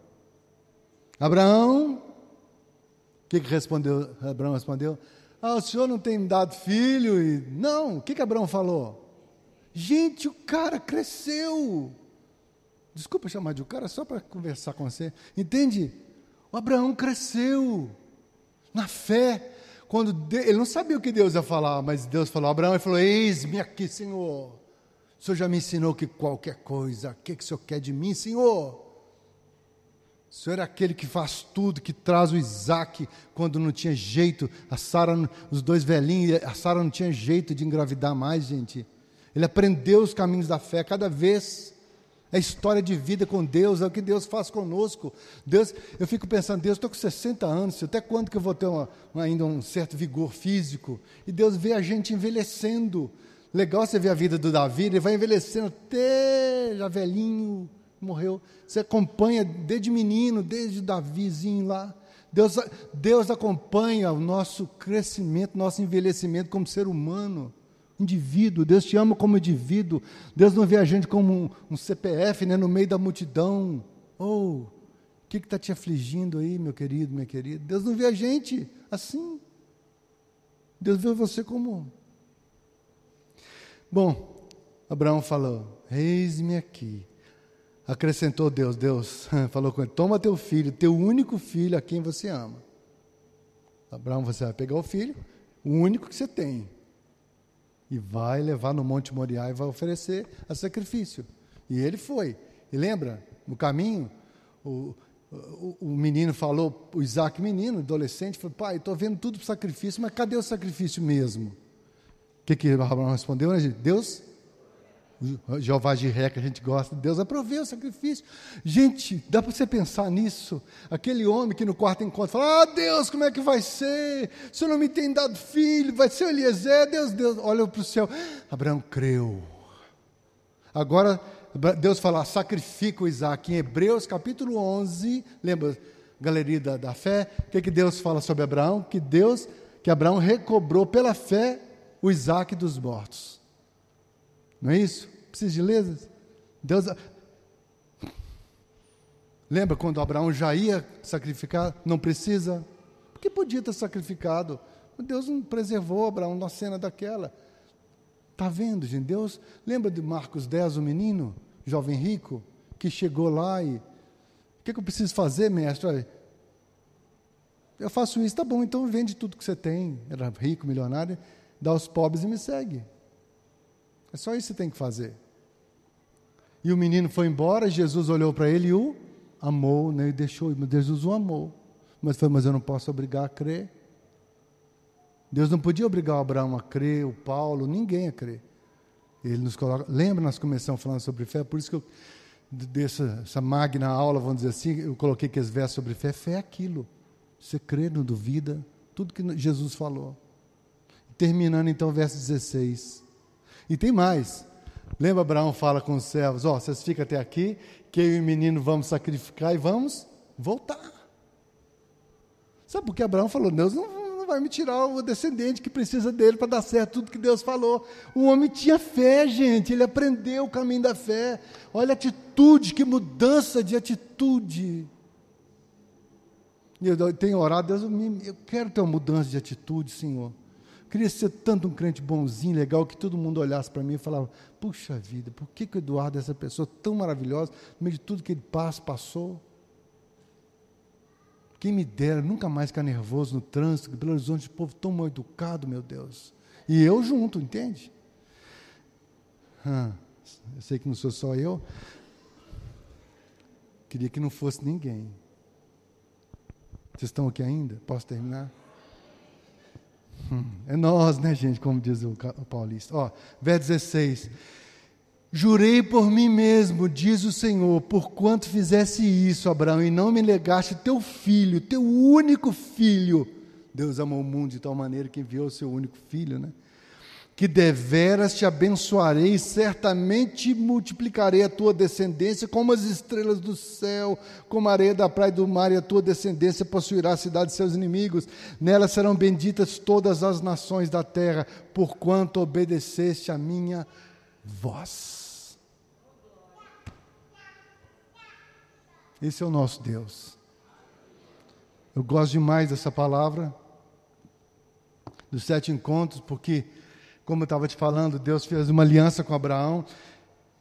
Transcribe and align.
Abraão, 1.21 1.97
o 1.97 3.29
que, 3.29 3.39
que 3.39 3.51
respondeu? 3.51 4.17
Abraão 4.23 4.55
respondeu: 4.55 4.99
Ah, 5.43 5.57
o 5.57 5.61
senhor 5.61 5.87
não 5.87 5.99
tem 5.99 6.17
me 6.17 6.27
dado 6.27 6.55
filho? 6.55 7.23
E... 7.23 7.43
Não, 7.51 7.99
o 7.99 8.01
que, 8.01 8.15
que 8.15 8.23
Abraão 8.23 8.47
falou? 8.47 9.15
Gente, 9.75 10.27
o 10.27 10.33
cara 10.33 10.81
cresceu. 10.81 11.93
Desculpa 12.95 13.29
chamar 13.29 13.53
de 13.53 13.61
o 13.61 13.67
cara 13.67 13.89
só 13.89 14.07
para 14.07 14.23
conversar 14.23 14.73
com 14.73 14.89
você. 14.89 15.13
Entende? 15.37 16.04
O 16.55 16.57
Abraão 16.57 16.95
cresceu 16.95 17.91
na 18.73 18.87
fé. 18.87 19.51
Quando 19.89 20.13
Deus, 20.13 20.47
ele 20.47 20.57
não 20.57 20.65
sabia 20.65 20.97
o 20.97 21.01
que 21.01 21.11
Deus 21.11 21.35
ia 21.35 21.43
falar, 21.43 21.83
mas 21.83 22.07
Deus 22.07 22.31
falou: 22.31 22.49
Abraão, 22.49 22.75
ele 22.75 22.79
falou: 22.79 22.97
Eis-me 22.97 23.59
aqui, 23.59 23.89
Senhor. 23.89 24.53
O 24.53 25.25
Senhor 25.25 25.35
já 25.35 25.49
me 25.49 25.57
ensinou 25.57 25.93
que 25.93 26.07
qualquer 26.07 26.55
coisa, 26.63 27.11
o 27.11 27.25
que, 27.25 27.35
que 27.35 27.43
o 27.43 27.47
Senhor 27.47 27.59
quer 27.67 27.81
de 27.81 27.93
mim, 27.93 28.15
Senhor? 28.15 28.73
O 30.31 30.33
Senhor 30.33 30.61
é 30.61 30.63
aquele 30.63 30.95
que 30.95 31.09
faz 31.09 31.43
tudo, 31.43 31.81
que 31.81 31.93
traz 31.93 32.31
o 32.31 32.37
Isaac 32.37 33.09
quando 33.35 33.59
não 33.59 33.73
tinha 33.73 33.93
jeito. 33.93 34.49
A 34.71 34.77
Sara, 34.77 35.29
os 35.51 35.61
dois 35.61 35.83
velhinhos, 35.83 36.41
a 36.45 36.55
Sara 36.55 36.85
não 36.85 36.91
tinha 36.91 37.11
jeito 37.11 37.53
de 37.53 37.65
engravidar 37.65 38.15
mais, 38.15 38.45
gente. 38.45 38.87
Ele 39.35 39.45
aprendeu 39.45 40.05
os 40.05 40.15
caminhos 40.15 40.47
da 40.47 40.61
fé 40.61 40.85
cada 40.85 41.09
vez 41.09 41.74
é 42.35 42.39
história 42.39 42.83
de 42.83 42.97
vida 42.97 43.25
com 43.25 43.45
Deus, 43.45 43.81
é 43.81 43.87
o 43.87 43.91
que 43.91 44.01
Deus 44.01 44.27
faz 44.27 44.51
conosco. 44.51 45.13
Deus, 45.47 45.73
eu 46.01 46.05
fico 46.05 46.27
pensando, 46.27 46.61
Deus, 46.61 46.77
estou 46.77 46.91
com 46.91 46.97
60 46.97 47.47
anos, 47.47 47.81
até 47.81 48.01
quando 48.01 48.29
que 48.29 48.37
eu 48.37 48.41
vou 48.41 48.53
ter 48.53 48.67
uma, 48.67 48.89
ainda 49.15 49.45
um 49.45 49.63
certo 49.63 49.97
vigor 49.97 50.33
físico? 50.33 50.99
E 51.29 51.31
Deus 51.31 51.57
vê 51.57 51.75
a 51.75 51.81
gente 51.81 52.13
envelhecendo. 52.13 53.09
Legal 53.53 53.87
você 53.87 54.01
ver 54.01 54.09
a 54.09 54.15
vida 54.15 54.37
do 54.37 54.51
Davi, 54.51 54.87
ele 54.87 54.99
vai 54.99 55.15
envelhecendo 55.15 55.69
até 55.69 56.75
já 56.77 56.89
velhinho, 56.89 57.71
morreu. 58.01 58.43
Você 58.67 58.81
acompanha 58.81 59.45
desde 59.45 59.89
menino, 59.89 60.43
desde 60.43 60.81
Davizinho 60.81 61.69
lá. 61.69 61.95
Deus, 62.33 62.59
Deus 62.93 63.31
acompanha 63.31 64.11
o 64.11 64.19
nosso 64.19 64.67
crescimento, 64.77 65.57
nosso 65.57 65.81
envelhecimento 65.81 66.51
como 66.51 66.67
ser 66.67 66.89
humano 66.89 67.55
indivíduo, 67.99 68.65
Deus 68.65 68.85
te 68.85 68.97
ama 68.97 69.15
como 69.15 69.39
indivíduo, 69.39 70.03
Deus 70.35 70.55
não 70.55 70.67
vê 70.67 70.77
a 70.77 70.85
gente 70.85 71.07
como 71.07 71.33
um, 71.33 71.51
um 71.71 71.77
CPF 71.77 72.45
né, 72.47 72.57
no 72.57 72.69
meio 72.69 72.87
da 72.87 72.99
multidão. 72.99 73.83
Oh, 74.19 74.63
o 74.63 74.73
que 75.29 75.39
está 75.39 75.59
te 75.59 75.73
afligindo 75.73 76.39
aí, 76.39 76.59
meu 76.59 76.73
querido, 76.73 77.15
minha 77.15 77.27
querida? 77.27 77.65
Deus 77.65 77.85
não 77.85 77.97
vê 77.97 78.07
a 78.07 78.13
gente 78.13 78.69
assim. 78.91 79.41
Deus 80.81 81.01
vê 81.01 81.13
você 81.13 81.43
como. 81.43 81.91
Bom, 83.91 84.49
Abraão 84.89 85.23
falou: 85.23 85.83
Eis-me 85.91 86.57
aqui. 86.57 87.07
Acrescentou 87.87 88.49
Deus, 88.49 88.77
Deus 88.77 89.29
falou 89.51 89.73
com 89.73 89.83
ele: 89.83 89.91
Toma 89.91 90.19
teu 90.19 90.37
filho, 90.37 90.73
teu 90.73 90.95
único 90.97 91.39
filho 91.39 91.77
a 91.77 91.81
quem 91.81 92.01
você 92.01 92.29
ama. 92.29 92.63
Abraão, 93.91 94.25
você 94.25 94.45
vai 94.45 94.53
pegar 94.53 94.75
o 94.75 94.83
filho, 94.83 95.15
o 95.65 95.71
único 95.71 96.09
que 96.09 96.15
você 96.15 96.27
tem, 96.27 96.69
e 97.91 97.99
vai 97.99 98.43
levar 98.43 98.73
no 98.73 98.83
Monte 98.83 99.15
Moriá 99.15 99.51
e 99.51 99.53
vai 99.53 99.67
oferecer 99.67 100.27
a 100.49 100.55
sacrifício. 100.55 101.25
E 101.69 101.79
ele 101.79 101.97
foi. 101.97 102.37
E 102.73 102.77
lembra, 102.77 103.23
no 103.47 103.57
caminho, 103.57 104.11
o, 104.65 104.95
o, 105.31 105.77
o 105.81 105.89
menino 105.97 106.33
falou, 106.35 106.91
o 106.95 107.03
Isaac 107.03 107.41
menino, 107.41 107.79
adolescente, 107.81 108.39
falou, 108.39 108.55
pai, 108.57 108.77
estou 108.77 108.97
vendo 108.97 109.19
tudo 109.19 109.39
para 109.39 109.47
sacrifício, 109.47 110.03
mas 110.03 110.13
cadê 110.13 110.37
o 110.37 110.43
sacrifício 110.43 111.03
mesmo? 111.03 111.49
O 111.49 112.47
que, 112.47 112.57
que 112.57 112.73
Abraão 112.73 113.11
respondeu? 113.11 113.51
Né, 113.53 113.59
Deus 113.81 114.23
Jeová 115.59 115.95
Jiré, 115.95 116.31
que 116.31 116.39
a 116.39 116.43
gente 116.43 116.61
gosta, 116.61 116.95
Deus 116.95 117.19
aproveu 117.19 117.63
o 117.63 117.67
sacrifício. 117.67 118.25
Gente, 118.65 119.25
dá 119.29 119.43
para 119.43 119.53
você 119.53 119.67
pensar 119.67 120.11
nisso? 120.11 120.63
Aquele 120.91 121.27
homem 121.27 121.57
que 121.57 121.65
no 121.65 121.75
quarto 121.75 122.03
encontro 122.03 122.33
fala: 122.33 122.63
Ah, 122.63 122.65
Deus, 122.67 123.11
como 123.11 123.25
é 123.25 123.31
que 123.31 123.41
vai 123.41 123.61
ser? 123.63 124.31
O 124.53 124.57
Senhor 124.57 124.71
não 124.71 124.79
me 124.79 124.89
tem 124.89 125.13
dado 125.13 125.37
filho, 125.37 125.95
vai 125.95 126.09
ser 126.09 126.29
Eliezer, 126.29 126.91
Deus, 126.91 127.13
Deus, 127.13 127.39
olha 127.41 127.67
para 127.67 127.81
o 127.81 127.85
céu. 127.85 128.09
Abraão 128.51 128.83
creu. 128.91 129.43
Agora, 130.75 131.21
Deus 131.79 131.99
fala: 132.01 132.25
sacrifica 132.25 133.05
o 133.05 133.09
Isaac. 133.09 133.53
Em 133.53 133.57
Hebreus 133.57 134.07
capítulo 134.07 134.57
11, 134.57 135.25
lembra, 135.43 135.79
galeria 136.21 136.61
da, 136.61 136.77
da 136.77 136.95
fé? 136.95 137.31
O 137.47 137.51
que, 137.51 137.63
que 137.63 137.71
Deus 137.71 138.01
fala 138.01 138.21
sobre 138.21 138.43
Abraão? 138.43 138.83
Que 138.83 138.99
Deus, 138.99 139.49
que 139.83 139.91
Abraão 139.91 140.19
recobrou 140.19 140.85
pela 140.85 141.15
fé 141.15 141.61
o 142.03 142.11
Isaac 142.11 142.55
dos 142.55 142.79
mortos. 142.79 143.41
Não 144.61 144.71
é 144.71 144.79
isso? 144.79 145.09
Precisa 145.35 145.53
de 145.53 145.63
ler? 145.63 145.99
Deus. 146.63 146.85
Lembra 149.51 149.77
quando 149.77 150.01
Abraão 150.01 150.33
já 150.33 150.55
ia 150.55 150.87
sacrificar? 151.03 151.75
Não 151.85 151.99
precisa? 151.99 152.65
Porque 153.13 153.29
podia 153.29 153.61
ter 153.61 153.73
sacrificado. 153.73 154.61
Deus 154.97 155.27
não 155.27 155.43
preservou 155.43 156.07
Abraão 156.07 156.37
na 156.37 156.49
cena 156.49 156.79
daquela. 156.79 157.35
Está 158.31 158.49
vendo, 158.49 158.87
gente? 158.87 159.07
Deus. 159.07 159.41
Lembra 159.67 159.91
de 159.91 160.01
Marcos 160.01 160.47
10, 160.47 160.77
o 160.77 160.83
menino, 160.83 161.35
jovem 161.67 161.97
rico, 161.97 162.41
que 162.79 162.89
chegou 162.89 163.29
lá 163.29 163.61
e. 163.61 163.79
O 163.79 163.83
que, 164.63 164.73
que 164.73 164.79
eu 164.79 164.85
preciso 164.85 165.13
fazer, 165.13 165.51
mestre? 165.51 165.89
Olha, 165.89 166.09
eu 167.81 167.91
faço 167.91 168.23
isso, 168.23 168.37
tá 168.37 168.45
bom, 168.45 168.63
então 168.63 168.87
vende 168.87 169.17
tudo 169.17 169.37
que 169.37 169.43
você 169.43 169.57
tem. 169.57 169.99
Era 170.09 170.33
rico, 170.39 170.65
milionário, 170.65 171.19
dá 171.61 171.73
aos 171.73 171.89
pobres 171.89 172.23
e 172.23 172.29
me 172.29 172.39
segue. 172.39 172.85
É 174.13 174.17
só 174.17 174.33
isso 174.33 174.47
que 174.47 174.53
você 174.53 174.55
tem 174.55 174.71
que 174.71 174.77
fazer. 174.77 175.24
E 176.65 176.73
o 176.73 176.77
menino 176.77 177.11
foi 177.11 177.27
embora, 177.27 177.69
Jesus 177.69 178.09
olhou 178.09 178.33
para 178.33 178.49
ele 178.49 178.69
e 178.69 178.73
o 178.73 178.97
amou, 179.41 179.93
né? 179.93 180.09
e 180.09 180.13
deixou, 180.13 180.57
Jesus 180.71 181.05
o 181.05 181.13
amou. 181.13 181.53
Mas 182.01 182.17
foi, 182.17 182.29
mas 182.31 182.47
eu 182.47 182.53
não 182.53 182.61
posso 182.61 182.91
obrigar 182.91 183.27
a 183.27 183.29
crer. 183.29 183.71
Deus 185.31 185.51
não 185.51 185.59
podia 185.59 185.85
obrigar 185.85 186.17
o 186.17 186.21
Abraão 186.21 186.57
a 186.57 186.63
crer, 186.63 187.05
o 187.05 187.13
Paulo, 187.13 187.67
ninguém 187.67 188.09
a 188.09 188.13
crer. 188.13 188.41
Ele 189.23 189.39
nos 189.39 189.57
coloca. 189.57 189.85
Lembra, 189.89 190.23
nós 190.23 190.39
começamos 190.39 190.83
falando 190.83 191.01
sobre 191.01 191.27
fé, 191.27 191.45
por 191.45 191.59
isso 191.59 191.69
que 191.69 191.77
eu, 191.77 191.83
dessa 192.51 193.23
essa 193.23 193.41
magna 193.41 193.89
aula, 193.89 194.19
vamos 194.21 194.37
dizer 194.37 194.49
assim, 194.49 194.81
eu 194.81 194.95
coloquei 194.95 195.29
que 195.29 195.39
as 195.39 195.51
versos 195.51 195.75
sobre 195.75 195.93
fé. 195.93 196.13
Fé 196.13 196.33
é 196.33 196.39
aquilo. 196.39 196.87
Você 197.39 197.59
crê, 197.59 197.91
não 197.91 198.03
duvida, 198.03 198.65
tudo 198.95 199.13
que 199.13 199.37
Jesus 199.37 199.75
falou. 199.75 200.17
Terminando 201.19 201.69
então 201.69 201.91
o 201.91 201.93
verso 201.93 202.17
16. 202.17 203.05
E 203.69 203.77
tem 203.77 203.93
mais. 203.93 204.47
Lembra 204.99 205.23
Abraão 205.23 205.53
fala 205.53 205.81
com 205.81 205.97
os 205.97 206.05
servos: 206.05 206.45
Ó, 206.45 206.57
oh, 206.57 206.61
vocês 206.61 206.83
ficam 206.83 207.03
até 207.03 207.17
aqui, 207.17 207.57
que 207.91 208.01
eu 208.01 208.17
e 208.17 208.21
o 208.21 208.23
menino 208.23 208.61
vamos 208.61 208.87
sacrificar 208.87 209.55
e 209.55 209.59
vamos 209.59 210.07
voltar. 210.39 210.93
Sabe 212.67 212.87
por 212.87 212.95
que 212.95 213.03
Abraão 213.03 213.29
falou? 213.29 213.51
Deus 213.51 213.75
não, 213.75 214.17
não 214.17 214.27
vai 214.27 214.41
me 214.41 214.49
tirar 214.49 214.87
o 214.87 215.03
descendente 215.03 215.61
que 215.61 215.71
precisa 215.71 216.11
dele 216.11 216.37
para 216.37 216.47
dar 216.47 216.63
certo 216.63 216.95
tudo 216.95 217.11
que 217.11 217.19
Deus 217.19 217.43
falou. 217.43 217.87
O 218.15 218.25
homem 218.25 218.49
tinha 218.49 218.79
fé, 218.79 219.27
gente, 219.29 219.73
ele 219.73 219.83
aprendeu 219.83 220.45
o 220.45 220.51
caminho 220.51 220.83
da 220.83 220.95
fé. 220.95 221.41
Olha 221.73 221.91
a 221.91 221.95
atitude, 221.95 222.75
que 222.75 222.85
mudança 222.85 223.63
de 223.63 223.77
atitude. 223.77 224.89
Eu 226.83 227.13
tenho 227.15 227.39
orado, 227.39 227.69
Deus, 227.69 227.83
eu 228.27 228.37
quero 228.47 228.71
ter 228.71 228.81
uma 228.81 228.91
mudança 228.91 229.31
de 229.31 229.37
atitude, 229.37 229.91
Senhor 229.91 230.33
queria 230.95 231.11
ser 231.11 231.29
tanto 231.29 231.67
um 231.67 231.73
crente 231.73 232.01
bonzinho, 232.01 232.55
legal, 232.55 232.87
que 232.87 232.97
todo 232.97 233.19
mundo 233.19 233.41
olhasse 233.41 233.69
para 233.69 233.83
mim 233.83 233.95
e 233.95 233.99
falava: 233.99 234.31
puxa 234.61 234.97
vida, 234.97 235.29
por 235.29 235.49
que, 235.49 235.67
que 235.67 235.77
o 235.77 235.81
Eduardo 235.81 236.17
é 236.17 236.21
essa 236.21 236.33
pessoa 236.33 236.69
tão 236.81 236.95
maravilhosa, 236.95 237.51
no 237.81 237.85
meio 237.85 237.95
de 237.95 238.01
tudo 238.01 238.23
que 238.23 238.31
ele 238.31 238.41
passa, 238.41 238.81
passou? 238.81 239.43
Quem 241.59 241.73
me 241.73 241.85
dera 241.85 242.23
nunca 242.23 242.49
mais 242.49 242.71
ficar 242.71 242.85
nervoso 242.85 243.35
no 243.35 243.41
trânsito, 243.41 243.97
Belo 243.97 244.13
Horizonte, 244.13 244.49
povo 244.49 244.73
tão 244.73 244.93
mal 244.93 245.09
educado, 245.09 245.67
meu 245.67 245.83
Deus. 245.83 246.33
E 246.69 246.81
eu 246.81 247.03
junto, 247.03 247.41
entende? 247.41 247.91
Ah, 249.67 249.91
eu 250.55 250.63
sei 250.63 250.79
que 250.79 250.87
não 250.87 250.95
sou 250.95 251.11
só 251.11 251.35
eu. 251.35 251.61
Queria 253.89 254.09
que 254.09 254.21
não 254.21 254.31
fosse 254.31 254.65
ninguém. 254.65 255.13
Vocês 256.93 257.09
estão 257.09 257.27
aqui 257.27 257.43
ainda? 257.43 257.83
Posso 257.85 258.07
terminar? 258.07 258.49
Hum, 260.31 260.45
é 260.67 260.77
nós, 260.77 261.19
né, 261.19 261.35
gente? 261.35 261.61
Como 261.61 261.81
diz 261.81 262.03
o, 262.03 262.17
paulista. 262.49 262.97
Ó, 262.97 263.11
verso 263.41 263.69
16. 263.69 264.31
Jurei 265.31 265.83
por 265.83 266.11
mim 266.11 266.29
mesmo, 266.29 266.89
diz 266.89 267.25
o 267.25 267.33
Senhor, 267.33 267.81
por 267.83 268.13
quanto 268.13 268.49
fizesse 268.49 269.05
isso, 269.05 269.51
Abraão, 269.51 269.83
e 269.83 269.91
não 269.91 270.13
me 270.13 270.23
negaste 270.23 270.77
teu 270.77 271.01
filho, 271.01 271.61
teu 271.61 271.83
único 271.83 272.53
filho. 272.53 273.27
Deus 273.75 273.99
amou 273.99 274.21
o 274.21 274.25
mundo 274.25 274.53
de 274.53 274.61
tal 274.61 274.75
maneira 274.77 275.09
que 275.09 275.19
enviou 275.19 275.49
o 275.49 275.51
seu 275.51 275.69
único 275.69 275.97
filho, 276.09 276.39
né? 276.39 276.51
Que 277.37 277.49
deveras 277.49 278.35
te 278.35 278.47
abençoarei, 278.47 279.37
certamente 279.39 280.55
multiplicarei 280.55 281.43
a 281.43 281.49
tua 281.49 281.75
descendência 281.75 282.47
como 282.47 282.73
as 282.73 282.85
estrelas 282.85 283.41
do 283.41 283.57
céu, 283.57 284.17
como 284.49 284.69
a 284.69 284.73
areia 284.73 284.95
da 284.95 285.09
praia 285.09 285.33
do 285.33 285.47
mar, 285.49 285.73
e 285.73 285.77
a 285.77 285.83
tua 285.83 286.01
descendência 286.01 286.65
possuirá 286.65 287.13
a 287.13 287.17
cidade 287.17 287.51
de 287.51 287.57
seus 287.57 287.75
inimigos. 287.75 288.29
Nela 288.61 288.87
serão 288.87 289.17
benditas 289.17 289.79
todas 289.79 290.23
as 290.23 290.41
nações 290.41 290.89
da 290.89 291.03
terra, 291.03 291.45
porquanto 291.73 292.41
obedeceste 292.41 293.33
a 293.33 293.39
minha 293.39 293.85
voz. 294.45 295.59
Esse 299.21 299.43
é 299.43 299.47
o 299.47 299.51
nosso 299.51 299.83
Deus. 299.83 300.39
Eu 301.97 302.05
gosto 302.05 302.33
demais 302.33 302.71
dessa 302.71 302.93
palavra, 302.93 303.53
dos 305.33 305.43
sete 305.43 305.73
encontros, 305.73 306.21
porque 306.21 306.65
como 307.25 307.43
eu 307.43 307.45
estava 307.45 307.67
te 307.67 307.77
falando, 307.77 308.19
Deus 308.19 308.45
fez 308.45 308.69
uma 308.69 308.83
aliança 308.83 309.25
com 309.25 309.35
Abraão, 309.35 309.85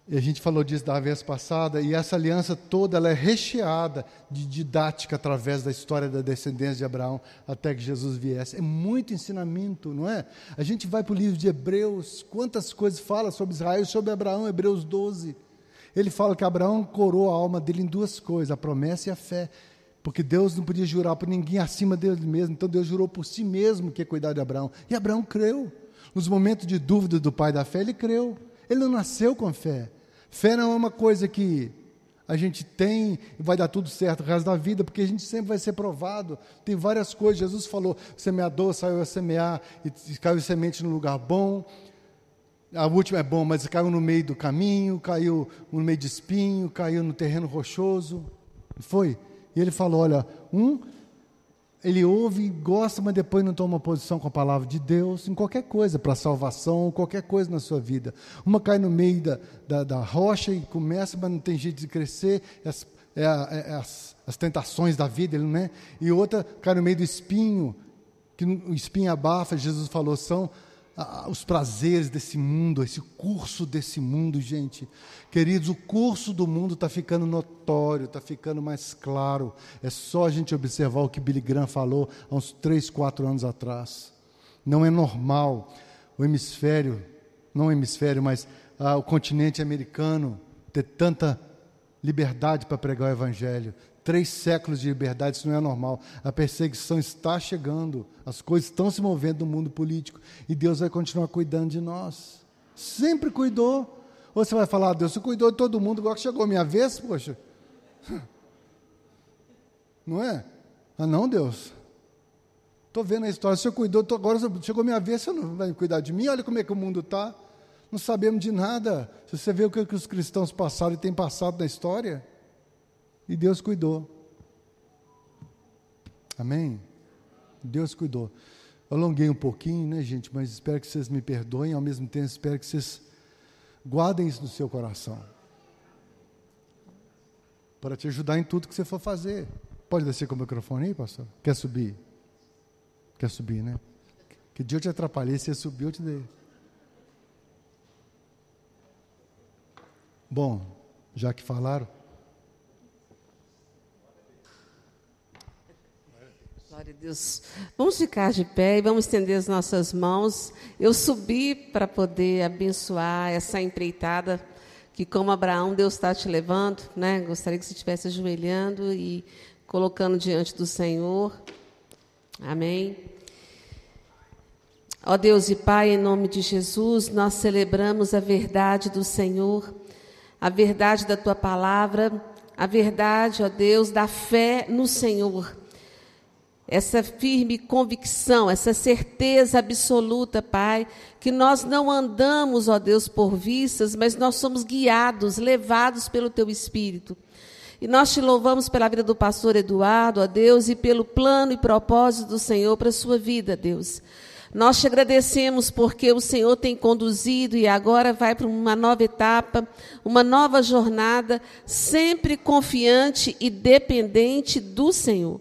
e 0.05 0.17
a 0.17 0.21
gente 0.21 0.41
falou 0.41 0.65
disso 0.65 0.83
da 0.83 0.99
vez 0.99 1.23
passada, 1.23 1.81
e 1.81 1.93
essa 1.93 2.17
aliança 2.17 2.57
toda 2.57 2.97
ela 2.97 3.09
é 3.09 3.13
recheada 3.13 4.05
de 4.29 4.45
didática 4.45 5.15
através 5.15 5.63
da 5.63 5.71
história 5.71 6.09
da 6.09 6.21
descendência 6.21 6.75
de 6.75 6.83
Abraão 6.83 7.21
até 7.47 7.73
que 7.73 7.81
Jesus 7.81 8.17
viesse. 8.17 8.57
É 8.57 8.61
muito 8.61 9.13
ensinamento, 9.13 9.93
não 9.93 10.09
é? 10.09 10.25
A 10.57 10.63
gente 10.63 10.87
vai 10.87 11.03
para 11.03 11.13
o 11.13 11.15
livro 11.15 11.37
de 11.37 11.47
Hebreus, 11.47 12.21
quantas 12.29 12.73
coisas 12.73 12.99
fala 12.99 13.31
sobre 13.31 13.55
Israel 13.55 13.85
sobre 13.85 14.11
Abraão, 14.11 14.45
Hebreus 14.45 14.83
12. 14.83 15.37
Ele 15.95 16.09
fala 16.09 16.35
que 16.35 16.43
Abraão 16.43 16.83
corou 16.83 17.31
a 17.31 17.35
alma 17.35 17.61
dele 17.61 17.83
em 17.83 17.85
duas 17.85 18.19
coisas, 18.19 18.51
a 18.51 18.57
promessa 18.57 19.07
e 19.07 19.11
a 19.11 19.15
fé. 19.15 19.49
Porque 20.01 20.21
Deus 20.21 20.57
não 20.57 20.65
podia 20.65 20.85
jurar 20.85 21.15
por 21.15 21.29
ninguém 21.29 21.59
acima 21.59 21.95
dele 21.95 22.25
mesmo, 22.25 22.53
então 22.53 22.67
Deus 22.67 22.87
jurou 22.87 23.07
por 23.07 23.23
si 23.23 23.41
mesmo 23.41 23.89
que 23.89 24.01
ia 24.01 24.05
cuidar 24.05 24.33
de 24.33 24.41
Abraão. 24.41 24.69
E 24.89 24.95
Abraão 24.95 25.23
creu. 25.23 25.71
Nos 26.13 26.27
momentos 26.27 26.67
de 26.67 26.77
dúvida 26.77 27.19
do 27.19 27.31
pai 27.31 27.51
da 27.51 27.65
fé, 27.65 27.81
ele 27.81 27.93
creu. 27.93 28.37
Ele 28.69 28.79
não 28.79 28.89
nasceu 28.89 29.35
com 29.35 29.51
fé. 29.53 29.89
Fé 30.29 30.55
não 30.55 30.71
é 30.71 30.75
uma 30.75 30.91
coisa 30.91 31.27
que 31.27 31.71
a 32.27 32.35
gente 32.35 32.63
tem 32.63 33.19
e 33.37 33.43
vai 33.43 33.57
dar 33.57 33.67
tudo 33.67 33.89
certo 33.89 34.21
o 34.21 34.23
resto 34.23 34.45
da 34.45 34.55
vida, 34.55 34.83
porque 34.83 35.01
a 35.01 35.07
gente 35.07 35.23
sempre 35.23 35.47
vai 35.47 35.57
ser 35.57 35.73
provado. 35.73 36.37
Tem 36.63 36.75
várias 36.75 37.13
coisas. 37.13 37.39
Jesus 37.39 37.65
falou: 37.65 37.97
semeador 38.15 38.73
saiu 38.73 39.01
a 39.01 39.05
semear 39.05 39.61
e 39.83 40.17
caiu 40.17 40.39
semente 40.41 40.83
no 40.83 40.89
lugar 40.89 41.17
bom. 41.17 41.65
A 42.73 42.87
última 42.87 43.19
é 43.19 43.23
bom, 43.23 43.45
mas 43.45 43.67
caiu 43.67 43.91
no 43.91 44.01
meio 44.01 44.23
do 44.23 44.35
caminho, 44.35 44.99
caiu 44.99 45.47
no 45.71 45.81
meio 45.81 45.97
de 45.97 46.07
espinho, 46.07 46.69
caiu 46.69 47.03
no 47.03 47.13
terreno 47.13 47.45
rochoso. 47.45 48.25
Foi. 48.79 49.17
E 49.55 49.61
ele 49.61 49.71
falou: 49.71 50.01
olha, 50.01 50.25
um 50.51 50.79
ele 51.83 52.05
ouve, 52.05 52.49
gosta, 52.49 53.01
mas 53.01 53.13
depois 53.13 53.43
não 53.43 53.53
toma 53.53 53.79
posição 53.79 54.17
com 54.17 54.27
a 54.27 54.31
palavra 54.31 54.65
de 54.65 54.79
Deus, 54.79 55.27
em 55.27 55.33
qualquer 55.33 55.63
coisa, 55.63 55.99
para 55.99 56.15
salvação, 56.15 56.91
qualquer 56.91 57.23
coisa 57.23 57.51
na 57.51 57.59
sua 57.59 57.79
vida. 57.79 58.13
Uma 58.45 58.59
cai 58.59 58.79
no 58.79 58.89
meio 58.89 59.21
da, 59.21 59.39
da, 59.67 59.83
da 59.83 59.99
rocha 59.99 60.53
e 60.53 60.61
começa, 60.61 61.17
mas 61.21 61.29
não 61.29 61.39
tem 61.39 61.57
jeito 61.57 61.81
de 61.81 61.87
crescer, 61.87 62.41
as, 62.63 62.87
é, 63.15 63.23
é, 63.23 63.73
as, 63.73 64.15
as, 64.25 64.37
tentações 64.37 64.95
da 64.95 65.07
vida, 65.07 65.37
né? 65.37 65.69
e 65.99 66.11
outra 66.11 66.43
cai 66.61 66.73
no 66.73 66.81
meio 66.81 66.95
do 66.95 67.03
espinho, 67.03 67.75
que 68.37 68.45
o 68.45 68.73
espinho 68.73 69.11
abafa, 69.11 69.57
Jesus 69.57 69.89
falou, 69.89 70.15
são 70.15 70.49
os 71.27 71.43
prazeres 71.43 72.09
desse 72.09 72.37
mundo, 72.37 72.83
esse 72.83 73.01
curso 73.01 73.65
desse 73.65 73.99
mundo, 73.99 74.39
gente. 74.39 74.87
Queridos, 75.31 75.69
o 75.69 75.75
curso 75.75 76.31
do 76.31 76.45
mundo 76.45 76.75
está 76.75 76.87
ficando 76.87 77.25
notório, 77.25 78.05
está 78.05 78.21
ficando 78.21 78.61
mais 78.61 78.93
claro. 78.93 79.53
É 79.81 79.89
só 79.89 80.27
a 80.27 80.29
gente 80.29 80.53
observar 80.53 81.01
o 81.01 81.09
que 81.09 81.19
Billy 81.19 81.41
Graham 81.41 81.65
falou 81.65 82.09
há 82.29 82.35
uns 82.35 82.51
três, 82.51 82.89
quatro 82.91 83.27
anos 83.27 83.43
atrás. 83.43 84.13
Não 84.63 84.85
é 84.85 84.91
normal 84.91 85.73
o 86.17 86.23
hemisfério, 86.23 87.03
não 87.53 87.67
o 87.67 87.71
hemisfério, 87.71 88.21
mas 88.21 88.47
ah, 88.77 88.95
o 88.95 89.01
continente 89.01 89.61
americano 89.61 90.39
ter 90.71 90.83
tanta 90.83 91.39
liberdade 92.03 92.65
para 92.67 92.77
pregar 92.77 93.09
o 93.09 93.11
evangelho, 93.13 93.73
Três 94.03 94.27
séculos 94.29 94.81
de 94.81 94.89
liberdade, 94.89 95.37
isso 95.37 95.47
não 95.47 95.55
é 95.55 95.59
normal. 95.61 95.99
A 96.23 96.31
perseguição 96.31 96.99
está 96.99 97.39
chegando, 97.39 98.05
as 98.25 98.41
coisas 98.41 98.69
estão 98.69 98.91
se 98.91 99.01
movendo 99.01 99.45
no 99.45 99.51
mundo 99.51 99.69
político 99.69 100.19
e 100.47 100.53
Deus 100.53 100.79
vai 100.79 100.89
continuar 100.89 101.27
cuidando 101.29 101.69
de 101.71 101.79
nós. 101.79 102.45
Sempre 102.75 103.31
cuidou. 103.31 104.01
Ou 104.35 104.43
você 104.43 104.55
vai 104.55 104.65
falar, 104.65 104.89
ah, 104.89 104.93
Deus, 104.93 105.13
você 105.13 105.19
cuidou 105.19 105.51
de 105.51 105.57
todo 105.57 105.79
mundo, 105.79 105.99
agora 105.99 106.15
que 106.15 106.21
chegou 106.21 106.43
a 106.43 106.47
minha 106.47 106.63
vez, 106.63 106.99
poxa. 106.99 107.37
Não 110.05 110.21
é? 110.21 110.43
Ah, 110.97 111.07
não, 111.07 111.29
Deus. 111.29 111.71
Estou 112.87 113.03
vendo 113.03 113.25
a 113.25 113.29
história, 113.29 113.55
Senhor 113.55 113.73
cuidou, 113.73 114.03
tô, 114.03 114.15
agora 114.15 114.37
chegou 114.61 114.81
a 114.81 114.83
minha 114.83 114.99
vez, 114.99 115.21
você 115.21 115.31
não 115.31 115.55
vai 115.55 115.73
cuidar 115.73 115.99
de 115.99 116.13
mim? 116.13 116.27
Olha 116.27 116.43
como 116.43 116.59
é 116.59 116.63
que 116.63 116.71
o 116.71 116.75
mundo 116.75 116.99
está. 116.99 117.33
Não 117.91 117.97
sabemos 117.97 118.39
de 118.39 118.51
nada. 118.51 119.09
Se 119.25 119.37
você 119.37 119.51
vê 119.51 119.65
o 119.65 119.71
que, 119.71 119.83
que 119.85 119.95
os 119.95 120.05
cristãos 120.05 120.51
passaram 120.51 120.93
e 120.93 120.97
têm 120.97 121.13
passado 121.13 121.57
na 121.57 121.65
história, 121.65 122.23
e 123.27 123.35
Deus 123.35 123.61
cuidou. 123.61 124.09
Amém? 126.37 126.81
Deus 127.63 127.93
cuidou. 127.93 128.31
Alonguei 128.89 129.29
um 129.29 129.35
pouquinho, 129.35 129.87
né, 129.87 130.01
gente? 130.01 130.33
Mas 130.33 130.51
espero 130.51 130.79
que 130.79 130.87
vocês 130.87 131.09
me 131.09 131.21
perdoem. 131.21 131.73
Ao 131.73 131.81
mesmo 131.81 132.07
tempo, 132.07 132.25
espero 132.25 132.59
que 132.59 132.65
vocês 132.65 133.01
guardem 133.85 134.27
isso 134.27 134.41
no 134.41 134.47
seu 134.47 134.69
coração. 134.69 135.23
Para 137.79 137.95
te 137.95 138.07
ajudar 138.07 138.37
em 138.37 138.43
tudo 138.43 138.67
que 138.67 138.75
você 138.75 138.85
for 138.85 138.99
fazer. 138.99 139.47
Pode 139.89 140.05
descer 140.05 140.27
com 140.27 140.35
o 140.35 140.37
microfone 140.37 140.87
aí, 140.87 140.93
pastor? 140.93 141.25
Quer 141.41 141.55
subir? 141.55 141.95
Quer 143.17 143.29
subir, 143.29 143.63
né? 143.63 143.79
Que 144.53 144.63
dia 144.63 144.77
eu 144.77 144.81
te 144.81 144.89
atrapalhei, 144.89 145.37
você 145.37 145.53
subiu, 145.53 145.87
eu 145.87 145.91
te 145.91 146.01
dei. 146.01 146.23
Bom, 150.29 150.65
já 151.15 151.33
que 151.33 151.43
falaram. 151.43 151.87
Glória 156.73 156.91
a 156.91 156.99
Deus. 156.99 157.43
Vamos 157.77 157.99
ficar 157.99 158.33
de 158.33 158.43
pé 158.43 158.79
e 158.79 158.81
vamos 158.81 159.05
estender 159.05 159.37
as 159.37 159.47
nossas 159.47 159.93
mãos. 159.93 160.51
Eu 160.79 160.91
subi 160.91 161.53
para 161.53 161.87
poder 161.87 162.41
abençoar 162.41 163.29
essa 163.29 163.61
empreitada 163.61 164.43
que, 164.91 165.05
como 165.05 165.29
Abraão, 165.29 165.75
Deus 165.75 165.93
está 165.93 166.15
te 166.15 166.27
levando. 166.27 166.81
Né? 166.95 167.19
Gostaria 167.19 167.59
que 167.59 167.65
você 167.65 167.73
estivesse 167.73 168.07
ajoelhando 168.07 168.91
e 168.91 169.23
colocando 169.67 170.17
diante 170.17 170.55
do 170.55 170.65
Senhor. 170.65 171.39
Amém. 172.41 172.97
Ó 175.05 175.15
Deus 175.15 175.51
e 175.51 175.55
Pai, 175.55 175.91
em 175.91 175.97
nome 175.99 176.27
de 176.27 176.41
Jesus, 176.41 177.07
nós 177.07 177.35
celebramos 177.35 178.15
a 178.15 178.19
verdade 178.19 178.89
do 178.89 179.03
Senhor 179.03 179.71
a 180.41 180.49
verdade 180.49 181.05
da 181.05 181.15
tua 181.15 181.35
palavra, 181.35 182.11
a 182.57 182.65
verdade, 182.65 183.43
ó 183.43 183.47
Deus, 183.47 183.91
da 183.91 184.07
fé 184.07 184.65
no 184.67 184.87
Senhor. 184.87 185.62
Essa 186.73 187.03
firme 187.03 187.59
convicção, 187.59 188.49
essa 188.49 188.73
certeza 188.73 189.59
absoluta, 189.59 190.41
Pai, 190.41 190.87
que 191.19 191.31
nós 191.31 191.63
não 191.63 191.91
andamos, 191.91 192.67
ó 192.67 192.79
Deus, 192.79 193.07
por 193.07 193.35
vistas, 193.35 193.95
mas 193.95 194.15
nós 194.15 194.37
somos 194.37 194.63
guiados, 194.63 195.37
levados 195.37 196.09
pelo 196.09 196.31
Teu 196.31 196.49
Espírito. 196.49 197.15
E 197.79 197.87
nós 197.87 198.11
te 198.11 198.21
louvamos 198.21 198.69
pela 198.69 198.89
vida 198.89 199.03
do 199.03 199.13
pastor 199.13 199.55
Eduardo, 199.55 200.19
ó 200.19 200.25
Deus, 200.25 200.67
e 200.67 200.75
pelo 200.75 201.05
plano 201.05 201.51
e 201.51 201.57
propósito 201.57 202.29
do 202.29 202.39
Senhor 202.39 202.75
para 202.75 202.89
a 202.89 202.91
sua 202.91 203.19
vida, 203.19 203.55
Deus. 203.55 204.01
Nós 204.51 204.81
te 204.81 204.87
agradecemos 204.87 205.69
porque 205.69 206.11
o 206.11 206.19
Senhor 206.19 206.55
tem 206.55 206.75
conduzido 206.75 207.55
e 207.55 207.67
agora 207.67 208.13
vai 208.13 208.33
para 208.33 208.47
uma 208.47 208.75
nova 208.75 209.03
etapa, 209.03 209.67
uma 210.03 210.23
nova 210.23 210.63
jornada, 210.63 211.39
sempre 211.67 212.35
confiante 212.35 213.37
e 213.39 213.51
dependente 213.51 214.59
do 214.59 214.91
Senhor. 214.91 215.39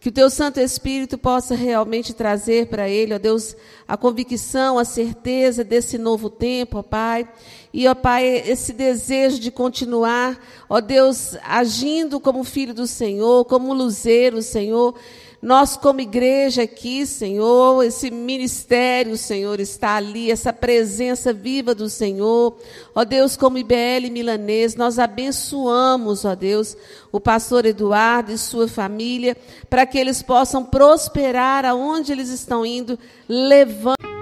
Que 0.00 0.10
o 0.10 0.12
teu 0.12 0.30
Santo 0.30 0.60
Espírito 0.60 1.18
possa 1.18 1.56
realmente 1.56 2.14
trazer 2.14 2.68
para 2.68 2.88
ele, 2.88 3.14
ó 3.14 3.18
Deus, 3.18 3.56
a 3.86 3.96
convicção, 3.96 4.78
a 4.78 4.84
certeza 4.84 5.64
desse 5.64 5.98
novo 5.98 6.30
tempo, 6.30 6.78
ó 6.78 6.82
Pai. 6.84 7.28
E, 7.72 7.88
ó 7.88 7.94
Pai, 7.96 8.24
esse 8.24 8.72
desejo 8.72 9.40
de 9.40 9.50
continuar, 9.50 10.40
ó 10.68 10.80
Deus, 10.80 11.36
agindo 11.42 12.20
como 12.20 12.44
filho 12.44 12.72
do 12.72 12.86
Senhor, 12.86 13.44
como 13.46 13.74
luzeiro, 13.74 14.40
Senhor 14.40 14.94
nós, 15.40 15.76
como 15.76 16.00
igreja 16.00 16.62
aqui, 16.62 17.06
Senhor, 17.06 17.84
esse 17.84 18.10
ministério, 18.10 19.16
Senhor, 19.16 19.60
está 19.60 19.94
ali, 19.94 20.32
essa 20.32 20.52
presença 20.52 21.32
viva 21.32 21.76
do 21.76 21.88
Senhor. 21.88 22.58
Ó 22.92 23.04
Deus, 23.04 23.36
como 23.36 23.56
IBL 23.56 24.10
Milanês, 24.10 24.74
nós 24.74 24.98
abençoamos, 24.98 26.24
ó 26.24 26.34
Deus, 26.34 26.76
o 27.12 27.20
pastor 27.20 27.66
Eduardo 27.66 28.32
e 28.32 28.38
sua 28.38 28.66
família, 28.66 29.36
para 29.70 29.86
que 29.86 29.96
eles 29.96 30.22
possam 30.22 30.64
prosperar 30.64 31.64
aonde 31.64 32.10
eles 32.10 32.30
estão 32.30 32.66
indo, 32.66 32.98
levando. 33.28 34.17